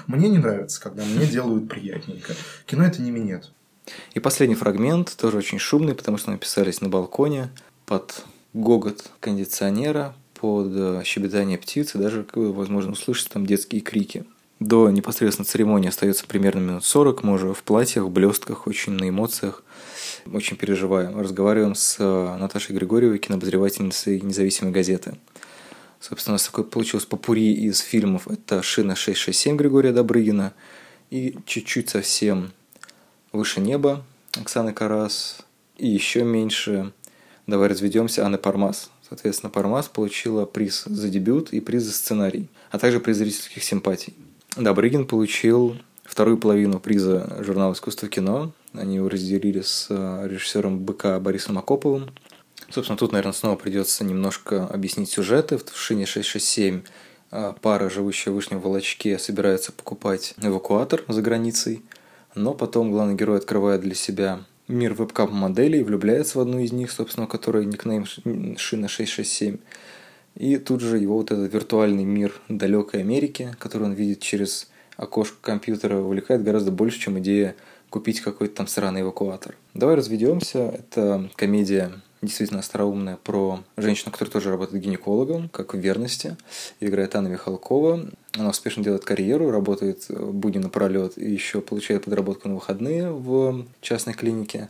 Мне 0.08 0.30
не 0.30 0.38
нравится, 0.38 0.82
когда 0.82 1.04
мне 1.04 1.26
делают 1.26 1.70
приятненько. 1.70 2.34
Кино 2.66 2.86
это 2.86 3.02
не 3.02 3.12
минет. 3.12 3.52
И 4.14 4.20
последний 4.20 4.56
фрагмент, 4.56 5.16
тоже 5.18 5.38
очень 5.38 5.60
шумный, 5.60 5.96
потому 5.96 6.18
что 6.18 6.32
написались 6.32 6.82
на 6.82 6.90
балконе 6.90 7.50
под 7.86 8.24
гогот 8.54 9.12
кондиционера, 9.20 10.16
под 10.40 10.72
э, 10.74 11.02
щебетание 11.04 11.58
птиц, 11.58 11.96
и 11.96 11.98
даже, 11.98 12.26
возможно, 12.34 12.94
услышать 12.94 13.30
там 13.30 13.46
детские 13.46 13.82
крики. 13.82 14.26
До 14.60 14.90
непосредственно 14.90 15.46
церемонии 15.46 15.90
остается 15.90 16.26
примерно 16.26 16.60
минут 16.60 16.86
40, 16.86 17.24
мы 17.24 17.34
уже 17.34 17.54
в 17.54 17.64
платьях, 17.64 18.06
в 18.06 18.10
блестках, 18.10 18.68
очень 18.68 18.94
на 18.94 19.10
эмоциях, 19.10 19.64
очень 20.32 20.56
переживаем. 20.56 21.20
Разговариваем 21.20 21.76
с 21.76 21.98
э, 22.00 22.38
Наташей 22.38 22.76
Григорьевой, 22.76 23.18
кинообозревательницей 23.18 24.22
независимой 24.22 24.72
газеты. 24.72 25.16
Собственно, 26.04 26.34
у 26.34 26.36
нас 26.36 26.46
такой 26.46 26.66
получилось 26.66 27.06
попури 27.06 27.54
из 27.54 27.80
фильмов. 27.80 28.28
Это 28.28 28.62
«Шина 28.62 28.92
667» 28.92 29.56
Григория 29.56 29.94
Добрыгина 29.94 30.54
и 31.10 31.38
чуть-чуть 31.46 31.92
совсем 31.92 32.52
«Выше 33.32 33.62
неба» 33.62 34.04
Оксаны 34.38 34.74
Карас 34.74 35.38
и 35.78 35.88
еще 35.88 36.26
меньше 36.26 36.92
«Давай 37.48 37.70
разведемся» 37.70 38.26
Анны 38.26 38.38
Пармас. 38.38 38.90
Соответственно, 39.08 39.50
Пармас 39.50 39.88
получила 39.88 40.46
приз 40.46 40.84
за 40.84 41.08
дебют 41.08 41.54
и 41.54 41.62
приз 41.62 41.84
за 41.84 41.94
сценарий, 41.94 42.50
а 42.70 42.80
также 42.80 43.00
приз 43.00 43.16
зрительских 43.16 43.64
симпатий. 43.64 44.14
Добрыгин 44.58 45.08
получил 45.08 45.78
вторую 46.04 46.38
половину 46.38 46.82
приза 46.82 47.38
журнала 47.40 47.72
«Искусство 47.72 48.10
кино». 48.10 48.52
Они 48.74 48.98
его 48.98 49.08
разделили 49.08 49.62
с 49.62 49.88
режиссером 49.90 50.80
«БК» 50.80 51.22
Борисом 51.22 51.58
Акоповым. 51.60 52.10
Собственно, 52.74 52.98
тут, 52.98 53.12
наверное, 53.12 53.34
снова 53.34 53.56
придется 53.56 54.04
немножко 54.04 54.66
объяснить 54.66 55.08
сюжеты. 55.08 55.60
В 55.60 55.78
шине 55.78 56.08
667 56.08 56.82
а, 57.30 57.54
пара, 57.62 57.88
живущая 57.88 58.32
в 58.32 58.36
Вышнем 58.36 58.60
Волочке, 58.60 59.20
собирается 59.20 59.72
покупать 59.72 60.34
эвакуатор 60.42 61.04
за 61.08 61.22
границей, 61.22 61.84
но 62.34 62.56
потом 62.56 62.90
главный 62.90 63.14
герой 63.14 63.38
открывает 63.38 63.82
для 63.82 63.94
себя 63.94 64.40
мир 64.68 64.96
вебкам-моделей, 64.96 65.84
влюбляется 65.84 66.40
в 66.40 66.42
одну 66.42 66.58
из 66.58 66.72
них, 66.72 66.90
собственно, 66.90 67.28
которая 67.28 67.64
никнейм 67.64 68.08
Шина 68.08 68.88
667. 68.88 69.60
И 70.38 70.58
тут 70.58 70.82
же 70.82 70.98
его 70.98 71.18
вот 71.18 71.30
этот 71.30 71.54
виртуальный 71.54 72.06
мир 72.06 72.34
далекой 72.50 73.02
Америки, 73.02 73.56
который 73.60 73.84
он 73.84 73.94
видит 73.94 74.20
через 74.22 74.72
окошко 74.98 75.38
компьютера, 75.42 76.00
увлекает 76.00 76.44
гораздо 76.44 76.72
больше, 76.72 77.00
чем 77.00 77.20
идея 77.20 77.56
купить 77.92 78.22
какой-то 78.22 78.56
там 78.56 78.66
сраный 78.66 79.02
эвакуатор. 79.02 79.56
Давай 79.76 79.94
разведемся. 79.94 80.74
Это 80.80 81.30
комедия 81.36 81.92
действительно 82.26 82.62
остроумная 82.62 83.18
про 83.18 83.64
женщину, 83.78 84.12
которая 84.12 84.32
тоже 84.32 84.50
работает 84.50 84.84
гинекологом, 84.84 85.50
как 85.50 85.74
в 85.74 85.78
«Верности». 85.78 86.38
Играет 86.80 87.16
Анна 87.16 87.28
Михалкова. 87.28 88.10
Она 88.34 88.50
успешно 88.50 88.84
делает 88.84 89.06
карьеру, 89.06 89.52
работает 89.52 90.06
будни 90.10 90.58
напролет 90.58 91.18
и 91.18 91.30
еще 91.30 91.62
получает 91.62 92.06
подработку 92.06 92.48
на 92.48 92.56
выходные 92.56 93.12
в 93.12 93.66
частной 93.82 94.14
клинике. 94.14 94.70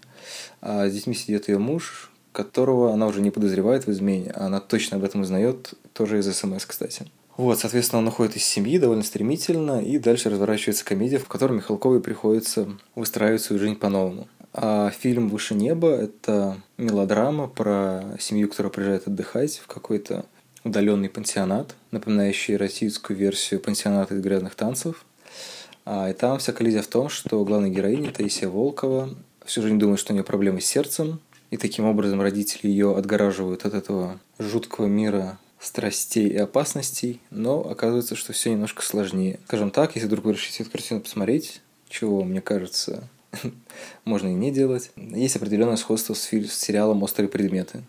А 0.62 0.88
с 0.88 0.94
детьми 0.94 1.16
сидит 1.16 1.48
ее 1.48 1.60
муж, 1.60 2.12
которого 2.32 2.92
она 2.92 3.08
уже 3.08 3.22
не 3.22 3.32
подозревает 3.32 3.86
в 3.88 3.92
измене, 3.92 4.32
а 4.32 4.48
она 4.48 4.60
точно 4.60 4.98
об 4.98 5.04
этом 5.04 5.22
узнает, 5.22 5.74
тоже 5.94 6.20
из 6.20 6.36
СМС, 6.36 6.66
кстати. 6.66 7.06
Вот, 7.38 7.60
соответственно, 7.60 8.02
он 8.02 8.08
уходит 8.08 8.36
из 8.36 8.44
семьи 8.44 8.78
довольно 8.78 9.04
стремительно, 9.04 9.82
и 9.82 9.98
дальше 9.98 10.30
разворачивается 10.30 10.86
комедия, 10.86 11.18
в 11.18 11.28
которой 11.28 11.54
Михалковой 11.54 12.00
приходится 12.00 12.68
выстраивать 12.96 13.42
свою 13.42 13.60
жизнь 13.60 13.76
по-новому. 13.76 14.28
А 14.54 14.92
фильм 14.92 15.30
«Выше 15.30 15.56
неба»— 15.56 15.90
это 15.90 16.62
мелодрама 16.78 17.48
про 17.48 18.16
семью, 18.20 18.50
которая 18.50 18.72
приезжает 18.72 19.08
отдыхать 19.08 19.58
в 19.58 19.68
какой-то 19.68 20.26
удаленный 20.64 21.10
пансионат, 21.10 21.76
напоминающий 21.92 22.56
российскую 22.56 23.18
версию 23.18 23.60
пансионата 23.60 24.16
из 24.16 24.22
грязных 24.22 24.56
танцев. 24.56 25.06
А, 25.86 26.10
и 26.10 26.14
там 26.14 26.38
вся 26.38 26.54
коллизия 26.54 26.84
в 26.84 26.88
том, 26.88 27.10
что 27.10 27.44
главная 27.44 27.70
героиня 27.70 28.12
Таисия 28.12 28.48
Волкова 28.48 29.10
всю 29.44 29.62
жизнь 29.64 29.80
думает, 29.80 30.00
что 30.00 30.14
у 30.14 30.16
нее 30.16 30.24
проблемы 30.24 30.62
с 30.62 30.66
сердцем, 30.66 31.20
и 31.50 31.58
таким 31.58 31.86
образом 31.86 32.22
родители 32.22 32.70
ее 32.70 32.96
отгораживают 32.96 33.66
от 33.66 33.74
этого 33.74 34.20
жуткого 34.40 34.86
мира 34.86 35.40
страстей 35.60 36.28
и 36.28 36.38
опасностей, 36.38 37.22
но 37.32 37.62
оказывается, 37.62 38.16
что 38.16 38.34
все 38.34 38.52
немножко 38.52 38.84
сложнее. 38.84 39.40
Скажем 39.48 39.72
так, 39.72 39.96
если 39.96 40.08
вдруг 40.08 40.26
вы 40.26 40.34
решите 40.34 40.64
эту 40.64 40.72
картину 40.72 41.02
посмотреть, 41.02 41.62
чего, 41.90 42.24
мне 42.24 42.42
кажется, 42.42 43.08
можно 44.06 44.28
и 44.28 44.34
не 44.34 44.52
делать. 44.52 44.92
Есть 44.96 45.36
определенное 45.36 45.76
сходство 45.76 46.14
с, 46.14 46.28
с 46.32 46.54
сериалом 46.54 47.04
«Острые 47.04 47.30
предметы». 47.30 47.84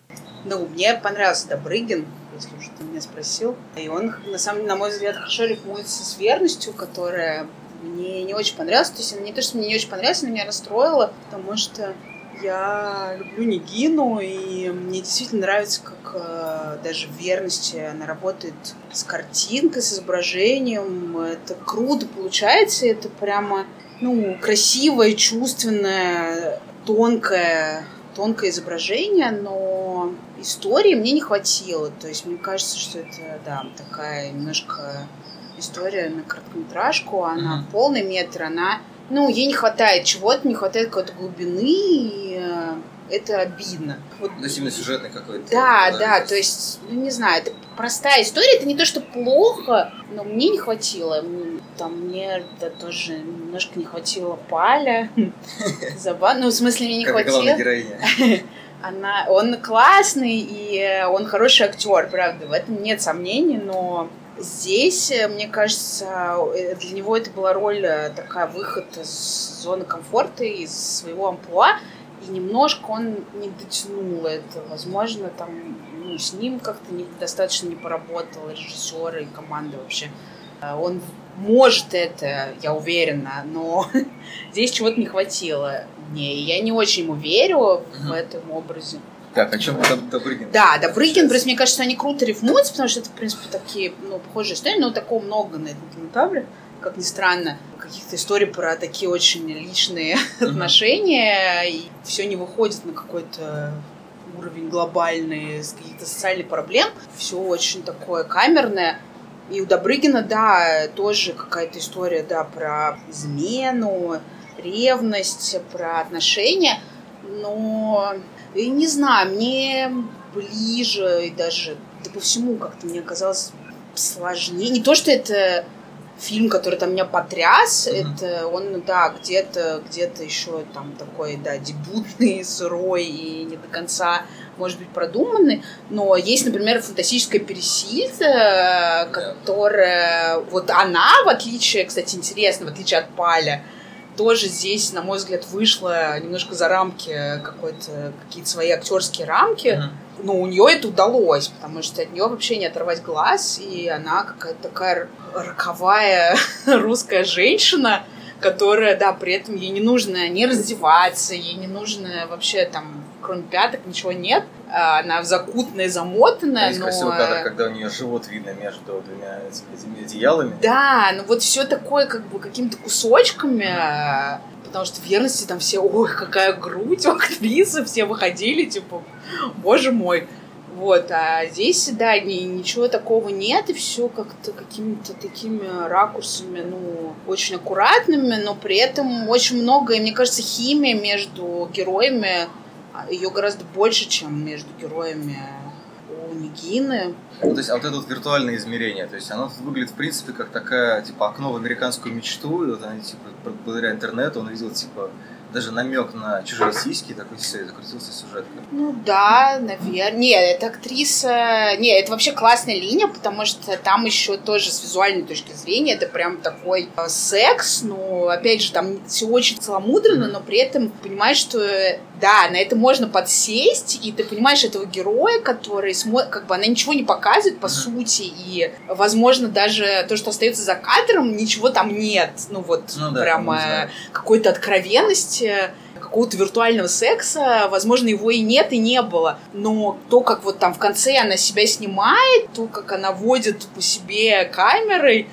Ну, 0.45 0.67
мне 0.67 0.95
понравился 0.95 1.49
Добрыгин, 1.49 2.07
если 2.35 2.57
уж 2.57 2.71
ты 2.77 2.85
меня 2.85 3.01
спросил. 3.01 3.57
И 3.77 3.89
он, 3.89 4.15
на 4.27 4.39
самом 4.39 4.67
на 4.67 4.77
мой 4.77 4.91
взгляд, 4.91 5.17
хорошо 5.17 5.45
рифмуется 5.45 6.05
с 6.05 6.19
верностью, 6.19 6.75
которая 6.75 7.47
мне 7.83 8.25
не 8.25 8.35
очень 8.35 8.57
понравилась. 8.57 8.91
То 8.91 8.99
есть 8.99 9.19
не 9.21 9.33
то, 9.33 9.43
что 9.43 9.57
мне 9.57 9.69
не 9.69 9.77
очень 9.77 9.89
понравилась, 9.89 10.23
она 10.23 10.33
меня 10.33 10.45
расстроила, 10.45 11.13
потому 11.25 11.57
что 11.57 11.95
я 12.43 13.17
люблю 13.19 13.45
Нигину, 13.45 14.19
и 14.21 14.69
мне 14.71 15.01
действительно 15.01 15.43
нравится, 15.43 15.81
как 15.83 16.15
э, 16.15 16.79
даже 16.83 17.09
в 17.09 17.17
верности 17.19 17.77
она 17.77 18.07
работает 18.07 18.55
с 18.93 19.03
картинкой, 19.05 19.83
с 19.83 19.93
изображением. 19.93 21.17
Это 21.19 21.55
круто 21.55 22.07
получается, 22.07 22.87
это 22.87 23.09
прямо 23.09 23.67
ну, 24.01 24.37
красивое, 24.41 25.15
чувственное, 25.15 26.61
тонкое, 26.85 27.85
тонкое 28.15 28.51
изображение, 28.51 29.31
но 29.31 30.13
истории 30.41 30.95
мне 30.95 31.13
не 31.13 31.21
хватило. 31.21 31.91
То 32.01 32.09
есть 32.09 32.27
мне 32.27 32.37
кажется, 32.37 32.79
что 32.79 32.99
это, 32.99 33.41
да, 33.45 33.67
такая 33.77 34.31
немножко 34.31 35.07
история 35.59 36.09
на 36.11 36.23
короткометражку, 36.23 37.25
она 37.25 37.57
Мгм. 37.57 37.67
полный 37.67 38.03
метр, 38.03 38.43
она, 38.45 38.81
ну, 39.11 39.29
ей 39.29 39.47
не 39.47 39.55
хватает 39.55 40.05
чего-то, 40.05 40.47
не 40.49 40.55
хватает 40.55 40.89
какой-то 40.89 41.13
глубины, 41.13 41.61
и 41.63 42.39
э, 42.41 42.75
это 43.11 43.41
обидно. 43.41 43.99
Вот 44.19 44.31
есть 44.41 44.59
именно 44.59 44.71
сюжетный 44.71 45.11
какой-то. 45.11 45.51
да, 45.51 45.91
да, 45.99 46.21
то 46.21 46.35
есть, 46.35 46.81
ну, 46.89 47.03
не 47.03 47.11
знаю, 47.11 47.43
это 47.43 47.53
простая 47.77 48.23
история, 48.23 48.57
это 48.57 48.67
не 48.67 48.77
то, 48.77 48.85
что 48.85 49.01
плохо, 49.01 49.93
но 50.11 50.25
мне 50.25 50.49
не 50.49 50.59
хватило. 50.59 51.23
Там 51.77 52.01
мне 52.01 52.43
да, 52.61 52.71
тоже 52.71 53.19
немножко 53.19 53.79
не 53.79 53.85
хватило 53.85 54.39
Паля. 54.49 55.11
Забавно. 55.99 56.45
Ну, 56.45 56.49
в 56.49 56.55
смысле, 56.55 56.87
мне 56.87 56.99
не 56.99 57.05
хватило. 57.05 57.45
Она, 58.83 59.27
он 59.31 59.57
классный, 59.63 60.37
и 60.37 60.79
э, 60.79 61.07
он 61.07 61.27
хороший 61.27 61.67
актер, 61.67 62.09
правда, 62.11 62.47
в 62.47 62.53
этом 62.53 62.83
нет 62.83 63.01
сомнений, 63.01 63.57
но 63.57 64.11
здесь, 64.39 65.11
э, 65.11 65.29
мне 65.29 65.49
кажется, 65.49 66.37
э, 66.55 66.75
для 66.77 66.91
него 66.91 67.17
это 67.17 67.31
была 67.31 67.53
роль 67.53 67.85
э, 67.85 68.11
такая 68.11 68.47
выход 68.47 68.85
из 68.97 69.61
зоны 69.63 69.85
комфорта, 69.85 70.45
из 70.45 70.73
своего 70.73 71.29
амплуа, 71.29 71.79
и 72.27 72.31
немножко 72.31 72.91
он 72.91 73.17
не 73.35 73.49
дотянул 73.49 74.27
это. 74.27 74.63
Возможно, 74.69 75.29
там 75.29 75.77
ну, 75.97 76.19
с 76.19 76.33
ним 76.33 76.59
как-то 76.59 76.93
недостаточно 76.93 77.69
не 77.69 77.77
поработал 77.77 78.49
режиссер 78.51 79.19
и 79.19 79.25
команда 79.27 79.79
вообще. 79.79 80.11
Он 80.63 81.03
может 81.37 81.93
это, 81.93 82.55
я 82.63 82.73
уверена, 82.73 83.45
но 83.45 83.87
здесь 84.53 84.71
чего-то 84.71 84.99
не 84.99 85.07
хватило 85.07 85.85
мне. 86.11 86.35
И 86.35 86.43
я 86.43 86.61
не 86.61 86.73
очень 86.73 87.05
ему 87.05 87.15
верю 87.15 87.83
в 88.05 88.13
этом 88.13 88.51
образе. 88.51 88.99
Так, 89.35 89.53
о 89.53 89.59
чем 89.59 89.77
Доб- 89.77 90.09
Добрыгин? 90.11 90.51
Да, 90.53 90.79
Добрыгин, 90.79 91.29
просто 91.29 91.49
мне 91.49 91.57
кажется, 91.57 91.83
они 91.83 91.97
круто 91.97 92.25
рифмуются, 92.25 92.73
потому 92.73 92.89
что 92.89 93.01
это, 93.01 93.09
в 93.09 93.13
принципе, 93.13 93.43
такие, 93.51 93.93
ну, 94.09 94.19
похожие 94.21 94.55
истории, 94.55 94.79
но 94.79 94.91
такого 94.91 95.23
много 95.23 95.59
на 95.59 95.69
этом 95.69 95.83
кинотавре, 95.95 96.47
как 96.81 96.97
ни 96.97 97.03
странно. 97.03 97.59
Каких-то 97.79 98.15
историй 98.17 98.47
про 98.47 98.77
такие 98.77 99.11
очень 99.11 99.49
личные 99.49 100.17
Мгм. 100.41 100.51
отношения, 100.51 101.63
и 101.69 101.89
все 102.05 102.27
не 102.27 102.37
выходит 102.37 102.85
на 102.85 102.93
какой-то 102.93 103.73
уровень 104.39 104.69
глобальный, 104.69 105.63
с 105.65 105.73
каких-то 105.73 106.07
социальных 106.07 106.49
проблем. 106.49 106.89
Все 107.17 107.37
очень 107.37 107.83
такое 107.83 108.23
камерное. 108.25 109.01
И 109.51 109.61
у 109.61 109.67
Добрыгина, 109.67 110.23
да, 110.23 110.87
тоже 110.95 111.33
какая-то 111.33 111.79
история, 111.81 112.23
да, 112.23 112.45
про 112.45 112.99
измену, 113.11 114.21
ревность, 114.63 115.61
про 115.73 116.01
отношения. 116.01 116.79
Но, 117.23 118.15
и 118.55 118.69
не 118.69 118.87
знаю, 118.87 119.31
мне 119.35 119.91
ближе 120.35 121.27
и 121.27 121.31
даже 121.31 121.77
да 122.05 122.11
по 122.11 122.21
всему 122.21 122.57
как-то 122.57 122.87
мне 122.87 123.03
казалось 123.03 123.51
сложнее. 123.95 124.71
Не 124.71 124.83
то, 124.83 124.95
что 124.95 125.11
это 125.11 125.65
фильм, 126.19 126.49
который 126.49 126.79
там 126.79 126.93
меня 126.93 127.05
потряс, 127.05 127.89
Мгм. 127.91 128.15
это 128.15 128.47
он, 128.47 128.83
да, 128.83 129.09
где-то 129.21 129.83
где-то 129.89 130.23
еще 130.23 130.65
там 130.73 130.93
такой, 130.99 131.37
да, 131.37 131.59
дебютный, 131.59 132.45
сырой 132.45 133.05
и 133.05 133.45
не 133.45 133.57
до 133.57 133.67
конца, 133.69 134.23
может 134.57 134.79
быть, 134.79 134.89
продуманный. 134.91 135.65
Но 135.91 136.15
есть, 136.17 136.47
например, 136.47 136.81
фантастическая 136.83 137.41
Пересильд, 137.41 138.13
которая... 139.13 140.39
Вот 140.51 140.71
она, 140.71 141.11
в 141.25 141.29
отличие, 141.29 141.85
кстати, 141.85 142.17
интересно, 142.17 142.67
в 142.67 142.69
отличие 142.71 143.01
от 143.01 143.09
Паля, 143.11 143.65
тоже 144.17 144.47
здесь, 144.47 144.93
на 144.93 145.03
мой 145.03 145.19
взгляд, 145.19 145.47
вышла 145.47 146.19
немножко 146.21 146.55
за 146.55 146.69
рамки 146.69 147.41
какой-то, 147.43 148.13
какие-то 148.27 148.49
свои 148.49 148.71
актерские 148.71 149.27
рамки. 149.27 149.79
Мгм. 149.79 149.91
Но 150.27 150.35
у 150.35 150.47
нее 150.47 150.67
это 150.71 150.89
удалось, 150.89 151.49
потому 151.49 151.83
что 151.83 152.03
от 152.03 152.13
нее 152.13 152.29
вообще 152.29 152.57
не 152.57 152.67
оторвать 152.67 153.03
глаз, 153.03 153.59
и 153.59 153.89
она 153.89 154.23
какая-то 154.23 154.63
такая 154.63 155.09
роковая 155.35 156.37
русская 156.67 157.25
женщина, 157.25 158.05
которая, 158.41 158.97
да, 158.97 159.13
при 159.13 159.35
этом 159.35 159.57
ей 159.57 159.71
не 159.71 159.81
нужно 159.81 160.29
не 160.29 160.47
раздеваться, 160.47 161.35
ей 161.35 161.55
не 161.55 161.67
нужно 161.67 162.27
вообще 162.29 162.65
там, 162.65 163.05
кроме 163.23 163.43
пяток, 163.43 163.81
ничего 163.87 164.13
нет. 164.13 164.45
А 164.77 164.99
Она 164.99 165.23
закутанная, 165.23 165.89
замотанная, 165.89 166.69
Есть 166.69 166.81
но... 166.81 166.87
красивый 166.87 167.17
кадр, 167.17 167.45
когда 167.45 167.67
у 167.67 167.71
нее 167.71 167.89
живот 167.89 168.27
видно 168.27 168.55
между 168.55 169.01
двумя 169.07 169.39
этими, 169.47 170.05
одеялами. 170.05 170.57
Да, 170.61 171.13
ну 171.15 171.23
вот 171.29 171.43
все 171.43 171.63
такое 171.63 172.07
как 172.07 172.27
бы 172.27 172.41
какими-то 172.41 172.77
кусочками, 172.79 173.65
э, 173.65 174.39
потому 174.65 174.85
что 174.85 175.01
в 175.01 175.05
верности 175.05 175.47
там 175.47 175.61
все, 175.61 175.79
ой, 175.79 176.09
какая 176.13 176.55
грудь 176.55 177.07
у 177.07 177.11
актрисы, 177.13 177.85
все 177.85 178.05
выходили, 178.05 178.65
типа, 178.65 179.05
боже 179.59 179.93
мой. 179.93 180.27
Вот, 180.75 181.09
а 181.13 181.47
здесь, 181.47 181.89
да, 181.93 182.19
ни- 182.19 182.43
ничего 182.43 182.89
такого 182.89 183.29
нет, 183.29 183.71
и 183.71 183.75
все 183.75 184.09
как-то 184.09 184.51
какими-то 184.51 185.15
такими 185.15 185.87
ракурсами, 185.87 186.63
ну, 186.69 187.13
очень 187.29 187.55
аккуратными, 187.55 188.43
но 188.43 188.57
при 188.57 188.79
этом 188.79 189.29
очень 189.29 189.63
много, 189.63 189.95
и 189.95 190.01
мне 190.01 190.11
кажется, 190.11 190.43
химия 190.43 191.01
между 191.01 191.71
героями, 191.73 192.49
ее 193.11 193.31
гораздо 193.31 193.65
больше, 193.65 194.09
чем 194.09 194.45
между 194.45 194.69
героями 194.81 195.39
у 196.31 196.35
Нигины. 196.35 197.15
Ну, 197.43 197.53
то 197.53 197.59
есть, 197.59 197.71
а 197.71 197.75
вот 197.75 197.85
это 197.85 197.97
вот 197.97 198.09
виртуальное 198.09 198.57
измерение, 198.57 199.07
то 199.07 199.17
есть 199.17 199.31
оно 199.31 199.51
выглядит, 199.61 199.91
в 199.91 199.95
принципе, 199.95 200.33
как 200.33 200.51
такая, 200.51 201.03
типа, 201.03 201.29
окно 201.29 201.53
в 201.53 201.57
американскую 201.57 202.15
мечту, 202.15 202.65
и 202.65 202.71
вот 202.71 202.85
они, 202.85 203.01
типа, 203.01 203.31
благодаря 203.65 203.91
интернету 203.91 204.41
он 204.41 204.49
видел, 204.49 204.71
типа, 204.71 205.11
даже 205.55 205.71
намек 205.71 206.13
на 206.15 206.43
чужие 206.43 206.73
сиськи, 206.73 207.15
такой 207.15 207.39
все, 207.39 207.63
и 207.63 207.65
закрутился 207.65 208.13
сюжетка. 208.13 208.51
Ну 208.73 208.93
да, 209.07 209.59
наверное. 209.61 210.11
Нет, 210.11 210.57
это 210.57 210.67
актриса... 210.67 211.77
Не, 211.79 211.97
это 211.99 212.11
вообще 212.11 212.33
классная 212.33 212.75
линия, 212.75 213.07
потому 213.07 213.47
что 213.47 213.77
там 213.77 214.05
еще 214.05 214.37
тоже 214.37 214.73
с 214.73 214.83
визуальной 214.83 215.23
точки 215.23 215.53
зрения 215.53 215.95
это 215.95 216.09
прям 216.09 216.39
такой 216.39 216.89
э, 216.97 217.09
секс, 217.09 217.83
но 217.83 218.29
опять 218.29 218.63
же 218.63 218.73
там 218.73 219.07
все 219.07 219.27
очень 219.27 219.59
целомудренно, 219.59 220.27
но 220.27 220.41
при 220.41 220.59
этом 220.59 220.91
понимаешь, 220.91 221.39
что 221.39 221.61
да, 222.21 222.49
на 222.51 222.57
это 222.57 222.77
можно 222.77 223.09
подсесть, 223.09 223.99
и 224.05 224.13
ты 224.13 224.25
понимаешь 224.25 224.65
этого 224.65 224.85
героя, 224.87 225.41
который 225.41 225.93
смо- 225.93 226.29
как 226.29 226.47
бы 226.47 226.55
она 226.55 226.67
ничего 226.67 226.93
не 226.93 227.03
показывает 227.03 227.59
по 227.61 227.67
Мгм. 227.67 227.75
сути, 227.75 228.23
и 228.23 228.73
возможно 228.89 229.49
даже 229.49 230.07
то, 230.09 230.17
что 230.17 230.31
остается 230.31 230.63
за 230.63 230.75
кадром, 230.77 231.37
ничего 231.37 231.71
там 231.71 231.97
нет. 231.99 232.31
Ну 232.51 232.61
вот 232.61 232.85
Ну 232.97 233.11
да, 233.11 233.23
прямо 233.23 233.91
какой-то 234.13 234.51
откровенности, 234.51 235.71
какого-то 236.15 236.37
виртуального 236.37 236.87
секса, 236.87 237.67
возможно, 237.73 238.07
его 238.07 238.31
и 238.31 238.41
нет, 238.41 238.73
и 238.73 238.79
не 238.79 239.03
было. 239.03 239.41
Но 239.53 239.99
то, 240.09 240.21
как 240.21 240.45
вот 240.45 240.61
там 240.61 240.73
в 240.73 240.79
конце 240.79 241.19
она 241.19 241.37
себя 241.37 241.67
снимает, 241.67 242.53
то, 242.55 242.69
как 242.69 242.93
она 242.93 243.11
водит 243.11 243.67
по 243.75 243.83
себе 243.83 244.45
камерой, 244.45 245.27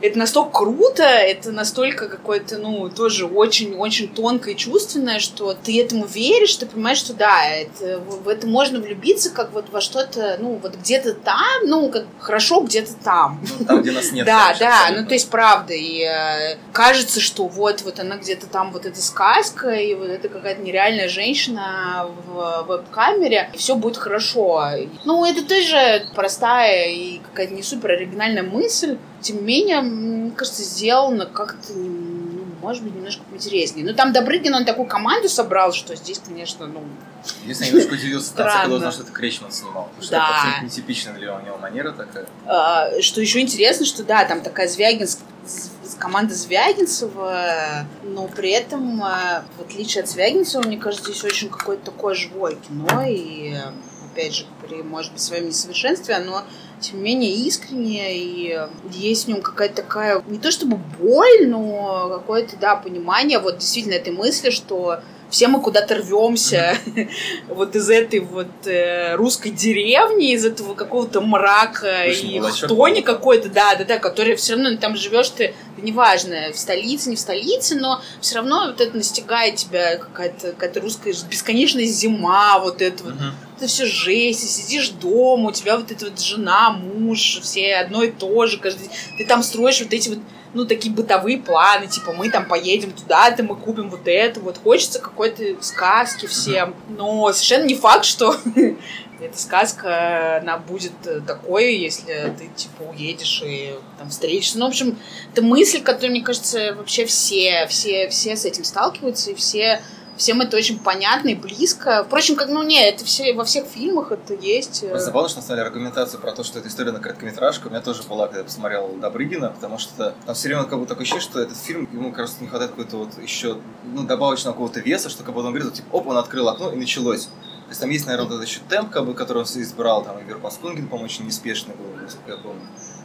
это 0.00 0.18
настолько 0.18 0.60
круто, 0.60 1.02
это 1.02 1.52
настолько 1.52 2.08
какое-то, 2.08 2.56
ну, 2.56 2.88
тоже 2.88 3.26
очень-очень 3.26 4.08
тонкое 4.08 4.54
и 4.54 4.56
чувственное, 4.56 5.18
что 5.18 5.52
ты 5.52 5.78
этому 5.78 6.06
веришь, 6.06 6.56
ты 6.56 6.64
понимаешь, 6.64 6.98
что 6.98 7.12
да, 7.12 7.44
это, 7.46 7.98
в 8.00 8.26
это 8.26 8.46
можно 8.46 8.80
влюбиться, 8.80 9.28
как 9.30 9.52
вот 9.52 9.66
во 9.70 9.82
что-то, 9.82 10.38
ну, 10.40 10.58
вот 10.62 10.76
где-то 10.76 11.12
там, 11.12 11.66
ну, 11.66 11.90
как 11.90 12.06
хорошо 12.18 12.62
где-то 12.62 12.94
там. 13.04 13.44
Ну, 13.58 13.66
там, 13.66 13.82
где 13.82 13.92
нас 13.92 14.10
нет. 14.12 14.26
Да, 14.32 14.54
да, 14.58 14.88
ну 14.96 15.06
то 15.06 15.12
есть 15.12 15.28
правда, 15.28 15.74
и 15.74 16.00
э, 16.00 16.56
кажется, 16.72 17.20
что 17.20 17.46
вот, 17.48 17.82
вот 17.82 18.00
она 18.00 18.16
где-то 18.16 18.46
там, 18.46 18.72
вот 18.72 18.86
эта 18.86 19.02
сказка, 19.02 19.68
и 19.68 19.94
вот 19.94 20.21
это 20.22 20.28
какая-то 20.28 20.62
нереальная 20.62 21.08
женщина 21.08 22.06
в 22.26 22.64
веб-камере, 22.68 23.50
и 23.52 23.58
все 23.58 23.74
будет 23.74 23.96
хорошо. 23.96 24.64
Ну, 25.04 25.24
это 25.24 25.44
тоже 25.44 26.06
простая 26.14 26.90
и 26.90 27.18
какая-то 27.18 27.54
не 27.54 27.62
супер 27.62 27.90
оригинальная 27.92 28.44
мысль, 28.44 28.98
тем 29.20 29.38
не 29.38 29.42
менее, 29.42 29.80
мне 29.80 30.30
кажется, 30.30 30.62
сделано 30.62 31.26
как-то, 31.26 31.72
ну, 31.74 32.44
может 32.60 32.84
быть, 32.84 32.94
немножко 32.94 33.22
интереснее. 33.32 33.84
Ну, 33.84 33.94
там 33.94 34.12
Добрыгин, 34.12 34.54
он 34.54 34.64
такую 34.64 34.86
команду 34.86 35.28
собрал, 35.28 35.72
что 35.72 35.96
здесь, 35.96 36.20
конечно, 36.24 36.66
ну, 36.66 36.82
Единственное, 37.42 37.70
я 37.70 37.76
немножко 37.76 37.94
удивился, 37.94 38.26
Странно. 38.30 38.60
когда 38.62 38.76
узнал, 38.76 38.92
что 38.92 39.02
это 39.02 39.12
Кречман 39.12 39.52
снимал. 39.52 39.84
Потому 39.86 40.02
что 40.02 40.10
Да. 40.12 40.24
это 40.24 40.34
абсолютно 40.34 40.64
нетипичная 40.66 41.14
для 41.14 41.26
него 41.26 41.56
манера 41.58 41.92
такая. 41.92 42.26
А, 42.46 43.00
что 43.00 43.20
еще 43.20 43.40
интересно, 43.40 43.86
что 43.86 44.02
да, 44.02 44.24
там 44.24 44.40
такая 44.40 44.66
звягинская 44.68 45.26
команда 45.98 46.34
Звягинцева, 46.34 47.86
но 48.12 48.28
при 48.28 48.50
этом, 48.50 49.02
э, 49.02 49.42
в 49.58 49.62
отличие 49.62 50.02
от 50.02 50.10
Звягинцева, 50.10 50.62
мне 50.62 50.76
кажется, 50.76 51.10
здесь 51.10 51.24
очень 51.24 51.48
какое-то 51.48 51.86
такое 51.86 52.14
живое 52.14 52.56
кино, 52.56 53.02
и, 53.06 53.56
опять 54.10 54.34
же, 54.34 54.46
при, 54.66 54.82
может 54.82 55.12
быть, 55.12 55.20
своем 55.20 55.48
несовершенстве, 55.48 56.14
оно 56.14 56.42
тем 56.80 56.98
не 56.98 57.02
менее 57.04 57.32
искреннее, 57.32 58.16
и 58.16 58.58
есть 58.90 59.24
в 59.24 59.28
нем 59.28 59.40
какая-то 59.40 59.76
такая, 59.76 60.22
не 60.26 60.38
то 60.38 60.50
чтобы 60.50 60.78
боль, 61.00 61.48
но 61.48 62.08
какое-то, 62.10 62.56
да, 62.56 62.76
понимание 62.76 63.38
вот 63.38 63.58
действительно 63.58 63.94
этой 63.94 64.12
мысли, 64.12 64.50
что 64.50 65.00
все 65.32 65.48
мы 65.48 65.60
куда-то 65.60 65.96
рвемся 65.96 66.76
mm-hmm. 66.84 67.10
вот 67.48 67.74
из 67.74 67.88
этой 67.88 68.20
вот 68.20 68.66
э, 68.66 69.16
русской 69.16 69.48
деревни, 69.48 70.32
из 70.32 70.44
этого 70.44 70.74
какого-то 70.74 71.22
мрака 71.22 72.04
Очень 72.06 72.32
и 72.34 72.40
хтони 72.40 73.00
какой-то, 73.00 73.48
да, 73.48 73.74
да, 73.74 73.84
да, 73.84 73.98
который 73.98 74.36
все 74.36 74.54
равно 74.54 74.76
там 74.76 74.94
живешь 74.94 75.30
ты, 75.30 75.54
неважно, 75.78 76.52
в 76.52 76.58
столице, 76.58 77.08
не 77.08 77.16
в 77.16 77.20
столице, 77.20 77.76
но 77.76 78.02
все 78.20 78.36
равно 78.36 78.66
вот 78.66 78.80
это 78.82 78.94
настигает 78.94 79.56
тебя 79.56 79.96
какая-то 79.96 80.52
какая 80.52 80.82
русская 80.82 81.14
бесконечная 81.30 81.86
зима, 81.86 82.58
вот 82.58 82.82
это 82.82 83.02
вот. 83.02 83.14
Это 83.62 83.70
все 83.70 83.86
жесть, 83.86 84.42
и 84.42 84.48
сидишь 84.48 84.88
дома, 84.88 85.50
у 85.50 85.52
тебя 85.52 85.76
вот 85.76 85.92
эта 85.92 86.06
вот 86.06 86.18
жена, 86.18 86.72
муж, 86.72 87.38
все 87.42 87.76
одно 87.76 88.02
и 88.02 88.10
то 88.10 88.44
же, 88.46 88.58
каждый 88.58 88.90
Ты 89.16 89.24
там 89.24 89.44
строишь 89.44 89.80
вот 89.80 89.92
эти 89.92 90.08
вот 90.08 90.18
ну, 90.52 90.64
такие 90.64 90.92
бытовые 90.92 91.38
планы, 91.38 91.86
типа, 91.86 92.12
мы 92.12 92.28
там 92.28 92.48
поедем 92.48 92.90
туда-то, 92.90 93.44
мы 93.44 93.54
купим 93.54 93.88
вот 93.88 94.00
это, 94.06 94.40
вот. 94.40 94.58
Хочется 94.58 94.98
какой-то 94.98 95.62
сказки 95.62 96.26
всем, 96.26 96.74
но 96.88 97.32
совершенно 97.32 97.66
не 97.66 97.76
факт, 97.76 98.04
что 98.04 98.34
эта 99.20 99.38
сказка, 99.38 100.38
она 100.38 100.58
будет 100.58 100.92
такой, 101.24 101.76
если 101.76 102.34
ты, 102.36 102.48
типа, 102.56 102.82
уедешь 102.90 103.42
и 103.46 103.76
там 103.96 104.10
встретишься. 104.10 104.58
Ну, 104.58 104.66
в 104.66 104.70
общем, 104.70 104.98
это 105.32 105.42
мысль, 105.42 105.80
которая, 105.80 106.10
мне 106.10 106.22
кажется, 106.22 106.74
вообще 106.74 107.06
все, 107.06 107.68
все, 107.68 108.08
все 108.08 108.36
с 108.36 108.44
этим 108.44 108.64
сталкиваются, 108.64 109.30
и 109.30 109.34
все 109.36 109.80
всем 110.16 110.40
это 110.40 110.56
очень 110.56 110.78
понятно 110.78 111.28
и 111.28 111.34
близко. 111.34 112.04
Впрочем, 112.04 112.36
как, 112.36 112.48
ну, 112.48 112.62
не, 112.62 112.82
это 112.82 113.04
все, 113.04 113.32
во 113.34 113.44
всех 113.44 113.66
фильмах 113.66 114.12
это 114.12 114.34
есть. 114.34 114.80
Просто 114.88 115.06
забавно, 115.06 115.28
что 115.28 115.40
на 115.40 115.46
самом 115.46 116.20
про 116.20 116.32
то, 116.32 116.44
что 116.44 116.58
это 116.58 116.68
история 116.68 116.92
на 116.92 117.00
короткометражку, 117.00 117.68
у 117.68 117.70
меня 117.70 117.80
тоже 117.80 118.02
была, 118.04 118.26
когда 118.26 118.40
я 118.40 118.44
посмотрел 118.44 118.88
Добрыгина, 119.00 119.50
потому 119.50 119.78
что 119.78 120.14
там 120.26 120.34
все 120.34 120.48
время 120.48 120.64
как 120.64 120.78
будто 120.78 120.90
такое 120.90 121.02
ощущение, 121.02 121.22
что 121.22 121.40
этот 121.40 121.56
фильм, 121.56 121.88
ему, 121.92 122.10
как 122.10 122.20
раз 122.20 122.36
не 122.40 122.48
хватает 122.48 122.72
какой-то 122.72 122.96
вот 122.96 123.22
еще, 123.22 123.58
ну, 123.84 124.04
добавочного 124.04 124.54
какого-то 124.54 124.80
веса, 124.80 125.08
что 125.08 125.24
как 125.24 125.34
будто 125.34 125.48
он 125.48 125.54
говорит, 125.54 125.74
типа, 125.74 125.88
оп, 125.96 126.06
он 126.06 126.16
открыл 126.16 126.48
окно 126.48 126.72
и 126.72 126.76
началось. 126.76 127.24
То 127.24 127.68
есть 127.70 127.80
там 127.80 127.90
есть, 127.90 128.06
наверное, 128.06 128.28
вот 128.28 128.34
этот 128.36 128.48
еще 128.48 128.60
темп, 128.68 128.90
как 128.90 129.06
бы, 129.06 129.14
который 129.14 129.38
он 129.38 129.44
избрал, 129.44 130.04
там, 130.04 130.18
и 130.18 130.24
Верпаскунгин, 130.24 130.88
по-моему, 130.88 131.06
очень 131.06 131.26
неспешный 131.26 131.74
был, 131.74 131.86
насколько 132.02 132.32
я 132.32 132.36
помню 132.36 132.62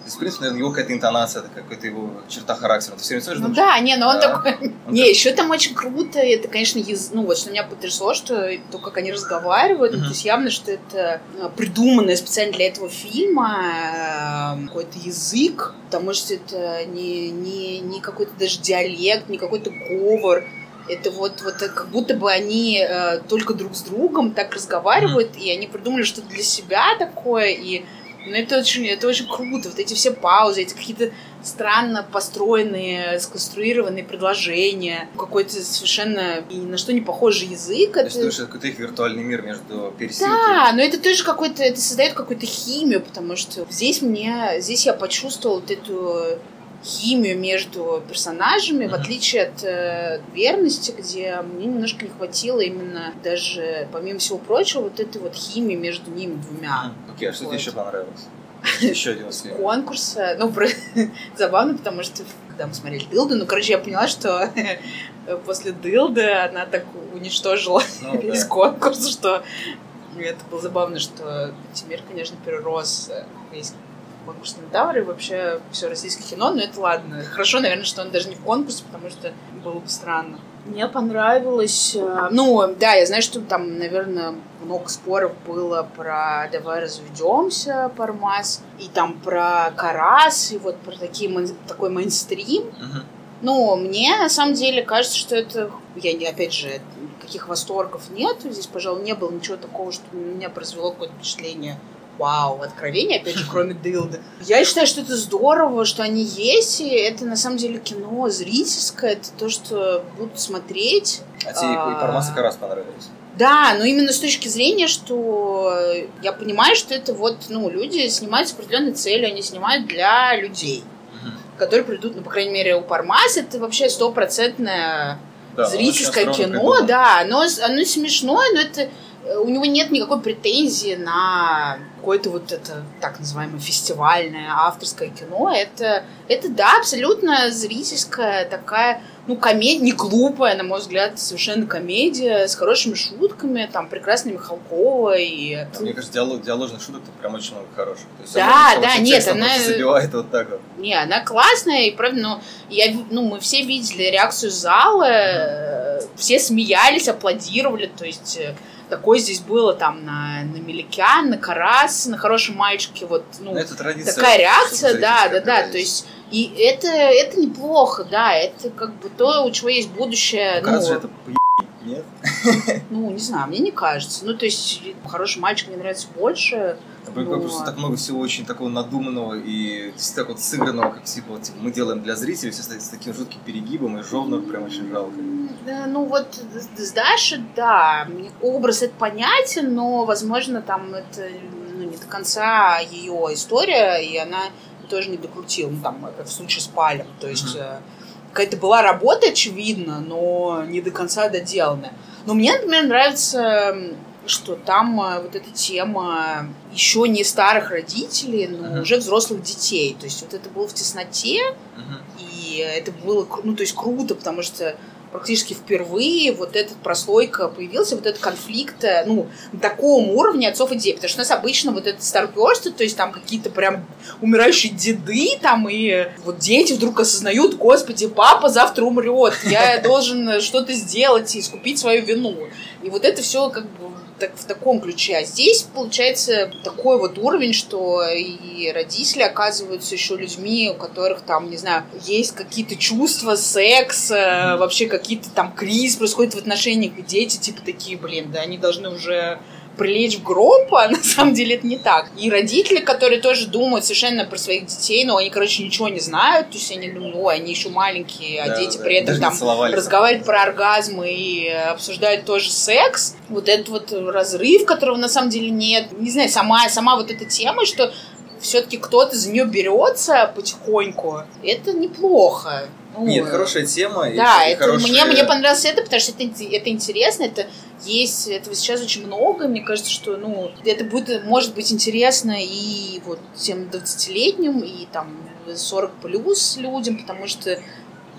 есть, 0.08 0.16
в 0.16 0.20
принципе, 0.20 0.48
его 0.48 0.70
какая-то 0.70 0.94
интонация, 0.94 1.42
это 1.42 1.50
какая-то 1.54 1.88
его 1.88 2.10
черта 2.28 2.56
характера. 2.56 2.96
Ты 2.96 3.02
все 3.02 3.10
время 3.10 3.24
смотришь, 3.24 3.42
ну 3.42 3.50
думаешь, 3.50 3.74
да, 3.74 3.80
не, 3.80 3.96
но 3.98 4.10
он 4.10 4.20
такой... 4.20 4.54
Он 4.88 4.94
не, 4.94 5.02
так... 5.02 5.10
еще 5.10 5.34
там 5.34 5.50
очень 5.52 5.76
круто, 5.76 6.20
это, 6.20 6.48
конечно, 6.48 6.80
яз... 6.80 7.12
ну 7.14 7.26
вот, 7.26 7.38
что 7.38 7.52
меня 7.52 7.64
потрясло, 7.64 8.14
что 8.14 8.50
то, 8.72 8.78
как 8.78 8.98
они 8.98 9.12
разговаривают, 9.12 9.94
uh-huh. 9.94 10.02
то 10.02 10.10
есть 10.10 10.26
явно, 10.26 10.50
что 10.50 10.72
это 10.72 11.22
э, 11.40 11.50
придуманное 11.56 12.16
специально 12.16 12.54
для 12.54 12.68
этого 12.68 12.90
фильма 12.90 14.56
э, 14.56 14.68
какой-то 14.68 14.98
язык, 15.00 15.74
потому 15.86 16.14
что 16.14 16.34
это 16.34 16.86
не, 16.86 17.30
не, 17.30 17.80
не 17.80 18.02
какой-то 18.02 18.32
даже 18.40 18.60
диалект, 18.60 19.30
не 19.30 19.38
какой-то 19.38 19.72
говор, 19.72 20.44
это 20.90 21.12
вот, 21.12 21.42
вот 21.42 21.56
как 21.56 21.90
будто 21.90 22.16
бы 22.16 22.32
они 22.32 22.80
э, 22.80 23.20
только 23.28 23.54
друг 23.54 23.76
с 23.76 23.82
другом 23.82 24.32
так 24.32 24.54
разговаривают, 24.56 25.36
mm-hmm. 25.36 25.42
и 25.42 25.52
они 25.52 25.68
придумали 25.68 26.04
что-то 26.04 26.28
для 26.28 26.44
себя 26.44 26.96
такое, 26.98 27.48
и 27.48 27.86
но 28.28 28.34
ну, 28.34 28.38
это 28.38 28.58
очень, 28.60 28.86
это 28.88 29.08
очень 29.08 29.28
круто. 29.28 29.70
Вот 29.70 29.80
эти 29.80 29.94
все 29.94 30.12
паузы, 30.12 30.62
эти 30.62 30.74
какие-то 30.74 31.12
странно 31.44 32.08
построенные, 32.12 33.20
сконструированные 33.20 34.04
предложения, 34.04 35.08
какой-то 35.18 35.54
совершенно 35.54 36.42
ни 36.50 36.66
на 36.66 36.78
что 36.78 36.94
не 36.94 37.02
похожий 37.02 37.48
язык. 37.48 37.94
То 37.94 38.04
есть, 38.04 38.18
это... 38.18 38.28
это 38.28 38.46
какой-то 38.46 38.68
их 38.68 38.80
виртуальный 38.80 39.24
мир 39.24 39.42
между 39.42 39.94
пересилкой. 39.98 40.36
Да, 40.36 40.72
но 40.74 40.82
это 40.82 41.00
тоже 41.00 41.24
какой-то, 41.24 41.64
это 41.64 41.80
создает 41.80 42.14
какую-то 42.14 42.46
химию, 42.46 43.02
потому 43.02 43.36
что 43.36 43.66
здесь 43.70 44.02
мне, 44.02 44.56
здесь 44.60 44.86
я 44.86 44.94
почувствовала 44.94 45.60
вот 45.60 45.72
эту 45.72 46.40
химию 46.88 47.38
между 47.38 48.02
персонажами, 48.08 48.86
mm-hmm. 48.86 48.90
в 48.90 48.94
отличие 48.94 49.44
от 49.44 49.64
э, 49.64 50.22
верности, 50.34 50.94
где 50.98 51.42
мне 51.42 51.66
немножко 51.66 52.06
не 52.06 52.12
хватило 52.12 52.62
именно 52.62 53.14
даже, 53.24 53.88
помимо 53.92 54.20
всего 54.20 54.38
прочего, 54.38 54.82
вот 54.82 55.00
этой 55.00 55.22
вот 55.22 55.36
химии 55.36 55.76
между 55.76 56.10
ними 56.10 56.36
двумя. 56.36 56.94
Окей, 57.14 57.28
okay, 57.28 57.32
а 57.32 57.34
что 57.34 57.46
тебе 57.46 57.58
еще 57.58 57.72
понравилось? 57.72 58.28
Еще 58.82 59.12
один 59.12 59.32
фильм. 59.32 59.58
Конкурс. 59.58 60.18
Ну, 60.40 60.52
забавно, 61.38 61.78
потому 61.78 62.04
что 62.04 62.24
когда 62.50 62.68
мы 62.68 62.74
смотрели 62.74 63.06
Дылды, 63.06 63.36
ну, 63.36 63.46
короче, 63.46 63.74
я 63.74 63.78
поняла, 63.78 64.08
что 64.08 64.50
после 65.46 65.74
Дылды 65.74 66.28
она 66.32 66.66
так 66.66 66.86
уничтожила 67.14 67.84
ну, 68.02 68.20
весь 68.20 68.44
да. 68.44 68.50
конкурс, 68.50 69.08
что 69.08 69.44
это 70.20 70.44
было 70.50 70.62
забавно, 70.62 71.00
что 71.00 71.54
Тимир, 71.74 72.02
конечно, 72.08 72.36
перерос 72.44 73.12
весь 73.52 73.74
конкурс 74.28 74.58
на 74.58 74.70
Тавр 74.70 74.98
и 74.98 75.02
вообще 75.02 75.60
все 75.72 75.88
российское 75.88 76.24
кино, 76.24 76.52
но 76.52 76.62
это 76.62 76.80
ладно. 76.80 77.24
Хорошо, 77.24 77.60
наверное, 77.60 77.86
что 77.86 78.02
он 78.02 78.12
даже 78.12 78.30
не 78.30 78.36
в 78.36 78.42
конкурсе, 78.42 78.84
потому 78.84 79.10
что 79.10 79.32
было 79.64 79.80
бы 79.80 79.88
странно. 79.88 80.40
Мне 80.66 80.88
понравилось... 80.88 81.96
Э, 81.96 82.28
ну, 82.32 82.76
да, 82.78 82.94
я 82.94 83.06
знаю, 83.06 83.22
что 83.22 83.40
там, 83.40 83.80
наверное, 83.80 84.36
много 84.62 84.90
споров 84.90 85.32
было 85.46 85.88
про 85.96 86.50
«Давай 86.52 86.82
разведемся», 86.82 87.90
Пармас, 87.96 88.62
и 88.78 88.90
там 88.90 89.14
про 89.20 89.72
Карас, 89.76 90.52
и 90.52 90.58
вот 90.58 90.76
про 90.78 90.98
такие, 90.98 91.48
такой 91.68 91.90
мейнстрим. 91.90 92.64
Uh-huh. 92.64 93.04
Ну, 93.42 93.76
мне 93.78 94.18
на 94.18 94.30
самом 94.30 94.56
деле 94.56 94.82
кажется, 94.82 95.18
что 95.18 95.36
это... 95.38 95.72
Я, 95.96 96.14
не 96.14 96.26
опять 96.26 96.54
же, 96.54 96.82
каких 97.22 97.48
восторгов 97.48 98.10
нет. 98.10 98.38
Здесь, 98.44 98.68
пожалуй, 98.68 99.04
не 99.04 99.16
было 99.16 99.32
ничего 99.32 99.58
такого, 99.58 99.92
что 99.92 100.04
меня 100.14 100.50
произвело 100.50 100.92
какое-то 100.92 101.14
впечатление 101.16 101.78
вау, 102.18 102.62
откровение, 102.62 103.20
опять 103.20 103.36
же, 103.36 103.46
кроме 103.50 103.74
Дылды. 103.74 104.20
Я 104.42 104.64
считаю, 104.66 104.88
что 104.88 105.02
это 105.02 105.16
здорово, 105.16 105.86
что 105.86 106.04
они 106.04 106.24
есть, 106.24 106.82
и 106.82 106.90
это 106.90 107.26
на 107.26 107.36
самом 107.36 107.58
деле 107.58 107.80
кино 107.80 108.30
зрительское, 108.30 109.14
это 109.14 109.30
то, 109.38 109.50
что 109.50 110.04
будут 110.18 110.40
смотреть. 110.40 111.22
А 111.46 111.54
тебе 111.54 111.76
а... 111.78 111.92
и 111.98 112.02
Пармас 112.02 112.32
и 112.36 112.40
раз 112.40 112.56
понравились? 112.56 113.10
Да, 113.38 113.76
но 113.78 113.84
именно 113.84 114.12
с 114.12 114.20
точки 114.20 114.48
зрения, 114.48 114.88
что 114.88 115.72
я 116.24 116.34
понимаю, 116.34 116.76
что 116.76 116.96
это 116.96 117.14
вот, 117.14 117.38
ну, 117.50 117.70
люди 117.70 118.08
снимают 118.08 118.50
с 118.50 118.54
определенной 118.54 118.94
целью, 118.94 119.28
они 119.28 119.44
снимают 119.44 119.86
для 119.86 120.36
людей, 120.36 120.84
которые 121.58 121.86
придут, 121.86 122.16
ну, 122.16 122.24
по 122.24 122.32
крайней 122.32 122.52
мере, 122.52 122.76
у 122.76 122.82
Пармас 122.82 123.38
это 123.38 123.60
вообще 123.60 123.90
стопроцентное 123.90 125.20
да, 125.56 125.66
зрительское 125.66 126.32
кино, 126.34 126.82
да, 126.82 127.22
оно, 127.22 127.44
оно 127.64 127.84
смешное, 127.84 128.54
но 128.54 128.62
это 128.62 128.90
у 129.36 129.50
него 129.50 129.66
нет 129.66 129.92
никакой 129.92 130.22
претензии 130.22 130.96
на 130.96 131.80
какое-то 131.98 132.30
вот 132.30 132.52
это 132.52 132.84
так 133.02 133.20
называемое 133.20 133.60
фестивальное 133.60 134.50
авторское 134.52 135.10
кино. 135.10 135.52
Это, 135.54 136.04
это 136.28 136.50
да, 136.50 136.78
абсолютно 136.78 137.50
зрительская 137.50 138.46
такая, 138.46 139.02
ну, 139.28 139.36
комедия, 139.36 139.84
не 139.84 139.92
глупая, 139.92 140.56
на 140.56 140.64
мой 140.64 140.80
взгляд, 140.80 141.20
совершенно 141.20 141.66
комедия 141.66 142.48
с 142.48 142.56
хорошими 142.56 142.94
шутками, 142.94 143.70
там, 143.72 143.90
прекрасной 143.90 144.34
Михалкова 144.34 145.18
и... 145.18 145.66
Мне 145.80 145.94
кажется, 145.94 146.14
диалог, 146.14 146.44
диаложных 146.44 146.82
шуток 146.82 147.02
тут 147.04 147.14
прям 147.16 147.36
очень 147.36 147.54
много 147.54 147.68
хороших. 147.76 148.06
То 148.18 148.22
есть 148.22 148.34
да, 148.36 148.72
она, 148.74 148.82
да, 148.82 148.98
нет, 149.00 149.28
она... 149.28 149.60
Забивает 149.60 150.14
вот 150.14 150.32
так 150.32 150.50
вот. 150.50 150.62
Не, 150.78 150.94
она 150.94 151.24
классная, 151.24 151.84
и 151.84 151.92
правда, 151.92 152.22
ну, 152.22 152.40
я, 152.70 152.94
ну, 153.10 153.24
мы 153.24 153.40
все 153.40 153.64
видели 153.64 154.04
реакцию 154.04 154.52
зала, 154.52 155.10
mm-hmm. 155.10 156.10
все 156.16 156.40
смеялись, 156.40 157.10
аплодировали, 157.10 157.88
то 157.88 158.06
есть 158.06 158.38
э, 158.38 158.56
Такое 158.90 159.20
здесь 159.20 159.42
было 159.42 159.74
там 159.74 160.06
на, 160.06 160.44
на 160.44 160.58
Меликян, 160.58 161.30
на 161.30 161.38
Карас, 161.38 162.06
на 162.06 162.18
хорошем 162.18 162.56
мальчике, 162.56 163.06
вот, 163.06 163.26
ну, 163.40 163.54
это 163.56 163.76
такая 163.76 164.38
реакция, 164.38 165.00
да, 165.00 165.28
да, 165.28 165.42
да, 165.42 165.68
то 165.68 165.78
есть, 165.78 166.08
и 166.32 166.54
это, 166.58 166.88
это 166.88 167.40
неплохо, 167.40 168.06
да, 168.06 168.34
это 168.34 168.70
как 168.70 168.94
бы 169.00 169.10
то, 169.10 169.44
у 169.44 169.52
чего 169.52 169.70
есть 169.70 169.90
будущее. 169.90 170.62
Ну, 170.64 170.72
ну 170.72 170.94
это 170.94 171.10
нет? 171.88 172.06
Ну, 172.90 173.12
не 173.12 173.20
знаю, 173.20 173.48
мне 173.48 173.60
не 173.60 173.72
кажется. 173.72 174.26
Ну, 174.26 174.36
то 174.36 174.46
есть, 174.46 174.82
хороший 175.06 175.40
мальчик 175.40 175.70
мне 175.70 175.78
нравится 175.78 176.08
больше. 176.16 176.78
Но... 177.16 177.40
Просто 177.40 177.64
так 177.64 177.78
много 177.78 177.96
всего 177.96 178.20
очень 178.20 178.46
такого 178.46 178.70
надуманного 178.70 179.36
и 179.36 179.94
так 180.16 180.28
вот 180.28 180.40
сыгранного, 180.40 180.92
как 180.92 181.06
типа, 181.06 181.34
вот, 181.34 181.44
типа 181.44 181.58
мы 181.62 181.72
делаем 181.72 182.04
для 182.04 182.16
зрителей, 182.16 182.52
все 182.52 182.64
с 182.64 182.90
таким 182.90 183.14
жутким 183.14 183.40
перегибом, 183.46 183.98
и 183.98 184.04
Жовнов 184.04 184.46
прям 184.46 184.64
очень 184.64 184.90
жалко. 184.90 185.16
Да, 185.68 185.86
ну 185.86 186.06
вот 186.06 186.42
с 186.78 186.92
Дашей, 186.94 187.44
да, 187.56 188.08
образ 188.42 188.84
это 188.84 188.94
понятен, 188.96 189.76
но, 189.76 190.06
возможно, 190.06 190.62
там 190.62 190.94
это 190.94 191.28
ну, 191.76 191.84
не 191.84 191.98
до 191.98 192.06
конца 192.08 192.80
ее 192.80 193.34
история, 193.34 193.98
и 193.98 194.18
она 194.18 194.44
тоже 194.90 195.10
не 195.10 195.18
докрутила, 195.18 195.70
ну, 195.70 195.82
там, 195.82 196.10
как 196.18 196.26
в 196.26 196.32
случае 196.32 196.62
с 196.62 196.68
Палем, 196.68 197.08
то 197.20 197.28
есть... 197.28 197.56
Mm-hmm 197.56 197.82
какая-то 198.38 198.58
была 198.58 198.84
работа, 198.84 199.30
очевидно, 199.30 200.00
но 200.00 200.64
не 200.68 200.80
до 200.80 200.92
конца 200.92 201.28
доделанная. 201.28 201.94
Но 202.28 202.36
мне, 202.36 202.54
например, 202.54 202.86
нравится, 202.86 203.76
что 204.28 204.56
там 204.56 205.02
э, 205.02 205.22
вот 205.22 205.36
эта 205.36 205.50
тема 205.50 206.48
еще 206.72 207.08
не 207.08 207.24
старых 207.24 207.72
родителей, 207.72 208.48
но 208.48 208.68
uh-huh. 208.68 208.82
уже 208.82 208.98
взрослых 208.98 209.42
детей. 209.42 209.98
То 210.00 210.06
есть 210.06 210.22
вот 210.22 210.36
это 210.36 210.50
было 210.50 210.68
в 210.68 210.74
тесноте, 210.74 211.40
uh-huh. 211.40 212.02
и 212.20 212.58
это 212.58 212.92
было, 212.92 213.28
ну, 213.44 213.56
то 213.56 213.62
есть 213.62 213.74
круто, 213.74 214.14
потому 214.14 214.44
что 214.44 214.76
практически 215.12 215.54
впервые 215.54 216.34
вот 216.34 216.56
этот 216.56 216.78
прослойка 216.78 217.48
появился, 217.48 217.96
вот 217.96 218.06
этот 218.06 218.22
конфликт, 218.22 218.84
э, 218.84 219.04
ну, 219.06 219.28
на 219.52 219.60
таком 219.60 220.10
уровне 220.10 220.50
отцов 220.50 220.72
и 220.72 220.76
детей. 220.76 220.94
Потому 220.94 221.10
что 221.10 221.20
у 221.20 221.22
нас 221.22 221.32
обычно 221.32 221.72
вот 221.72 221.88
это 221.88 222.04
старперство, 222.04 222.72
то 222.72 222.84
есть 222.84 222.98
там 222.98 223.12
какие-то 223.12 223.50
прям 223.50 223.86
умирающие 224.22 224.72
деды 224.74 225.38
там, 225.42 225.68
и 225.70 226.08
вот 226.24 226.40
дети 226.40 226.74
вдруг 226.74 227.00
осознают, 227.00 227.56
господи, 227.56 228.08
папа 228.08 228.50
завтра 228.50 228.84
умрет, 228.84 229.34
я 229.44 229.80
должен 229.84 230.42
что-то 230.42 230.74
сделать 230.74 231.36
и 231.36 231.40
искупить 231.40 231.80
свою 231.80 232.06
вину. 232.06 232.36
И 232.84 232.90
вот 232.90 233.06
это 233.06 233.22
все 233.22 233.50
как 233.50 233.64
бы 233.64 233.97
так, 234.20 234.32
в 234.36 234.46
таком 234.46 234.80
ключе. 234.80 235.18
А 235.18 235.24
здесь 235.24 235.64
получается 235.64 236.52
такой 236.64 236.98
вот 236.98 237.18
уровень, 237.18 237.54
что 237.54 238.04
и 238.04 238.72
родители 238.72 239.24
оказываются 239.24 239.96
еще 239.96 240.16
людьми, 240.16 240.72
у 240.74 240.78
которых 240.78 241.22
там, 241.22 241.50
не 241.50 241.58
знаю, 241.58 241.84
есть 242.06 242.34
какие-то 242.34 242.76
чувства, 242.76 243.36
секс, 243.36 244.12
э, 244.12 244.58
вообще 244.58 244.88
какие-то 244.88 245.30
там 245.30 245.52
криз 245.54 245.96
происходит 245.96 246.36
в 246.36 246.38
отношениях, 246.38 246.98
и 246.98 247.02
дети 247.02 247.38
типа 247.38 247.62
такие, 247.64 247.98
блин, 247.98 248.32
да 248.32 248.42
они 248.42 248.58
должны 248.58 248.90
уже 248.90 249.40
прилечь 249.78 250.18
в 250.18 250.24
гроб, 250.24 250.74
а 250.74 250.88
на 250.90 251.02
самом 251.04 251.34
деле 251.34 251.56
это 251.56 251.68
не 251.68 251.78
так. 251.78 252.10
И 252.18 252.30
родители, 252.30 252.80
которые 252.80 253.22
тоже 253.22 253.48
думают 253.48 253.86
совершенно 253.86 254.26
про 254.26 254.38
своих 254.38 254.66
детей, 254.66 255.06
но 255.06 255.18
они, 255.18 255.30
короче, 255.30 255.64
ничего 255.64 255.88
не 255.88 256.00
знают, 256.00 256.50
то 256.50 256.58
есть 256.58 256.72
они 256.72 256.90
думают, 256.90 257.16
ой, 257.16 257.36
они 257.36 257.52
еще 257.52 257.70
маленькие, 257.70 258.42
а 258.42 258.48
Да, 258.48 258.58
дети 258.58 258.78
да, 258.78 258.84
при 258.84 258.96
этом 258.96 259.20
там 259.20 259.34
разговаривают 259.74 260.26
про 260.26 260.44
оргазмы 260.44 261.12
и 261.12 261.48
обсуждают 261.50 262.26
тоже 262.26 262.52
секс. 262.52 263.16
Вот 263.30 263.50
этот 263.50 263.70
вот 263.70 263.92
разрыв, 263.92 264.66
которого 264.66 264.98
на 264.98 265.10
самом 265.10 265.30
деле 265.30 265.50
нет. 265.50 265.98
Не 266.00 266.10
знаю, 266.10 266.30
сама, 266.30 266.68
сама 266.70 266.96
вот 266.96 267.12
эта 267.12 267.26
тема, 267.26 267.66
что 267.66 267.94
все-таки 268.42 268.78
кто-то 268.78 269.16
за 269.16 269.30
нее 269.32 269.46
берется 269.46 270.32
потихоньку, 270.36 271.24
это 271.44 271.74
неплохо. 271.74 272.68
Ну, 272.96 273.06
Нет, 273.06 273.28
хорошая 273.28 273.66
тема. 273.66 274.10
и- 274.10 274.16
да, 274.18 274.48
и 274.48 274.54
это, 274.54 274.64
хорошая- 274.66 274.90
мне, 274.92 275.06
мне 275.06 275.24
понравилось 275.24 275.66
это, 275.66 275.84
потому 275.84 276.00
что 276.00 276.14
это, 276.14 276.24
это 276.44 276.70
интересно, 276.70 277.24
это 277.26 277.48
есть, 277.86 278.28
этого 278.28 278.56
сейчас 278.56 278.82
очень 278.82 279.06
много, 279.06 279.48
мне 279.48 279.62
кажется, 279.62 279.92
что, 279.92 280.18
ну, 280.18 280.52
это 280.66 280.84
будет, 280.84 281.24
может 281.26 281.54
быть 281.54 281.72
интересно 281.72 282.36
и 282.40 283.00
вот 283.06 283.20
тем 283.36 283.70
20-летним, 283.70 284.62
и 284.62 284.88
там 284.92 285.16
40 285.56 285.92
плюс 286.02 286.58
людям, 286.58 286.98
потому 286.98 287.28
что 287.28 287.52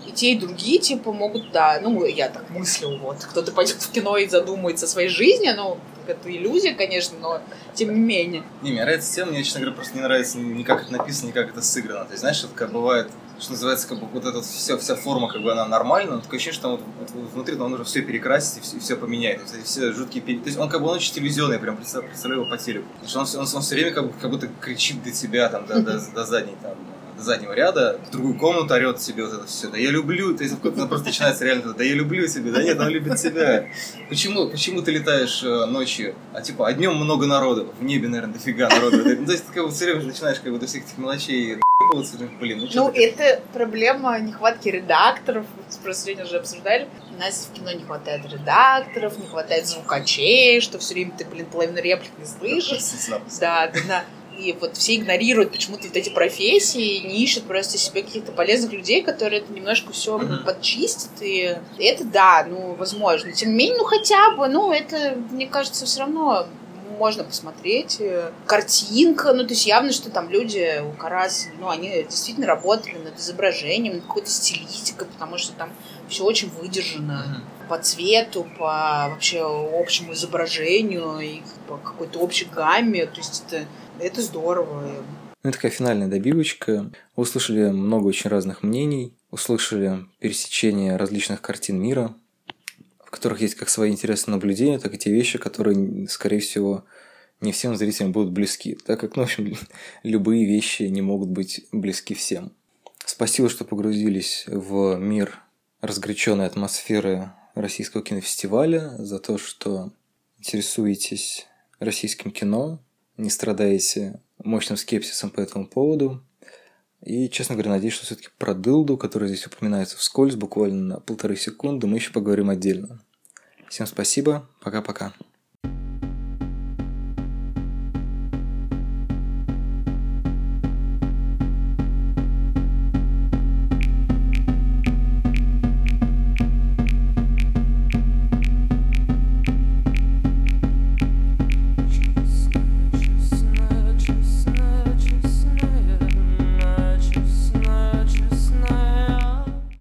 и 0.07 0.11
те, 0.15 0.33
и 0.33 0.39
другие, 0.39 0.79
типа, 0.79 1.13
могут, 1.13 1.51
да, 1.51 1.81
ну, 1.83 2.05
я 2.05 2.29
так 2.29 2.49
мыслю, 2.51 2.99
вот, 2.99 3.17
кто-то 3.25 3.51
пойдет 3.53 3.77
в 3.83 3.91
кино 3.91 4.17
и 4.17 4.29
задумается 4.29 4.87
о 4.87 4.89
своей 4.89 5.09
жизни, 5.09 5.51
ну, 5.57 5.77
это 6.09 6.31
иллюзия, 6.31 6.75
конечно, 6.75 7.17
но 7.21 7.41
тем 7.75 7.95
не 7.95 8.01
менее. 8.01 8.43
Не, 8.63 8.73
мне 8.73 8.83
нравится 8.83 9.15
тема, 9.15 9.33
мне, 9.33 9.43
честно 9.45 9.61
говоря, 9.61 9.77
просто 9.77 9.97
не 9.97 10.03
нравится 10.03 10.39
ни 10.39 10.63
как 10.63 10.83
это 10.83 10.93
написано, 10.93 11.29
ни 11.29 11.33
как 11.33 11.51
это 11.51 11.63
сыграно. 11.63 12.05
То 12.05 12.11
есть, 12.13 12.21
знаешь, 12.21 12.43
это 12.43 12.53
как 12.55 12.73
бывает, 12.73 13.09
что 13.39 13.53
называется, 13.53 13.87
как 13.89 14.01
бы 14.01 14.07
вот 14.07 14.25
эта 14.25 14.43
вся, 14.43 14.77
вся 14.79 14.97
форма, 14.97 15.29
как 15.29 15.43
бы 15.43 15.53
она 15.53 15.67
нормальная, 15.67 16.15
но 16.15 16.21
такое 16.21 16.39
ощущение, 16.39 16.59
что 16.59 16.63
там 16.63 16.71
вот, 16.73 16.81
вот- 16.99 17.11
вот 17.23 17.33
внутри 17.33 17.57
там 17.57 17.71
нужно 17.71 17.85
все 17.85 18.03
перекрасить 18.03 18.59
и 18.59 18.61
все, 18.63 18.79
все 18.81 18.97
поменять. 18.97 19.45
То 19.47 19.57
есть, 19.57 19.69
все 19.69 19.93
жуткие 19.93 20.23
пере- 20.23 20.41
То 20.41 20.47
есть 20.47 20.59
он 20.59 20.69
как 20.69 20.81
бы 20.83 20.89
он 20.89 20.97
очень 20.97 21.15
телевизионный, 21.15 21.59
прям 21.59 21.77
представляю, 21.77 22.09
представляю 22.11 22.43
его 22.43 22.51
по 22.51 22.59
телеку. 22.61 22.87
Потому 23.01 23.09
что 23.27 23.39
он, 23.39 23.47
он, 23.47 23.55
он 23.55 23.63
все 23.63 23.75
время 23.75 23.93
как, 23.93 24.07
бы- 24.07 24.13
как 24.21 24.31
будто 24.31 24.49
кричит 24.61 25.03
до 25.05 25.11
тебя, 25.13 25.49
там, 25.49 25.67
до, 25.67 25.81
до, 25.81 26.01
до 26.15 26.25
задней, 26.25 26.57
там, 26.63 26.75
заднего 27.23 27.53
ряда, 27.53 27.99
в 28.09 28.11
другую 28.11 28.35
комнату 28.35 28.75
орет 28.75 29.01
себе 29.01 29.25
вот 29.25 29.35
это 29.35 29.47
все. 29.47 29.69
Да 29.69 29.79
я 29.79 29.91
люблю, 29.91 30.37
то 30.37 30.43
есть 30.43 30.57
какой-то 30.57 30.87
просто 30.87 31.07
начинается 31.07 31.45
реально, 31.45 31.73
да 31.75 31.85
я 31.85 31.95
люблю 31.95 32.27
тебя, 32.27 32.53
да 32.53 32.63
нет, 32.63 32.79
он 32.79 32.89
любит 32.89 33.17
тебя. 33.17 33.69
Почему, 34.09 34.49
почему 34.49 34.83
ты 34.83 34.91
летаешь 34.91 35.43
э, 35.43 35.67
ночью, 35.67 36.15
а 36.33 36.41
типа, 36.41 36.69
а 36.69 36.73
днем 36.73 36.97
много 36.97 37.27
народу, 37.27 37.73
в 37.79 37.85
небе, 37.85 38.09
наверное, 38.09 38.35
дофига 38.35 38.69
народу. 38.69 38.99
Ну, 39.05 39.27
То 39.27 39.33
есть 39.33 39.47
ты 39.47 39.53
как 39.53 39.65
бы 39.65 39.71
все 39.71 39.87
время 39.87 40.05
начинаешь 40.05 40.41
как 40.41 40.53
бы 40.53 40.59
до 40.59 40.67
всех 40.67 40.85
этих 40.85 40.99
мелочей 40.99 41.59
блин, 42.41 42.59
ну 42.61 42.69
Ну, 42.75 42.91
это 42.91 43.41
проблема 43.53 44.19
нехватки 44.19 44.69
редакторов. 44.69 45.47
Просто 45.83 46.07
сегодня 46.07 46.25
уже 46.25 46.39
обсуждали. 46.39 46.89
У 47.17 47.21
нас 47.21 47.49
в 47.51 47.57
кино 47.57 47.73
не 47.73 47.85
хватает 47.85 48.31
редакторов, 48.31 49.19
не 49.19 49.27
хватает 49.27 49.67
звукачей, 49.67 50.61
что 50.61 50.79
все 50.79 50.95
время 50.95 51.13
ты, 51.17 51.25
блин, 51.25 51.47
половину 51.47 51.81
реплик 51.81 52.11
не 52.19 52.27
слышишь. 52.27 52.83
Да, 53.41 53.71
да. 53.87 54.05
И 54.39 54.57
вот 54.61 54.77
все 54.77 54.97
игнорируют 54.97 55.51
почему-то 55.51 55.89
вот 55.89 55.97
эти 55.97 56.11
профессии, 56.11 56.99
не 56.99 57.23
ищут 57.25 57.45
просто 57.45 57.77
себе 57.77 58.03
каких-то 58.03 58.33
полезных 58.33 58.73
людей, 58.73 59.03
которые 59.03 59.41
это 59.41 59.53
немножко 59.53 59.93
все 59.93 60.21
подчистят. 60.45 61.11
И 61.21 61.57
это 61.79 62.05
да, 62.05 62.47
ну, 62.49 62.75
возможно. 62.75 63.33
Тем 63.33 63.51
не 63.51 63.57
менее, 63.57 63.79
ну, 63.79 63.85
хотя 63.85 64.31
бы, 64.37 64.49
ну, 64.49 64.73
это, 64.73 65.17
мне 65.31 65.47
кажется, 65.47 65.87
все 65.87 66.01
равно 66.01 66.47
можно 66.99 67.25
посмотреть. 67.25 67.99
Э, 68.01 68.33
Картинка, 68.47 69.33
ну, 69.33 69.45
то 69.45 69.51
есть 69.51 69.67
явно, 69.67 69.93
что 69.93 70.11
там 70.11 70.29
люди 70.31 70.83
у 70.83 70.93
Карас, 70.93 71.49
ну, 71.59 71.69
они 71.69 71.89
действительно 72.03 72.47
работали 72.47 72.97
над 72.99 73.19
изображением, 73.19 73.95
над 73.95 74.03
какой-то 74.03 74.31
стилистикой, 74.31 75.07
потому 75.07 75.39
что 75.39 75.53
там 75.53 75.71
все 76.09 76.25
очень 76.25 76.51
выдержано 76.51 77.43
по 77.69 77.79
цвету, 77.79 78.47
по 78.59 79.09
вообще 79.11 79.43
общему 79.43 80.13
изображению 80.13 81.19
и 81.21 81.43
по 81.67 81.77
какой-то 81.77 82.19
общей 82.19 82.47
гамме. 82.47 83.07
То 83.07 83.19
есть 83.19 83.45
это, 83.47 83.67
это 84.01 84.23
здорово. 84.23 85.05
Ну, 85.43 85.51
и 85.51 85.53
такая 85.53 85.71
финальная 85.71 86.09
добивочка. 86.09 86.91
Услышали 87.15 87.71
много 87.71 88.07
очень 88.07 88.31
разных 88.31 88.63
мнений, 88.63 89.15
услышали 89.31 90.07
пересечение 90.19 90.97
различных 90.97 91.41
картин 91.41 91.81
мира, 91.81 92.15
в 93.05 93.11
которых 93.11 93.41
есть 93.41 93.55
как 93.55 93.69
свои 93.69 93.91
интересные 93.91 94.35
наблюдения, 94.35 94.79
так 94.79 94.95
и 94.95 94.99
те 94.99 95.13
вещи, 95.13 95.39
которые, 95.39 96.09
скорее 96.09 96.41
всего, 96.41 96.85
не 97.41 97.53
всем 97.53 97.77
зрителям 97.77 98.13
будут 98.13 98.33
близки, 98.33 98.75
так 98.75 99.01
как, 99.01 99.17
ну, 99.17 99.23
в 99.23 99.27
общем, 99.27 99.55
любые 100.03 100.45
вещи 100.45 100.83
не 100.85 101.03
могут 101.03 101.29
быть 101.29 101.67
близки 101.73 102.15
всем. 102.15 102.53
Спасибо, 103.05 103.49
что 103.49 103.65
погрузились 103.65 104.45
в 104.47 104.97
мир 104.97 105.39
разгоряченной 105.81 106.47
атмосферы 106.47 107.31
российского 107.61 108.03
кинофестиваля, 108.03 108.91
за 108.99 109.19
то, 109.19 109.39
что 109.39 109.93
интересуетесь 110.39 111.47
российским 111.79 112.31
кино, 112.31 112.81
не 113.17 113.31
страдаете 113.31 114.21
мощным 114.43 114.77
скепсисом 114.77 115.31
по 115.31 115.41
этому 115.41 115.67
поводу. 115.67 116.23
И, 117.03 117.29
честно 117.29 117.55
говоря, 117.55 117.71
надеюсь, 117.71 117.95
что 117.95 118.07
все-таки 118.07 118.29
про 118.39 118.55
дылду, 118.55 118.97
который 118.97 119.29
здесь 119.29 119.47
упоминается 119.47 119.97
вскользь, 119.97 120.35
буквально 120.35 120.95
на 120.95 121.01
полторы 121.01 121.37
секунды, 121.37 121.87
мы 121.87 121.99
еще 121.99 122.13
поговорим 122.13 122.51
отдельно. 122.51 123.01
Всем 123.69 123.87
спасибо, 123.87 124.49
пока-пока. 124.61 125.13